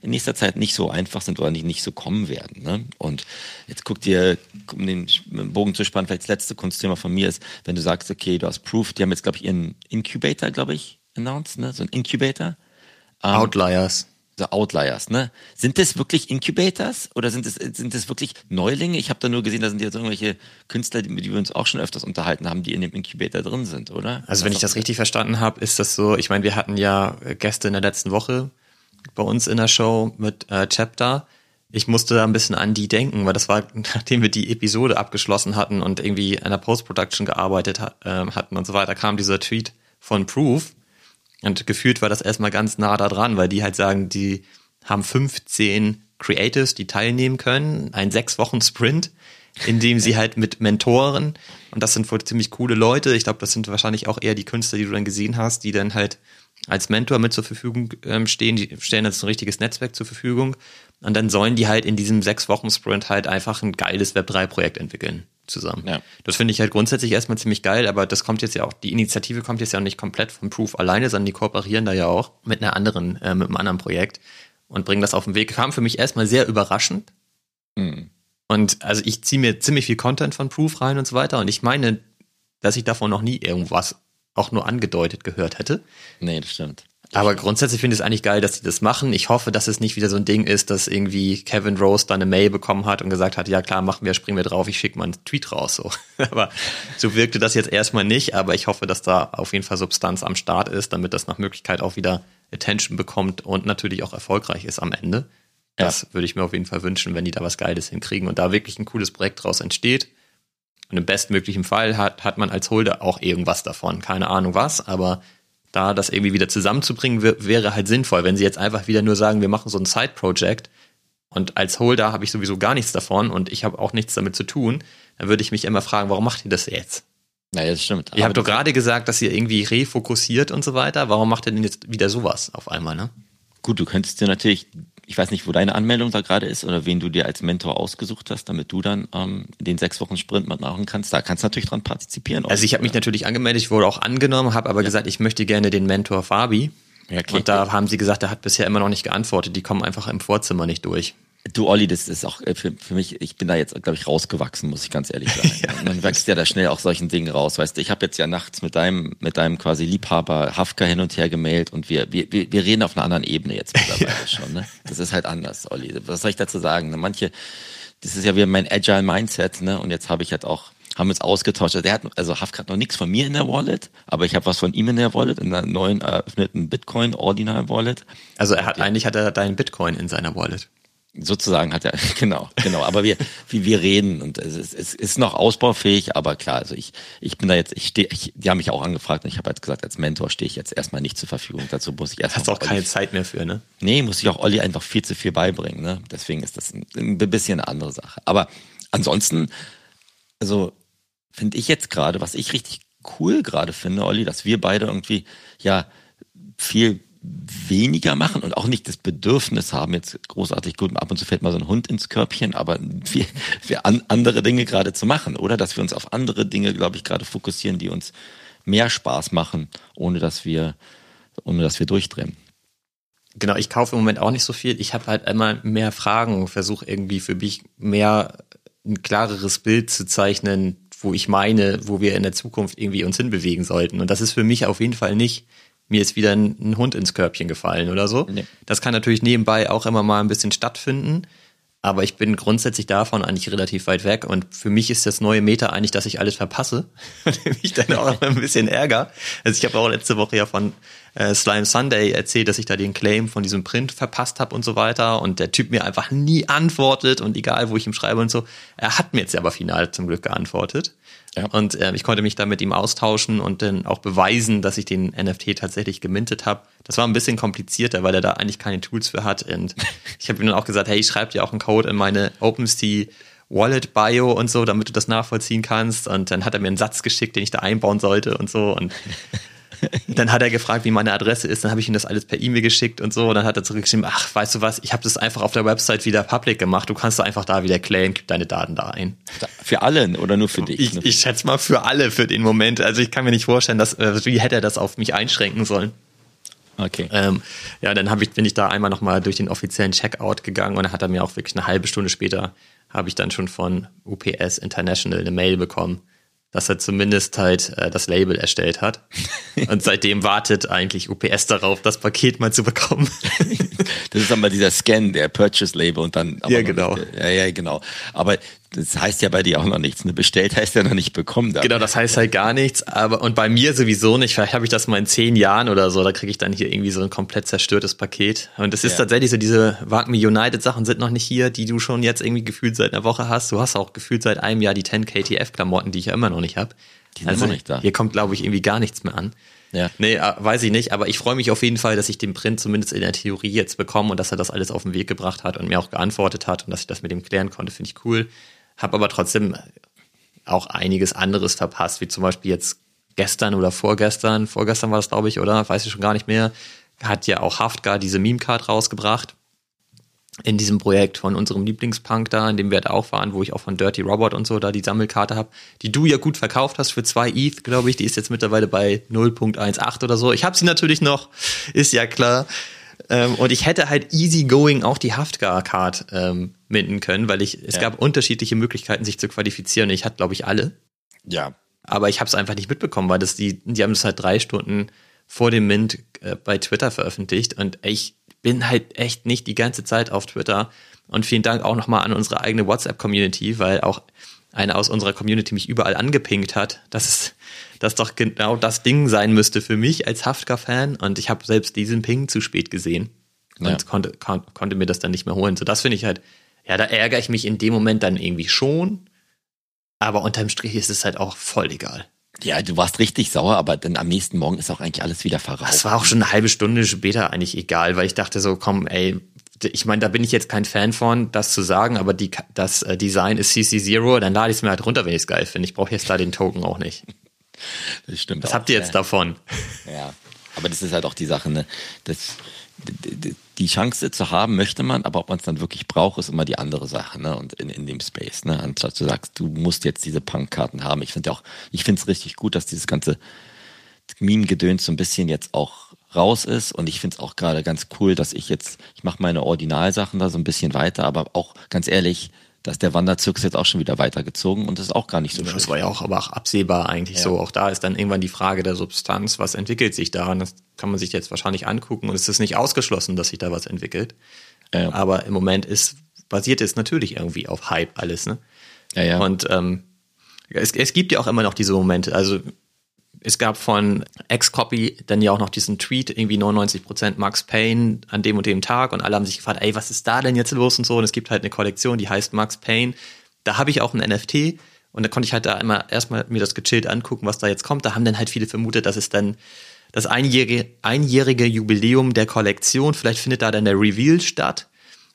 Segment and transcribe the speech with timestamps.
[0.00, 2.62] in nächster Zeit nicht so einfach sind oder nicht, nicht so kommen werden.
[2.62, 2.84] Ne?
[2.98, 3.24] Und
[3.66, 4.38] jetzt guck dir,
[4.72, 5.08] um den
[5.52, 8.46] Bogen zu spannen, vielleicht das letzte Kunstthema von mir ist, wenn du sagst, okay, du
[8.46, 11.72] hast Proof, die haben jetzt, glaube ich, ihren Incubator, glaube ich, announced, ne?
[11.72, 12.56] so ein Incubator.
[13.22, 14.06] Um, ähm, Outliers.
[14.38, 15.32] So Outliers, ne?
[15.56, 18.96] Sind das wirklich Incubators oder sind das, sind das wirklich Neulinge?
[18.96, 20.36] Ich habe da nur gesehen, da sind jetzt irgendwelche
[20.68, 23.66] Künstler, die, die wir uns auch schon öfters unterhalten haben, die in dem Incubator drin
[23.66, 24.22] sind, oder?
[24.28, 27.16] Also wenn ich das richtig verstanden habe, ist das so, ich meine, wir hatten ja
[27.40, 28.50] Gäste in der letzten Woche,
[29.16, 31.26] bei uns in der Show mit äh, Chapter.
[31.70, 34.98] Ich musste da ein bisschen an die denken, weil das war, nachdem wir die Episode
[34.98, 39.16] abgeschlossen hatten und irgendwie an der Post-Production gearbeitet hat, äh, hatten und so weiter, kam
[39.16, 40.74] dieser Tweet von Proof.
[41.42, 44.42] Und gefühlt war das erstmal ganz nah da dran, weil die halt sagen, die
[44.84, 49.12] haben 15 Creatives, die teilnehmen können, ein sechs Wochen Sprint,
[49.66, 51.34] in dem sie halt mit Mentoren,
[51.70, 54.44] und das sind wohl ziemlich coole Leute, ich glaube, das sind wahrscheinlich auch eher die
[54.44, 56.18] Künstler, die du dann gesehen hast, die dann halt
[56.66, 58.56] als Mentor mit zur Verfügung ähm, stehen.
[58.56, 60.56] Die stellen jetzt ein richtiges Netzwerk zur Verfügung.
[61.00, 64.76] Und dann sollen die halt in diesem sechs Wochen Sprint halt einfach ein geiles Web3-Projekt
[64.76, 65.84] entwickeln zusammen.
[65.86, 66.00] Ja.
[66.24, 68.92] Das finde ich halt grundsätzlich erstmal ziemlich geil, aber das kommt jetzt ja auch, die
[68.92, 72.06] Initiative kommt jetzt ja auch nicht komplett von Proof alleine, sondern die kooperieren da ja
[72.06, 74.20] auch mit einer anderen, äh, mit einem anderen Projekt
[74.68, 75.52] und bringen das auf den Weg.
[75.52, 77.12] Kam für mich erstmal sehr überraschend.
[77.76, 78.10] Mhm.
[78.48, 81.38] Und also ich ziehe mir ziemlich viel Content von Proof rein und so weiter.
[81.38, 82.00] Und ich meine,
[82.60, 83.96] dass ich davon noch nie irgendwas
[84.34, 85.82] auch nur angedeutet gehört hätte.
[86.20, 86.84] Nee, das stimmt.
[87.14, 89.14] Aber grundsätzlich finde ich es eigentlich geil, dass sie das machen.
[89.14, 92.14] Ich hoffe, dass es nicht wieder so ein Ding ist, dass irgendwie Kevin Rose da
[92.14, 94.78] eine Mail bekommen hat und gesagt hat, ja klar, machen wir, springen wir drauf, ich
[94.78, 95.76] schicke mal einen Tweet raus.
[95.76, 95.90] So.
[96.18, 96.50] aber
[96.98, 100.22] so wirkte das jetzt erstmal nicht, aber ich hoffe, dass da auf jeden Fall Substanz
[100.22, 104.66] am Start ist, damit das nach Möglichkeit auch wieder Attention bekommt und natürlich auch erfolgreich
[104.66, 105.30] ist am Ende.
[105.76, 106.08] Das ja.
[106.12, 108.52] würde ich mir auf jeden Fall wünschen, wenn die da was Geiles hinkriegen und da
[108.52, 110.08] wirklich ein cooles Projekt draus entsteht.
[110.90, 114.00] Und im bestmöglichen Fall hat, hat man als Holder auch irgendwas davon.
[114.00, 115.22] Keine Ahnung was, aber
[115.72, 118.24] da das irgendwie wieder zusammenzubringen wäre halt sinnvoll.
[118.24, 120.70] Wenn sie jetzt einfach wieder nur sagen, wir machen so ein Side-Project
[121.30, 124.34] und als Holder habe ich sowieso gar nichts davon und ich habe auch nichts damit
[124.34, 124.82] zu tun,
[125.18, 127.04] dann würde ich mich immer fragen, warum macht ihr das jetzt?
[127.54, 128.10] Naja, das stimmt.
[128.14, 131.08] Ihr habt doch gerade gesagt, dass ihr irgendwie refokussiert und so weiter.
[131.08, 133.10] Warum macht ihr denn jetzt wieder sowas auf einmal, ne?
[133.62, 134.66] Gut, du könntest dir natürlich
[135.08, 137.80] ich weiß nicht, wo deine Anmeldung da gerade ist oder wen du dir als Mentor
[137.80, 141.14] ausgesucht hast, damit du dann ähm, den sechs Wochen Sprint mitmachen kannst.
[141.14, 142.44] Da kannst du natürlich dran partizipieren.
[142.44, 144.84] Also ich habe mich natürlich angemeldet, ich wurde auch angenommen, habe aber ja.
[144.84, 146.70] gesagt, ich möchte gerne den Mentor Fabi.
[147.08, 147.36] Ja, okay.
[147.36, 149.56] Und da haben sie gesagt, er hat bisher immer noch nicht geantwortet.
[149.56, 151.14] Die kommen einfach im Vorzimmer nicht durch.
[151.52, 154.06] Du, Olli, das ist auch äh, für, für mich, ich bin da jetzt, glaube ich,
[154.06, 155.52] rausgewachsen, muss ich ganz ehrlich sagen.
[155.66, 155.82] ja.
[155.84, 157.80] Man wächst ja da schnell auch solchen Dingen raus, weißt du.
[157.80, 161.28] Ich habe jetzt ja nachts mit deinem, mit deinem quasi Liebhaber Hafka hin und her
[161.28, 164.26] gemailt und wir, wir, wir reden auf einer anderen Ebene jetzt mittlerweile ja.
[164.26, 164.52] schon.
[164.52, 164.66] Ne?
[164.84, 165.94] Das ist halt anders, Olli.
[166.04, 166.90] Was soll ich dazu sagen?
[166.98, 167.30] Manche,
[168.02, 169.80] das ist ja wie mein Agile Mindset, ne?
[169.80, 171.76] Und jetzt habe ich halt auch haben uns ausgetauscht.
[171.76, 174.34] Also der hat, also Hafka hat noch nichts von mir in der Wallet, aber ich
[174.34, 178.04] habe was von ihm in der Wallet, in einer neuen eröffneten Bitcoin Ordinal Wallet.
[178.36, 180.68] Also er hat eigentlich hat er deinen Bitcoin in seiner Wallet.
[181.14, 182.84] Sozusagen hat er, genau, genau.
[182.84, 183.16] Aber wir,
[183.48, 187.38] wie wir reden und es ist, es ist noch ausbaufähig, aber klar, also ich, ich
[187.38, 189.60] bin da jetzt, ich stehe, ich, die haben mich auch angefragt und ich habe halt
[189.60, 191.66] gesagt, als Mentor stehe ich jetzt erstmal nicht zur Verfügung.
[191.70, 192.36] Dazu muss ich erst.
[192.36, 193.62] Hast auch keine Zeit mehr für, ne?
[193.80, 196.00] Nee, muss ich auch Olli einfach viel zu viel beibringen, ne?
[196.10, 198.20] Deswegen ist das ein, ein bisschen eine andere Sache.
[198.24, 198.48] Aber
[198.90, 199.50] ansonsten,
[200.40, 200.72] also
[201.32, 202.80] finde ich jetzt gerade, was ich richtig
[203.18, 205.24] cool gerade finde, Olli, dass wir beide irgendwie
[205.60, 205.86] ja
[206.58, 211.24] viel weniger machen und auch nicht das Bedürfnis haben, jetzt großartig gut, ab und zu
[211.24, 213.26] fällt mal so ein Hund ins Körbchen, aber wir,
[213.66, 215.56] wir an, andere Dinge gerade zu machen, oder?
[215.56, 218.12] Dass wir uns auf andere Dinge, glaube ich, gerade fokussieren, die uns
[218.64, 220.76] mehr Spaß machen, ohne dass wir,
[221.44, 222.36] ohne dass wir durchdrehen.
[223.36, 224.80] Genau, ich kaufe im Moment auch nicht so viel.
[224.80, 228.44] Ich habe halt einmal mehr Fragen, versuche irgendwie für mich mehr
[228.84, 233.16] ein klareres Bild zu zeichnen, wo ich meine, wo wir in der Zukunft irgendwie uns
[233.16, 234.00] hinbewegen sollten.
[234.00, 235.46] Und das ist für mich auf jeden Fall nicht
[235.88, 238.26] mir ist wieder ein, ein, Hund ins Körbchen gefallen oder so.
[238.30, 238.44] Nee.
[238.66, 241.22] Das kann natürlich nebenbei auch immer mal ein bisschen stattfinden.
[241.80, 244.24] Aber ich bin grundsätzlich davon eigentlich relativ weit weg.
[244.24, 246.86] Und für mich ist das neue Meta eigentlich, dass ich alles verpasse.
[247.24, 249.12] Und mich dann auch ein bisschen ärger.
[249.44, 250.72] Also ich habe auch letzte Woche ja von
[251.14, 254.64] äh, Slime Sunday erzählt, dass ich da den Claim von diesem Print verpasst habe und
[254.64, 255.22] so weiter.
[255.22, 257.20] Und der Typ mir einfach nie antwortet.
[257.20, 258.44] Und egal, wo ich ihm schreibe und so.
[258.76, 260.94] Er hat mir jetzt aber final zum Glück geantwortet.
[261.38, 261.46] Ja.
[261.46, 264.84] Und äh, ich konnte mich da mit ihm austauschen und dann auch beweisen, dass ich
[264.84, 266.60] den NFT tatsächlich gemintet habe.
[266.84, 269.42] Das war ein bisschen komplizierter, weil er da eigentlich keine Tools für hat.
[269.42, 269.74] Und
[270.18, 272.32] ich habe ihm dann auch gesagt, hey, ich schreibe dir auch einen Code in meine
[272.40, 273.06] OpenSea
[273.50, 276.06] Wallet Bio und so, damit du das nachvollziehen kannst.
[276.06, 278.76] Und dann hat er mir einen Satz geschickt, den ich da einbauen sollte und so.
[278.76, 278.92] Und
[280.08, 282.40] dann hat er gefragt, wie meine Adresse ist, dann habe ich ihm das alles per
[282.40, 283.28] E-Mail geschickt und so.
[283.28, 285.64] Und dann hat er zurückgeschrieben, ach, weißt du was, ich habe das einfach auf der
[285.64, 286.88] Website wieder public gemacht.
[286.90, 289.16] Du kannst da einfach da wieder claimen, gib deine Daten da ein.
[289.62, 290.78] Für alle oder nur für dich?
[290.80, 292.80] Ich, ich schätze mal für alle für den Moment.
[292.80, 295.64] Also ich kann mir nicht vorstellen, dass, äh, wie hätte er das auf mich einschränken
[295.64, 295.92] sollen.
[296.76, 297.08] Okay.
[297.12, 297.42] Ähm,
[297.80, 300.92] ja, dann ich, bin ich da einmal nochmal durch den offiziellen Checkout gegangen und dann
[300.92, 302.52] hat er mir auch wirklich eine halbe Stunde später
[302.90, 306.00] habe ich dann schon von UPS International eine Mail bekommen,
[306.50, 309.06] dass er zumindest halt äh, das Label erstellt hat.
[309.68, 313.10] Und seitdem wartet eigentlich UPS darauf, das Paket mal zu bekommen.
[314.10, 316.40] das ist dann mal dieser Scan, der Purchase Label und dann.
[316.48, 316.94] ja, genau.
[316.94, 317.80] Nicht, ja, ja, genau.
[318.12, 318.38] Aber
[318.70, 320.04] das heißt ja bei dir auch noch nichts.
[320.04, 320.12] Ne?
[320.12, 321.54] Bestellt heißt ja noch nicht bekommen.
[321.54, 321.62] Dann.
[321.62, 322.82] Genau, das heißt halt gar nichts.
[322.82, 324.34] Aber und bei mir sowieso nicht.
[324.34, 326.04] Vielleicht habe ich das mal in zehn Jahren oder so.
[326.04, 328.50] Da kriege ich dann hier irgendwie so ein komplett zerstörtes Paket.
[328.58, 328.98] Und es ist ja.
[328.98, 332.44] tatsächlich so, diese Wagme United Sachen sind noch nicht hier, die du schon jetzt irgendwie
[332.44, 333.50] gefühlt seit einer Woche hast.
[333.52, 336.28] Du hast auch gefühlt seit einem Jahr die 10 KTF Klamotten, die ich ja immer
[336.28, 336.74] noch nicht habe.
[337.16, 337.80] Die sind also immer nicht da.
[337.80, 339.32] Hier kommt, glaube ich, irgendwie gar nichts mehr an.
[339.72, 339.90] Ja.
[339.98, 342.34] Nee, äh, weiß ich nicht, aber ich freue mich auf jeden Fall, dass ich den
[342.34, 345.08] Print zumindest in der Theorie jetzt bekomme und dass er das alles auf den Weg
[345.08, 347.72] gebracht hat und mir auch geantwortet hat und dass ich das mit ihm klären konnte,
[347.72, 348.28] finde ich cool
[348.78, 349.54] habe aber trotzdem
[350.44, 352.80] auch einiges anderes verpasst, wie zum Beispiel jetzt
[353.16, 355.68] gestern oder vorgestern, vorgestern war das glaube ich, oder?
[355.68, 356.52] Weiß ich schon gar nicht mehr.
[357.02, 359.34] Hat ja auch Haftgar diese Meme-Card rausgebracht.
[360.44, 363.52] In diesem Projekt von unserem Lieblingspunk da, in dem wir da auch waren, wo ich
[363.52, 365.48] auch von Dirty Robot und so da die Sammelkarte habe,
[365.82, 367.96] die du ja gut verkauft hast für zwei ETH, glaube ich.
[367.96, 370.32] Die ist jetzt mittlerweile bei 0.18 oder so.
[370.32, 371.28] Ich habe sie natürlich noch,
[371.74, 372.46] ist ja klar.
[373.10, 377.76] Ähm, und ich hätte halt easygoing auch die Haftgar-Card ähm, minden können, weil ich, es
[377.76, 377.80] ja.
[377.80, 379.90] gab unterschiedliche Möglichkeiten, sich zu qualifizieren.
[379.90, 380.76] Ich hatte, glaube ich, alle.
[381.24, 381.54] Ja.
[381.82, 384.38] Aber ich habe es einfach nicht mitbekommen, weil das die, die haben es halt drei
[384.38, 384.88] Stunden
[385.26, 389.84] vor dem Mint äh, bei Twitter veröffentlicht und ich bin halt echt nicht die ganze
[389.84, 390.70] Zeit auf Twitter.
[391.06, 394.02] Und vielen Dank auch nochmal an unsere eigene WhatsApp-Community, weil auch
[394.52, 397.34] einer aus unserer Community mich überall angepinkt hat, dass es
[397.78, 400.96] das doch genau das Ding sein müsste für mich als Haftka-Fan.
[400.96, 403.10] Und ich habe selbst diesen Ping zu spät gesehen
[403.58, 403.76] und ja.
[403.88, 405.56] konnte, kon konnte mir das dann nicht mehr holen.
[405.56, 406.20] So, das finde ich halt,
[406.66, 409.08] ja, da ärgere ich mich in dem Moment dann irgendwie schon.
[409.98, 412.06] Aber unterm Strich ist es halt auch voll egal.
[412.42, 415.40] Ja, du warst richtig sauer, aber dann am nächsten Morgen ist auch eigentlich alles wieder
[415.40, 415.72] verraucht.
[415.72, 418.86] Es war auch schon eine halbe Stunde später eigentlich egal, weil ich dachte so, komm,
[418.86, 419.18] ey,
[419.64, 422.82] ich meine, da bin ich jetzt kein Fan von, das zu sagen, aber die, das
[422.82, 425.46] äh, Design ist CC0, dann lade ich es mir halt runter, wenn ich es geil
[425.46, 425.66] finde.
[425.66, 427.04] Ich brauche jetzt da den Token auch nicht.
[428.06, 428.44] Das stimmt.
[428.44, 429.36] Was habt ihr jetzt davon?
[429.90, 430.12] Ja.
[430.56, 431.64] Aber das ist halt auch die Sache, ne?
[432.04, 432.36] Das,
[433.58, 436.44] die Chance zu haben möchte man, aber ob man es dann wirklich braucht, ist immer
[436.44, 437.36] die andere Sache, ne?
[437.36, 438.60] Und in, in dem Space, ne?
[438.60, 441.00] Anstatt du sagst, du musst jetzt diese Punkkarten haben.
[441.02, 443.18] Ich finde ja auch, ich finde es richtig gut, dass dieses ganze
[444.18, 447.88] Meme-Gedöns so ein bisschen jetzt auch raus ist und ich finde es auch gerade ganz
[448.00, 451.54] cool, dass ich jetzt, ich mache meine Ordinalsachen da so ein bisschen weiter, aber auch
[451.68, 452.30] ganz ehrlich,
[452.68, 455.42] dass der Wanderzirkus jetzt auch schon wieder weitergezogen und das ist auch gar nicht so
[455.42, 455.54] schön.
[455.54, 457.22] Das war ja auch aber auch absehbar eigentlich ja.
[457.22, 457.40] so.
[457.40, 460.38] Auch da ist dann irgendwann die Frage der Substanz, was entwickelt sich daran?
[460.38, 463.50] Das kann man sich jetzt wahrscheinlich angucken und es ist nicht ausgeschlossen, dass sich da
[463.50, 464.14] was entwickelt.
[464.74, 464.92] Ja.
[464.92, 465.96] Aber im Moment ist
[466.28, 468.36] basiert es natürlich irgendwie auf Hype alles, ne?
[468.94, 469.18] Ja, ja.
[469.18, 469.84] Und ähm,
[470.50, 472.14] es, es gibt ja auch immer noch diese Momente.
[472.14, 472.40] Also
[473.22, 478.22] es gab von X-Copy dann ja auch noch diesen Tweet, irgendwie 99% Max Payne an
[478.22, 480.52] dem und dem Tag und alle haben sich gefragt, ey, was ist da denn jetzt
[480.52, 482.94] los und so und es gibt halt eine Kollektion, die heißt Max Payne.
[483.44, 484.58] Da habe ich auch ein NFT
[484.92, 487.64] und da konnte ich halt da immer erstmal mir das gechillt angucken, was da jetzt
[487.64, 487.84] kommt.
[487.84, 489.36] Da haben dann halt viele vermutet, dass es dann
[489.92, 494.68] das einjährige, einjährige Jubiläum der Kollektion, vielleicht findet da dann der Reveal statt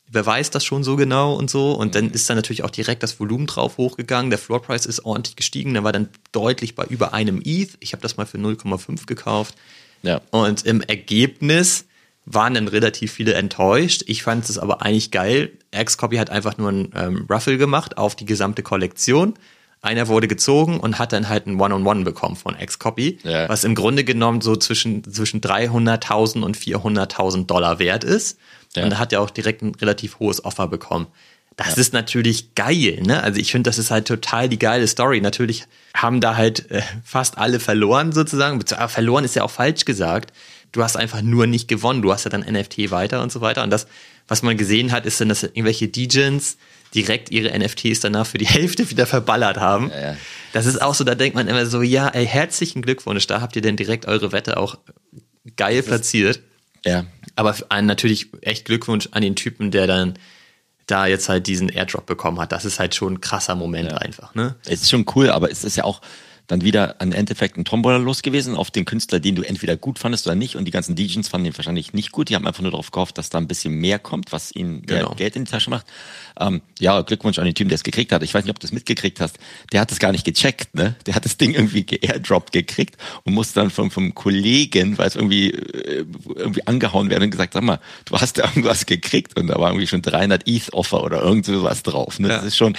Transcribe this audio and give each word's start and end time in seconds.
wer 0.10 0.26
weiß 0.26 0.52
das 0.52 0.64
schon 0.64 0.84
so 0.84 0.96
genau 0.96 1.34
und 1.34 1.50
so. 1.50 1.72
Und 1.74 1.96
dann 1.96 2.12
ist 2.12 2.30
dann 2.30 2.38
natürlich 2.38 2.64
auch 2.64 2.70
direkt 2.70 3.04
das 3.04 3.20
Volumen 3.20 3.48
drauf 3.48 3.78
hochgegangen. 3.78 4.30
Der 4.30 4.40
Floor 4.40 4.62
Price 4.62 4.86
ist 4.86 5.06
ordentlich 5.06 5.36
gestiegen. 5.36 5.74
Der 5.74 5.84
war 5.84 5.92
dann 5.92 6.10
deutlich 6.32 6.76
bei 6.76 6.86
über 6.86 7.14
einem 7.14 7.42
ETH. 7.44 7.72
Ich 7.80 7.94
habe 7.94 8.02
das 8.02 8.18
mal 8.18 8.26
für 8.26 8.38
0,5 8.38 9.06
gekauft. 9.06 9.56
Ja. 10.04 10.22
Und 10.32 10.66
im 10.66 10.82
Ergebnis 10.82 11.86
waren 12.26 12.54
dann 12.54 12.68
relativ 12.68 13.12
viele 13.12 13.34
enttäuscht. 13.34 14.04
Ich 14.08 14.24
fand 14.24 14.50
es 14.50 14.58
aber 14.58 14.82
eigentlich 14.82 15.12
geil. 15.12 15.52
X-Copy 15.72 16.18
hat 16.18 16.30
einfach 16.30 16.58
nur 16.58 16.72
ein 16.72 16.92
ähm, 16.96 17.28
Ruffle 17.30 17.58
gemacht 17.58 17.98
auf 17.98 18.16
die 18.16 18.26
gesamte 18.26 18.64
Kollektion. 18.64 19.34
Einer 19.82 20.08
wurde 20.08 20.30
gezogen 20.30 20.80
und 20.80 20.98
hat 20.98 21.12
dann 21.12 21.28
halt 21.28 21.46
ein 21.46 21.60
One-on-One 21.60 21.84
-on 21.84 22.00
-One 22.00 22.04
bekommen 22.06 22.38
von 22.38 22.56
X-Copy, 22.58 23.20
ja. 23.24 23.50
was 23.50 23.66
im 23.66 23.76
Grunde 23.76 24.06
genommen 24.06 24.40
so 24.40 24.56
zwischen, 24.56 25.04
zwischen 25.04 25.42
300.000 25.42 26.42
und 26.42 26.58
400.000 26.58 27.48
Dollar 27.48 27.80
wert 27.80 28.06
ist. 28.06 28.38
Ja. 28.76 28.84
Und 28.84 28.90
da 28.92 29.00
hat 29.00 29.14
er 29.14 29.22
auch 29.22 29.30
direkt 29.30 29.62
ein 29.62 29.76
relativ 29.76 30.20
hohes 30.20 30.44
Offer 30.44 30.68
bekommen. 30.68 31.08
Das 31.56 31.76
ja. 31.76 31.82
ist 31.82 31.94
natürlich 31.94 32.56
geil, 32.56 33.02
ne? 33.06 33.22
Also 33.22 33.40
ich 33.40 33.52
finde, 33.52 33.70
das 33.70 33.78
ist 33.78 33.92
halt 33.92 34.08
total 34.08 34.50
die 34.50 34.58
geile 34.58 34.88
Story. 34.88 35.22
Natürlich 35.22 35.66
haben 35.96 36.20
da 36.20 36.36
halt 36.36 36.72
äh, 36.72 36.82
fast 37.04 37.38
alle 37.38 37.60
verloren 37.60 38.12
sozusagen. 38.12 38.64
Aber 38.76 38.90
verloren 38.90 39.24
ist 39.24 39.36
ja 39.36 39.44
auch 39.44 39.52
falsch 39.52 39.86
gesagt. 39.86 40.34
Du 40.72 40.84
hast 40.84 40.98
einfach 40.98 41.22
nur 41.22 41.46
nicht 41.46 41.68
gewonnen. 41.68 42.02
Du 42.02 42.12
hast 42.12 42.24
ja 42.24 42.32
dann 42.32 42.42
NFT 42.42 42.90
weiter 42.90 43.22
und 43.22 43.32
so 43.32 43.42
weiter. 43.42 43.62
Und 43.64 43.70
das, 43.70 43.86
was 44.28 44.42
man 44.42 44.58
gesehen 44.58 44.92
hat, 44.92 45.06
ist 45.06 45.22
dann, 45.22 45.30
dass 45.30 45.44
irgendwelche 45.44 45.88
DJs 45.88 46.58
direkt 46.96 47.30
ihre 47.30 47.58
NFTs 47.58 48.00
danach 48.00 48.26
für 48.26 48.40
die 48.40 48.48
Hälfte 48.48 48.90
wieder 48.90 49.06
verballert 49.06 49.58
haben. 49.58 49.92
Ja, 49.92 50.02
ja. 50.02 50.18
Das 50.54 50.66
ist 50.66 50.82
auch 50.82 50.96
so, 50.96 51.04
da 51.04 51.14
denkt 51.14 51.36
man 51.36 51.48
immer 51.48 51.66
so, 51.68 51.84
ja, 51.84 52.08
ey, 52.08 52.26
herzlichen 52.26 52.82
Glückwunsch, 52.82 53.28
da 53.28 53.42
habt 53.42 53.56
ihr 53.56 53.62
denn 53.62 53.76
direkt 53.76 54.08
eure 54.08 54.32
Wette 54.32 54.58
auch 54.58 54.78
geil 55.56 55.84
platziert. 55.84 56.40
Ja. 56.86 57.06
Aber 57.36 57.56
natürlich 57.82 58.28
echt 58.42 58.66
Glückwunsch 58.66 59.10
an 59.12 59.22
den 59.22 59.36
Typen, 59.36 59.72
der 59.72 59.88
dann 59.88 60.14
da 60.88 61.06
jetzt 61.06 61.30
halt 61.30 61.48
diesen 61.48 61.70
Airdrop 61.70 62.06
bekommen 62.06 62.40
hat. 62.40 62.52
Das 62.52 62.66
ist 62.66 62.80
halt 62.80 62.94
schon 62.94 63.14
ein 63.14 63.22
krasser 63.22 63.56
Moment 63.56 63.92
ja. 63.92 63.98
einfach. 63.98 64.36
Ne? 64.36 64.56
Es 64.66 64.82
ist 64.82 64.90
schon 64.90 65.06
cool, 65.16 65.30
aber 65.30 65.50
es 65.50 65.64
ist 65.64 65.78
ja 65.78 65.86
auch 65.86 66.02
dann 66.48 66.62
wieder 66.62 66.98
im 67.00 67.14
Endeffekt 67.14 67.58
ein 67.58 67.64
Tombola 67.64 67.98
los 67.98 68.22
gewesen 68.22 68.56
auf 68.56 68.70
den 68.70 68.84
Künstler, 68.86 69.20
den 69.20 69.36
du 69.36 69.44
entweder 69.44 69.78
gut 69.78 69.98
fandest 69.98 70.28
oder 70.28 70.36
nicht. 70.36 70.56
Und 70.56 70.66
die 70.66 70.72
ganzen 70.72 70.96
DJs 70.96 71.28
fanden 71.28 71.48
ihn 71.48 71.58
wahrscheinlich 71.58 71.94
nicht 71.94 72.12
gut. 72.12 72.30
Die 72.30 72.36
haben 72.36 72.46
einfach 72.46 72.62
nur 72.62 72.72
darauf 72.72 72.92
gehofft, 72.92 73.18
dass 73.18 73.30
da 73.30 73.38
ein 73.38 73.48
bisschen 73.48 73.74
mehr 73.76 73.98
kommt, 73.98 74.32
was 74.32 74.54
ihnen 74.54 74.82
genau. 74.82 75.16
Geld 75.16 75.36
in 75.36 75.46
die 75.46 75.52
Tasche 75.52 75.70
macht. 75.70 75.86
Ähm, 76.40 76.62
ja, 76.80 77.02
Glückwunsch 77.02 77.40
an 77.40 77.46
den 77.46 77.56
Typen, 77.56 77.70
der 77.70 77.76
es 77.76 77.84
gekriegt 77.84 78.12
hat. 78.12 78.24
Ich 78.24 78.34
weiß 78.34 78.44
nicht, 78.44 78.52
ob 78.52 78.60
du 78.60 78.68
es 78.68 78.74
mitgekriegt 78.74 79.22
hast. 79.22 79.38
Der 79.72 79.80
hat 79.80 79.92
es 79.92 80.00
gar 80.00 80.12
nicht 80.12 80.26
gecheckt, 80.26 80.76
ne? 80.76 80.96
Der 81.06 81.16
hat 81.16 81.24
das 81.24 81.38
Ding 81.38 81.54
irgendwie 81.54 81.86
geairdroppt 81.86 82.52
gekriegt 82.52 82.98
und 83.24 83.34
musste 83.34 83.62
dann 83.62 83.70
vom, 83.70 83.90
vom 83.90 84.14
Kollegen, 84.14 84.98
weil 84.98 85.08
es 85.08 85.16
irgendwie, 85.16 85.52
äh, 85.52 86.06
irgendwie 86.36 86.68
angehauen 86.68 87.10
werden 87.10 87.24
und 87.24 87.32
gesagt, 87.32 87.54
sag 87.54 87.64
mal, 87.64 87.80
du 88.06 88.18
hast 88.18 88.38
da 88.38 88.44
irgendwas 88.44 88.86
gekriegt 88.86 89.40
und 89.40 89.48
da 89.48 89.60
war 89.60 89.70
irgendwie 89.70 89.88
schon 89.88 90.02
300 90.02 90.48
ETH-Offer 90.48 91.04
oder 91.04 91.22
irgend 91.22 91.46
sowas 91.46 91.84
drauf. 91.84 92.20
Ne? 92.20 92.30
Ja. 92.30 92.38
Das 92.38 92.46
ist 92.46 92.58
schon, 92.58 92.76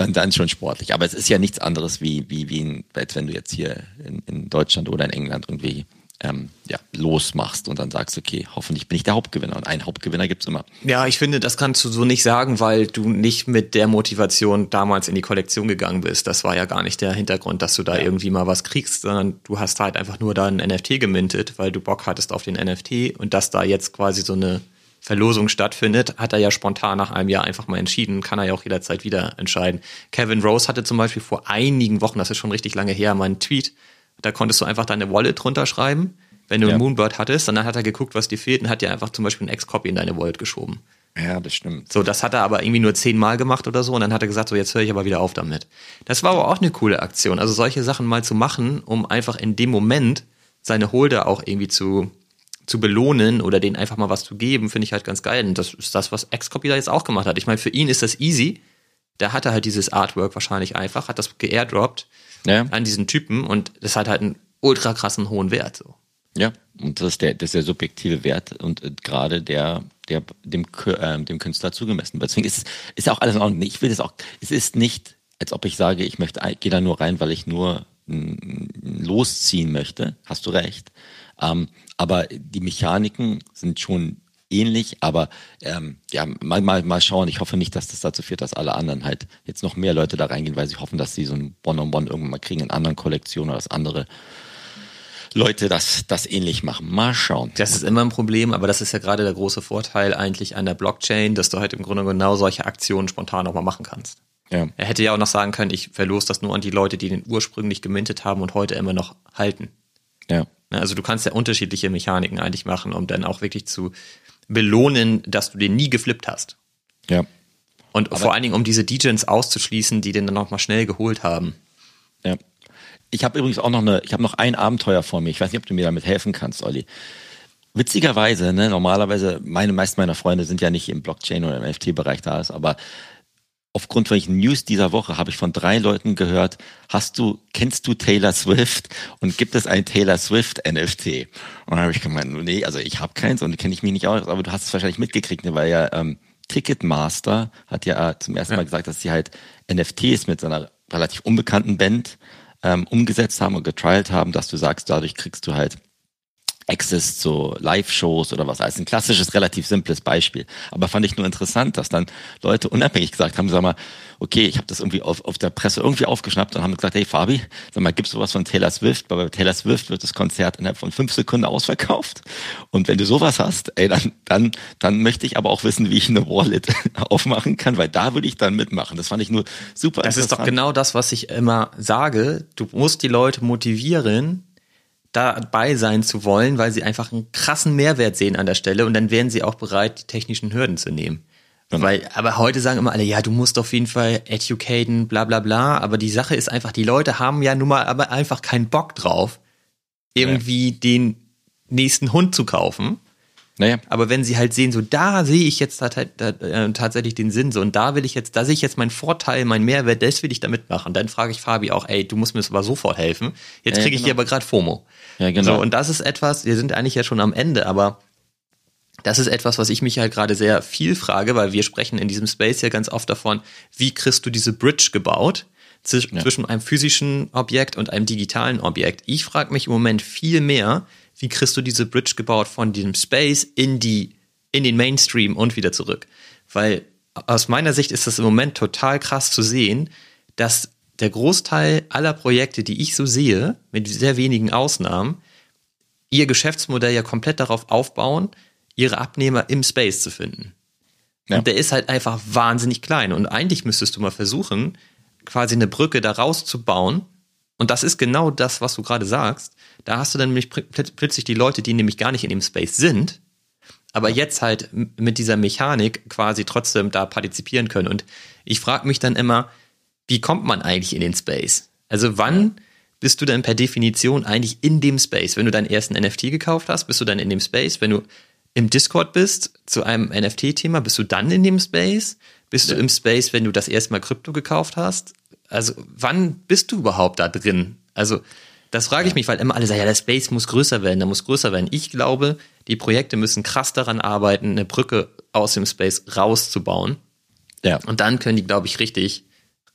dann, 0.00 0.12
dann 0.12 0.32
schon 0.32 0.48
sportlich. 0.48 0.94
Aber 0.94 1.04
es 1.04 1.14
ist 1.14 1.28
ja 1.28 1.38
nichts 1.38 1.58
anderes 1.58 2.00
wie, 2.00 2.24
wie, 2.28 2.48
wie 2.48 2.60
in, 2.60 2.84
als 2.94 3.14
wenn 3.14 3.26
du 3.26 3.32
jetzt 3.32 3.52
hier 3.52 3.84
in, 4.04 4.22
in 4.26 4.50
Deutschland 4.50 4.88
oder 4.88 5.04
in 5.04 5.10
England 5.10 5.46
irgendwie 5.48 5.84
ähm, 6.22 6.50
ja, 6.68 6.78
losmachst 6.92 7.66
und 7.66 7.78
dann 7.78 7.90
sagst, 7.90 8.16
okay, 8.18 8.46
hoffentlich 8.54 8.88
bin 8.88 8.96
ich 8.96 9.02
der 9.02 9.14
Hauptgewinner. 9.14 9.56
Und 9.56 9.66
einen 9.66 9.86
Hauptgewinner 9.86 10.28
gibt's 10.28 10.46
immer. 10.46 10.64
Ja, 10.82 11.06
ich 11.06 11.18
finde, 11.18 11.40
das 11.40 11.56
kannst 11.56 11.84
du 11.84 11.88
so 11.88 12.04
nicht 12.04 12.22
sagen, 12.22 12.60
weil 12.60 12.86
du 12.86 13.08
nicht 13.08 13.48
mit 13.48 13.74
der 13.74 13.86
Motivation 13.86 14.68
damals 14.70 15.08
in 15.08 15.14
die 15.14 15.22
Kollektion 15.22 15.66
gegangen 15.66 16.02
bist. 16.02 16.26
Das 16.26 16.44
war 16.44 16.54
ja 16.54 16.66
gar 16.66 16.82
nicht 16.82 17.00
der 17.00 17.12
Hintergrund, 17.12 17.62
dass 17.62 17.74
du 17.74 17.82
da 17.82 17.96
ja. 17.96 18.04
irgendwie 18.04 18.30
mal 18.30 18.46
was 18.46 18.64
kriegst, 18.64 19.02
sondern 19.02 19.40
du 19.44 19.58
hast 19.58 19.80
halt 19.80 19.96
einfach 19.96 20.20
nur 20.20 20.34
da 20.34 20.46
ein 20.46 20.56
NFT 20.56 21.00
gemintet, 21.00 21.54
weil 21.58 21.72
du 21.72 21.80
Bock 21.80 22.06
hattest 22.06 22.32
auf 22.32 22.42
den 22.42 22.54
NFT 22.54 23.18
und 23.18 23.32
dass 23.32 23.50
da 23.50 23.62
jetzt 23.62 23.92
quasi 23.92 24.22
so 24.22 24.34
eine 24.34 24.60
Verlosung 25.00 25.48
stattfindet, 25.48 26.14
hat 26.18 26.32
er 26.32 26.38
ja 26.38 26.50
spontan 26.50 26.98
nach 26.98 27.10
einem 27.10 27.28
Jahr 27.28 27.44
einfach 27.44 27.66
mal 27.66 27.78
entschieden, 27.78 28.20
kann 28.20 28.38
er 28.38 28.46
ja 28.46 28.52
auch 28.52 28.64
jederzeit 28.64 29.02
wieder 29.02 29.34
entscheiden. 29.38 29.80
Kevin 30.12 30.42
Rose 30.42 30.68
hatte 30.68 30.84
zum 30.84 30.98
Beispiel 30.98 31.22
vor 31.22 31.48
einigen 31.48 32.00
Wochen, 32.02 32.18
das 32.18 32.30
ist 32.30 32.36
schon 32.36 32.50
richtig 32.50 32.74
lange 32.74 32.92
her, 32.92 33.14
mal 33.14 33.24
einen 33.24 33.40
Tweet, 33.40 33.72
da 34.20 34.30
konntest 34.30 34.60
du 34.60 34.66
einfach 34.66 34.84
deine 34.84 35.10
Wallet 35.10 35.42
drunter 35.42 35.64
schreiben, 35.64 36.18
wenn 36.48 36.60
du 36.60 36.66
ja. 36.66 36.74
einen 36.74 36.82
Moonbird 36.82 37.18
hattest, 37.18 37.48
und 37.48 37.54
dann 37.54 37.64
hat 37.64 37.76
er 37.76 37.82
geguckt, 37.82 38.14
was 38.14 38.28
dir 38.28 38.38
fehlt 38.38 38.62
und 38.62 38.68
hat 38.68 38.82
dir 38.82 38.92
einfach 38.92 39.08
zum 39.08 39.24
Beispiel 39.24 39.46
ein 39.46 39.50
Ex-Copy 39.50 39.88
in 39.88 39.94
deine 39.94 40.16
Wallet 40.16 40.38
geschoben. 40.38 40.80
Ja, 41.16 41.40
das 41.40 41.54
stimmt. 41.54 41.92
So, 41.92 42.02
das 42.02 42.22
hat 42.22 42.34
er 42.34 42.42
aber 42.42 42.62
irgendwie 42.62 42.80
nur 42.80 42.94
zehnmal 42.94 43.36
gemacht 43.36 43.66
oder 43.66 43.82
so 43.82 43.94
und 43.94 44.00
dann 44.00 44.12
hat 44.12 44.22
er 44.22 44.28
gesagt, 44.28 44.48
so 44.48 44.56
jetzt 44.56 44.74
höre 44.74 44.82
ich 44.82 44.90
aber 44.90 45.04
wieder 45.04 45.20
auf 45.20 45.32
damit. 45.32 45.66
Das 46.04 46.22
war 46.22 46.32
aber 46.32 46.48
auch 46.48 46.58
eine 46.58 46.70
coole 46.70 47.02
Aktion. 47.02 47.38
Also 47.38 47.52
solche 47.52 47.82
Sachen 47.82 48.06
mal 48.06 48.22
zu 48.22 48.34
machen, 48.34 48.80
um 48.84 49.06
einfach 49.06 49.36
in 49.36 49.56
dem 49.56 49.70
Moment 49.70 50.24
seine 50.62 50.92
Holder 50.92 51.26
auch 51.26 51.42
irgendwie 51.44 51.68
zu, 51.68 52.10
zu 52.70 52.78
belohnen 52.78 53.40
oder 53.40 53.58
denen 53.58 53.74
einfach 53.74 53.96
mal 53.96 54.10
was 54.10 54.22
zu 54.22 54.36
geben, 54.36 54.70
finde 54.70 54.84
ich 54.84 54.92
halt 54.92 55.02
ganz 55.02 55.22
geil. 55.22 55.44
Und 55.44 55.58
das 55.58 55.74
ist 55.74 55.92
das, 55.92 56.12
was 56.12 56.30
Xcopy 56.30 56.68
da 56.68 56.76
jetzt 56.76 56.88
auch 56.88 57.02
gemacht 57.02 57.26
hat. 57.26 57.36
Ich 57.36 57.48
meine, 57.48 57.58
für 57.58 57.70
ihn 57.70 57.88
ist 57.88 58.02
das 58.02 58.20
easy. 58.20 58.60
Der 59.18 59.32
hatte 59.32 59.50
halt 59.50 59.64
dieses 59.64 59.92
Artwork 59.92 60.36
wahrscheinlich 60.36 60.76
einfach, 60.76 61.08
hat 61.08 61.18
das 61.18 61.36
geairdroppt 61.36 62.06
ja. 62.46 62.66
an 62.70 62.84
diesen 62.84 63.08
Typen 63.08 63.42
und 63.42 63.72
das 63.80 63.96
hat 63.96 64.06
halt 64.06 64.20
einen 64.20 64.38
ultra 64.60 64.94
krassen 64.94 65.30
hohen 65.30 65.50
Wert. 65.50 65.78
So. 65.78 65.96
Ja, 66.38 66.52
und 66.80 67.00
das 67.00 67.08
ist 67.08 67.22
der, 67.22 67.34
das 67.34 67.48
ist 67.48 67.54
der 67.54 67.62
subjektive 67.64 68.22
Wert 68.22 68.62
und 68.62 68.84
äh, 68.84 68.92
gerade 69.02 69.42
der, 69.42 69.82
der 70.08 70.22
dem, 70.44 70.64
äh, 70.86 71.18
dem 71.24 71.40
Künstler 71.40 71.72
zugemessen 71.72 72.20
wird. 72.20 72.30
Deswegen 72.30 72.46
ist 72.46 72.68
ist 72.94 73.08
auch 73.08 73.20
alles 73.20 73.34
in 73.34 73.42
Ordnung. 73.42 73.60
Ich 73.62 73.82
will 73.82 73.90
das 73.90 73.98
auch, 73.98 74.14
es 74.40 74.52
ist 74.52 74.76
nicht, 74.76 75.16
als 75.40 75.52
ob 75.52 75.64
ich 75.64 75.76
sage, 75.76 76.04
ich 76.04 76.20
möchte, 76.20 76.40
gehe 76.60 76.70
da 76.70 76.80
nur 76.80 77.00
rein, 77.00 77.18
weil 77.18 77.32
ich 77.32 77.48
nur 77.48 77.84
losziehen 78.06 79.72
möchte. 79.72 80.16
Hast 80.24 80.46
du 80.46 80.50
recht. 80.50 80.92
Ähm, 81.40 81.68
aber 82.00 82.24
die 82.30 82.60
Mechaniken 82.60 83.44
sind 83.52 83.78
schon 83.78 84.22
ähnlich, 84.48 84.96
aber 85.00 85.28
ähm, 85.60 85.98
ja, 86.10 86.24
mal, 86.40 86.62
mal, 86.62 86.82
mal 86.82 87.02
schauen. 87.02 87.28
Ich 87.28 87.40
hoffe 87.40 87.58
nicht, 87.58 87.76
dass 87.76 87.88
das 87.88 88.00
dazu 88.00 88.22
führt, 88.22 88.40
dass 88.40 88.54
alle 88.54 88.74
anderen 88.74 89.04
halt 89.04 89.26
jetzt 89.44 89.62
noch 89.62 89.76
mehr 89.76 89.92
Leute 89.92 90.16
da 90.16 90.24
reingehen, 90.24 90.56
weil 90.56 90.66
sie 90.66 90.76
hoffen, 90.76 90.96
dass 90.96 91.14
sie 91.14 91.26
so 91.26 91.34
ein 91.34 91.56
One-on-One 91.62 92.06
irgendwann 92.06 92.30
mal 92.30 92.38
kriegen 92.38 92.62
in 92.62 92.70
anderen 92.70 92.96
Kollektionen 92.96 93.50
oder 93.50 93.58
dass 93.58 93.68
andere 93.68 94.06
Leute 95.34 95.68
das, 95.68 96.06
das 96.06 96.24
ähnlich 96.24 96.62
machen. 96.62 96.90
Mal 96.90 97.12
schauen. 97.12 97.52
Das 97.58 97.72
ist 97.72 97.84
immer 97.84 98.00
ein 98.00 98.08
Problem, 98.08 98.54
aber 98.54 98.66
das 98.66 98.80
ist 98.80 98.92
ja 98.92 98.98
gerade 98.98 99.22
der 99.24 99.34
große 99.34 99.60
Vorteil 99.60 100.14
eigentlich 100.14 100.56
an 100.56 100.64
der 100.64 100.74
Blockchain, 100.74 101.34
dass 101.34 101.50
du 101.50 101.58
halt 101.58 101.74
im 101.74 101.82
Grunde 101.82 102.02
genau 102.06 102.34
solche 102.34 102.64
Aktionen 102.64 103.08
spontan 103.08 103.46
auch 103.46 103.52
mal 103.52 103.60
machen 103.60 103.84
kannst. 103.84 104.22
Ja. 104.50 104.68
Er 104.78 104.86
hätte 104.86 105.02
ja 105.02 105.12
auch 105.12 105.18
noch 105.18 105.26
sagen 105.26 105.52
können, 105.52 105.70
ich 105.70 105.90
verlose 105.92 106.26
das 106.28 106.40
nur 106.40 106.54
an 106.54 106.62
die 106.62 106.70
Leute, 106.70 106.96
die 106.96 107.10
den 107.10 107.24
ursprünglich 107.28 107.82
gemintet 107.82 108.24
haben 108.24 108.40
und 108.40 108.54
heute 108.54 108.74
immer 108.74 108.94
noch 108.94 109.16
halten. 109.34 109.68
Ja. 110.30 110.46
Ne, 110.70 110.80
also 110.80 110.94
du 110.94 111.02
kannst 111.02 111.26
ja 111.26 111.32
unterschiedliche 111.32 111.90
Mechaniken 111.90 112.38
eigentlich 112.38 112.64
machen, 112.64 112.92
um 112.92 113.06
dann 113.06 113.24
auch 113.24 113.42
wirklich 113.42 113.66
zu 113.66 113.92
belohnen, 114.48 115.22
dass 115.26 115.52
du 115.52 115.58
den 115.58 115.76
nie 115.76 115.90
geflippt 115.90 116.28
hast. 116.28 116.56
Ja. 117.08 117.24
Und 117.92 118.12
Aber 118.12 118.20
vor 118.20 118.34
allen 118.34 118.42
Dingen, 118.42 118.54
um 118.54 118.64
diese 118.64 118.84
DJs 118.84 119.26
auszuschließen, 119.26 120.00
die 120.00 120.12
den 120.12 120.26
dann 120.26 120.34
nochmal 120.34 120.60
schnell 120.60 120.86
geholt 120.86 121.22
haben. 121.22 121.54
Ja. 122.24 122.36
Ich 123.10 123.24
habe 123.24 123.38
übrigens 123.38 123.58
auch 123.58 123.70
noch 123.70 123.80
eine, 123.80 124.00
ich 124.04 124.12
habe 124.12 124.22
noch 124.22 124.34
ein 124.34 124.54
Abenteuer 124.54 125.02
vor 125.02 125.20
mir. 125.20 125.30
Ich 125.30 125.40
weiß 125.40 125.50
nicht, 125.52 125.60
ob 125.60 125.66
du 125.66 125.74
mir 125.74 125.84
damit 125.84 126.06
helfen 126.06 126.32
kannst, 126.32 126.62
Olli. 126.62 126.86
Witzigerweise, 127.74 128.52
ne, 128.52 128.68
normalerweise, 128.68 129.40
meine 129.44 129.72
meisten 129.72 130.00
meiner 130.00 130.14
Freunde 130.14 130.44
sind 130.44 130.60
ja 130.60 130.70
nicht 130.70 130.88
im 130.88 131.02
Blockchain 131.02 131.44
oder 131.44 131.56
im 131.56 131.68
NFT-Bereich 131.68 132.20
da 132.20 132.40
ist, 132.40 132.50
aber 132.50 132.76
aufgrund 133.72 134.08
von 134.08 134.18
News 134.28 134.64
dieser 134.64 134.92
Woche 134.92 135.16
habe 135.16 135.30
ich 135.30 135.36
von 135.36 135.52
drei 135.52 135.78
Leuten 135.78 136.16
gehört, 136.16 136.58
hast 136.88 137.18
du, 137.18 137.38
kennst 137.52 137.86
du 137.86 137.94
Taylor 137.94 138.32
Swift 138.32 138.88
und 139.20 139.36
gibt 139.38 139.54
es 139.54 139.66
ein 139.66 139.84
Taylor 139.84 140.18
Swift 140.18 140.60
NFT? 140.66 141.28
Und 141.66 141.76
dann 141.76 141.80
habe 141.80 141.92
ich 141.92 142.00
gemeint, 142.00 142.32
nee, 142.32 142.64
also 142.64 142.78
ich 142.78 143.00
habe 143.00 143.14
keins 143.14 143.42
und 143.42 143.56
kenne 143.58 143.72
ich 143.72 143.82
mich 143.82 143.92
nicht 143.92 144.06
aus, 144.06 144.26
aber 144.26 144.42
du 144.42 144.50
hast 144.50 144.64
es 144.64 144.72
wahrscheinlich 144.72 144.98
mitgekriegt, 144.98 145.44
ne, 145.44 145.54
weil 145.54 145.70
ja 145.70 145.92
ähm, 145.92 146.18
Ticketmaster 146.48 147.52
hat 147.68 147.86
ja 147.86 148.18
zum 148.18 148.36
ersten 148.36 148.56
Mal 148.56 148.64
gesagt, 148.64 148.88
dass 148.88 149.00
sie 149.00 149.10
halt 149.10 149.30
NFTs 149.72 150.26
mit 150.26 150.40
so 150.40 150.46
einer 150.48 150.70
relativ 150.92 151.20
unbekannten 151.20 151.78
Band 151.78 152.18
ähm, 152.62 152.86
umgesetzt 152.88 153.40
haben 153.40 153.54
und 153.54 153.62
getrialt 153.62 154.10
haben, 154.10 154.32
dass 154.32 154.48
du 154.48 154.56
sagst, 154.56 154.90
dadurch 154.90 155.14
kriegst 155.14 155.46
du 155.46 155.54
halt 155.54 155.78
Access 156.70 157.18
zu 157.18 157.54
Live-Shows 157.58 158.32
oder 158.32 158.46
was. 158.46 158.60
Also 158.60 158.80
ein 158.80 158.84
klassisches, 158.84 159.34
relativ 159.34 159.66
simples 159.66 160.00
Beispiel. 160.00 160.46
Aber 160.70 160.88
fand 160.88 161.04
ich 161.04 161.16
nur 161.16 161.26
interessant, 161.26 161.76
dass 161.76 161.88
dann 161.88 162.06
Leute 162.42 162.68
unabhängig 162.68 163.10
gesagt 163.10 163.38
haben, 163.38 163.48
sag 163.48 163.62
mal, 163.62 163.74
okay, 164.20 164.46
ich 164.46 164.56
habe 164.56 164.66
das 164.66 164.80
irgendwie 164.80 165.02
auf, 165.02 165.24
auf 165.24 165.38
der 165.38 165.50
Presse 165.50 165.80
irgendwie 165.80 166.06
aufgeschnappt 166.06 166.54
und 166.54 166.62
haben 166.62 166.76
gesagt, 166.76 166.94
hey 166.94 167.04
Fabi, 167.04 167.40
sag 167.72 167.82
mal, 167.82 167.92
gibt's 167.92 168.12
sowas 168.12 168.32
von 168.32 168.44
Taylor 168.44 168.70
Swift? 168.70 169.06
Weil 169.08 169.24
bei 169.24 169.28
Taylor 169.30 169.54
Swift 169.54 169.90
wird 169.90 170.02
das 170.02 170.14
Konzert 170.14 170.58
innerhalb 170.58 170.76
von 170.76 170.92
fünf 170.92 171.12
Sekunden 171.12 171.46
ausverkauft. 171.46 172.20
Und 172.70 172.86
wenn 172.86 172.98
du 172.98 173.06
sowas 173.06 173.40
hast, 173.40 173.72
ey, 173.76 173.88
dann, 173.88 174.12
dann, 174.26 174.52
dann 174.78 175.02
möchte 175.02 175.26
ich 175.26 175.36
aber 175.36 175.50
auch 175.50 175.64
wissen, 175.64 175.90
wie 175.90 175.96
ich 175.96 176.08
eine 176.08 176.26
Wallet 176.26 176.68
aufmachen 176.94 177.56
kann, 177.56 177.78
weil 177.78 177.88
da 177.88 178.14
würde 178.14 178.28
ich 178.28 178.36
dann 178.36 178.54
mitmachen. 178.54 178.96
Das 178.96 179.08
fand 179.08 179.22
ich 179.22 179.30
nur 179.30 179.44
super 179.74 180.02
Das 180.02 180.16
ist 180.16 180.32
doch 180.32 180.44
genau 180.44 180.72
das, 180.72 180.94
was 180.94 181.12
ich 181.12 181.30
immer 181.30 181.70
sage. 181.76 182.46
Du 182.56 182.68
musst 182.72 183.02
die 183.02 183.08
Leute 183.08 183.44
motivieren, 183.44 184.44
dabei 185.12 185.74
sein 185.74 186.02
zu 186.02 186.24
wollen, 186.24 186.58
weil 186.58 186.70
sie 186.70 186.82
einfach 186.82 187.12
einen 187.12 187.30
krassen 187.32 187.74
Mehrwert 187.74 188.16
sehen 188.16 188.36
an 188.36 188.46
der 188.46 188.54
Stelle 188.54 188.86
und 188.86 188.94
dann 188.94 189.10
wären 189.10 189.30
sie 189.30 189.42
auch 189.42 189.56
bereit, 189.56 190.00
die 190.00 190.06
technischen 190.06 190.52
Hürden 190.52 190.76
zu 190.76 190.90
nehmen. 190.90 191.24
Genau. 191.70 191.84
Weil, 191.84 192.08
aber 192.14 192.36
heute 192.36 192.60
sagen 192.60 192.78
immer 192.78 192.92
alle, 192.92 193.04
ja, 193.04 193.22
du 193.22 193.30
musst 193.30 193.56
auf 193.56 193.72
jeden 193.72 193.86
Fall 193.86 194.22
educaten, 194.26 195.06
bla 195.06 195.24
bla 195.24 195.38
bla. 195.38 195.78
Aber 195.78 195.98
die 195.98 196.10
Sache 196.10 196.34
ist 196.34 196.50
einfach, 196.50 196.72
die 196.72 196.82
Leute 196.82 197.20
haben 197.20 197.42
ja 197.42 197.54
nun 197.54 197.68
mal 197.68 197.84
aber 197.84 198.10
einfach 198.10 198.42
keinen 198.42 198.68
Bock 198.68 198.96
drauf, 198.96 199.38
irgendwie 200.14 200.70
ja. 200.70 200.76
den 200.76 201.16
nächsten 201.68 202.12
Hund 202.12 202.34
zu 202.34 202.44
kaufen. 202.44 202.98
Naja. 203.60 203.78
Aber 203.88 204.08
wenn 204.08 204.24
sie 204.24 204.36
halt 204.36 204.54
sehen, 204.54 204.72
so 204.72 204.80
da 204.80 205.24
sehe 205.24 205.46
ich 205.46 205.60
jetzt 205.60 205.82
äh, 205.82 206.72
tatsächlich 206.72 207.14
den 207.14 207.30
Sinn 207.30 207.52
so 207.52 207.60
und 207.60 207.76
da 207.76 207.94
will 207.94 208.06
ich 208.06 208.14
jetzt, 208.14 208.34
da 208.34 208.44
sehe 208.44 208.54
ich 208.54 208.62
jetzt 208.62 208.78
meinen 208.78 208.90
Vorteil, 208.90 209.44
meinen 209.44 209.66
Mehrwert, 209.66 210.02
das 210.02 210.22
will 210.22 210.32
ich 210.32 210.40
da 210.40 210.48
mitmachen. 210.48 210.94
Dann 210.94 211.08
frage 211.08 211.30
ich 211.30 211.40
Fabi 211.40 211.70
auch, 211.70 211.86
ey, 211.86 212.08
du 212.08 212.16
musst 212.16 212.34
mir 212.34 212.42
aber 212.48 212.62
sofort 212.62 212.96
helfen. 212.96 213.34
Jetzt 213.62 213.80
kriege 213.80 213.80
ja, 213.80 213.84
genau. 213.90 213.96
ich 213.96 214.04
hier 214.04 214.14
aber 214.14 214.24
gerade 214.24 214.44
FOMO. 214.44 214.86
Ja, 215.20 215.30
genau. 215.30 215.56
So, 215.56 215.60
und 215.60 215.74
das 215.74 215.90
ist 215.90 216.00
etwas, 216.00 216.46
wir 216.46 216.56
sind 216.56 216.72
eigentlich 216.72 216.94
ja 216.94 217.04
schon 217.04 217.20
am 217.20 217.34
Ende, 217.34 217.66
aber 217.66 218.00
das 219.02 219.18
ist 219.18 219.26
etwas, 219.26 219.58
was 219.58 219.68
ich 219.68 219.82
mich 219.82 219.98
halt 219.98 220.12
gerade 220.12 220.34
sehr 220.34 220.62
viel 220.62 220.94
frage, 220.94 221.34
weil 221.34 221.52
wir 221.52 221.62
sprechen 221.62 221.98
in 221.98 222.08
diesem 222.08 222.26
Space 222.26 222.62
ja 222.62 222.70
ganz 222.70 222.88
oft 222.88 223.08
davon, 223.08 223.42
wie 223.76 223.92
kriegst 223.92 224.24
du 224.24 224.30
diese 224.30 224.54
Bridge 224.54 224.88
gebaut 224.92 225.44
zwischen, 225.82 226.16
ja. 226.16 226.22
zwischen 226.22 226.46
einem 226.46 226.62
physischen 226.62 227.28
Objekt 227.32 227.76
und 227.76 227.90
einem 227.90 228.06
digitalen 228.06 228.60
Objekt. 228.60 229.02
Ich 229.06 229.24
frage 229.24 229.52
mich 229.52 229.66
im 229.66 229.72
Moment 229.74 230.00
viel 230.00 230.40
mehr, 230.40 230.86
wie 231.18 231.28
kriegst 231.28 231.54
du 231.56 231.60
diese 231.60 231.84
Bridge 231.84 232.14
gebaut 232.16 232.48
von 232.48 232.72
diesem 232.72 232.94
Space 232.94 233.44
in 233.44 233.78
die, 233.78 234.14
in 234.52 234.64
den 234.64 234.76
Mainstream 234.76 235.36
und 235.36 235.56
wieder 235.56 235.72
zurück? 235.72 236.06
Weil 236.50 236.86
aus 237.14 237.48
meiner 237.48 237.74
Sicht 237.74 237.92
ist 237.92 238.06
das 238.06 238.18
im 238.18 238.24
Moment 238.24 238.56
total 238.56 238.98
krass 238.98 239.30
zu 239.30 239.42
sehen, 239.42 239.90
dass 240.36 240.70
der 241.00 241.10
Großteil 241.10 241.84
aller 241.88 242.12
Projekte, 242.12 242.62
die 242.62 242.80
ich 242.80 242.94
so 242.94 243.06
sehe, 243.06 243.56
mit 243.72 243.88
sehr 243.88 244.16
wenigen 244.16 244.52
Ausnahmen, 244.52 245.18
ihr 246.10 246.26
Geschäftsmodell 246.26 246.92
ja 246.92 247.02
komplett 247.02 247.40
darauf 247.40 247.70
aufbauen, 247.70 248.30
ihre 248.74 248.98
Abnehmer 248.98 249.48
im 249.48 249.62
Space 249.62 250.02
zu 250.02 250.10
finden. 250.10 250.54
Ja. 251.28 251.38
Und 251.38 251.46
der 251.46 251.54
ist 251.54 251.72
halt 251.72 251.88
einfach 251.88 252.20
wahnsinnig 252.26 252.82
klein. 252.82 253.12
Und 253.12 253.26
eigentlich 253.26 253.64
müsstest 253.64 253.96
du 253.96 254.00
mal 254.00 254.10
versuchen, 254.10 254.76
quasi 255.24 255.54
eine 255.54 255.68
Brücke 255.68 256.00
da 256.00 256.12
rauszubauen. 256.12 257.02
Und 257.56 257.70
das 257.70 257.84
ist 257.84 257.98
genau 257.98 258.30
das, 258.30 258.60
was 258.60 258.74
du 258.74 258.82
gerade 258.82 259.06
sagst. 259.06 259.54
Da 259.84 259.98
hast 259.98 260.14
du 260.14 260.18
dann 260.18 260.30
nämlich 260.32 260.50
plötzlich 260.50 261.24
die 261.24 261.34
Leute, 261.34 261.62
die 261.62 261.74
nämlich 261.74 261.98
gar 261.98 262.10
nicht 262.10 262.24
in 262.24 262.30
dem 262.30 262.40
Space 262.40 262.76
sind, 262.76 263.20
aber 263.92 264.08
jetzt 264.08 264.40
halt 264.40 264.70
mit 264.72 265.18
dieser 265.18 265.36
Mechanik 265.36 266.08
quasi 266.08 266.44
trotzdem 266.44 266.90
da 266.90 267.06
partizipieren 267.06 267.68
können. 267.68 267.88
Und 267.88 268.04
ich 268.44 268.60
frage 268.60 268.86
mich 268.86 268.98
dann 268.98 269.16
immer, 269.16 269.50
wie 270.10 270.20
kommt 270.20 270.44
man 270.44 270.60
eigentlich 270.60 270.92
in 270.92 271.00
den 271.00 271.14
Space? 271.14 271.70
Also 271.88 272.18
wann 272.18 272.56
bist 272.98 273.20
du 273.20 273.26
denn 273.26 273.42
per 273.42 273.54
Definition 273.54 274.26
eigentlich 274.26 274.58
in 274.60 274.80
dem 274.80 274.98
Space? 274.98 275.36
Wenn 275.36 275.44
du 275.44 275.52
deinen 275.52 275.70
ersten 275.70 275.94
NFT 275.94 276.22
gekauft 276.32 276.68
hast, 276.68 276.88
bist 276.88 277.00
du 277.00 277.04
dann 277.04 277.20
in 277.20 277.30
dem 277.30 277.38
Space? 277.38 277.80
Wenn 277.80 277.90
du 277.90 278.02
im 278.52 278.70
Discord 278.70 279.12
bist 279.12 279.52
zu 279.66 279.84
einem 279.84 280.08
NFT-Thema, 280.08 280.80
bist 280.80 280.98
du 280.98 281.04
dann 281.04 281.30
in 281.30 281.44
dem 281.44 281.60
Space? 281.60 282.18
Bist 282.50 282.68
ja. 282.68 282.74
du 282.74 282.80
im 282.80 282.88
Space, 282.88 283.32
wenn 283.32 283.44
du 283.44 283.52
das 283.52 283.68
erste 283.68 283.92
Mal 283.92 284.00
Krypto 284.00 284.32
gekauft 284.32 284.76
hast? 284.76 285.14
Also 285.48 285.74
wann 285.96 286.40
bist 286.48 286.72
du 286.72 286.78
überhaupt 286.78 287.20
da 287.20 287.28
drin? 287.28 287.76
Also 287.94 288.20
das 288.72 288.88
frage 288.88 289.06
ich 289.06 289.14
mich, 289.14 289.28
weil 289.28 289.38
immer 289.38 289.54
alle 289.54 289.68
sagen, 289.68 289.78
ja, 289.78 289.86
der 289.86 289.94
Space 289.94 290.32
muss 290.32 290.48
größer 290.48 290.82
werden, 290.82 290.98
der 290.98 291.06
muss 291.06 291.24
größer 291.24 291.52
werden. 291.52 291.68
Ich 291.70 291.90
glaube, 291.90 292.36
die 292.66 292.74
Projekte 292.74 293.16
müssen 293.16 293.44
krass 293.44 293.72
daran 293.72 294.00
arbeiten, 294.00 294.50
eine 294.50 294.64
Brücke 294.64 295.08
aus 295.30 295.54
dem 295.54 295.66
Space 295.66 296.02
rauszubauen. 296.16 296.96
Ja. 297.64 297.78
Und 297.86 298.00
dann 298.00 298.18
können 298.18 298.36
die, 298.36 298.44
glaube 298.44 298.66
ich, 298.66 298.80
richtig 298.80 299.24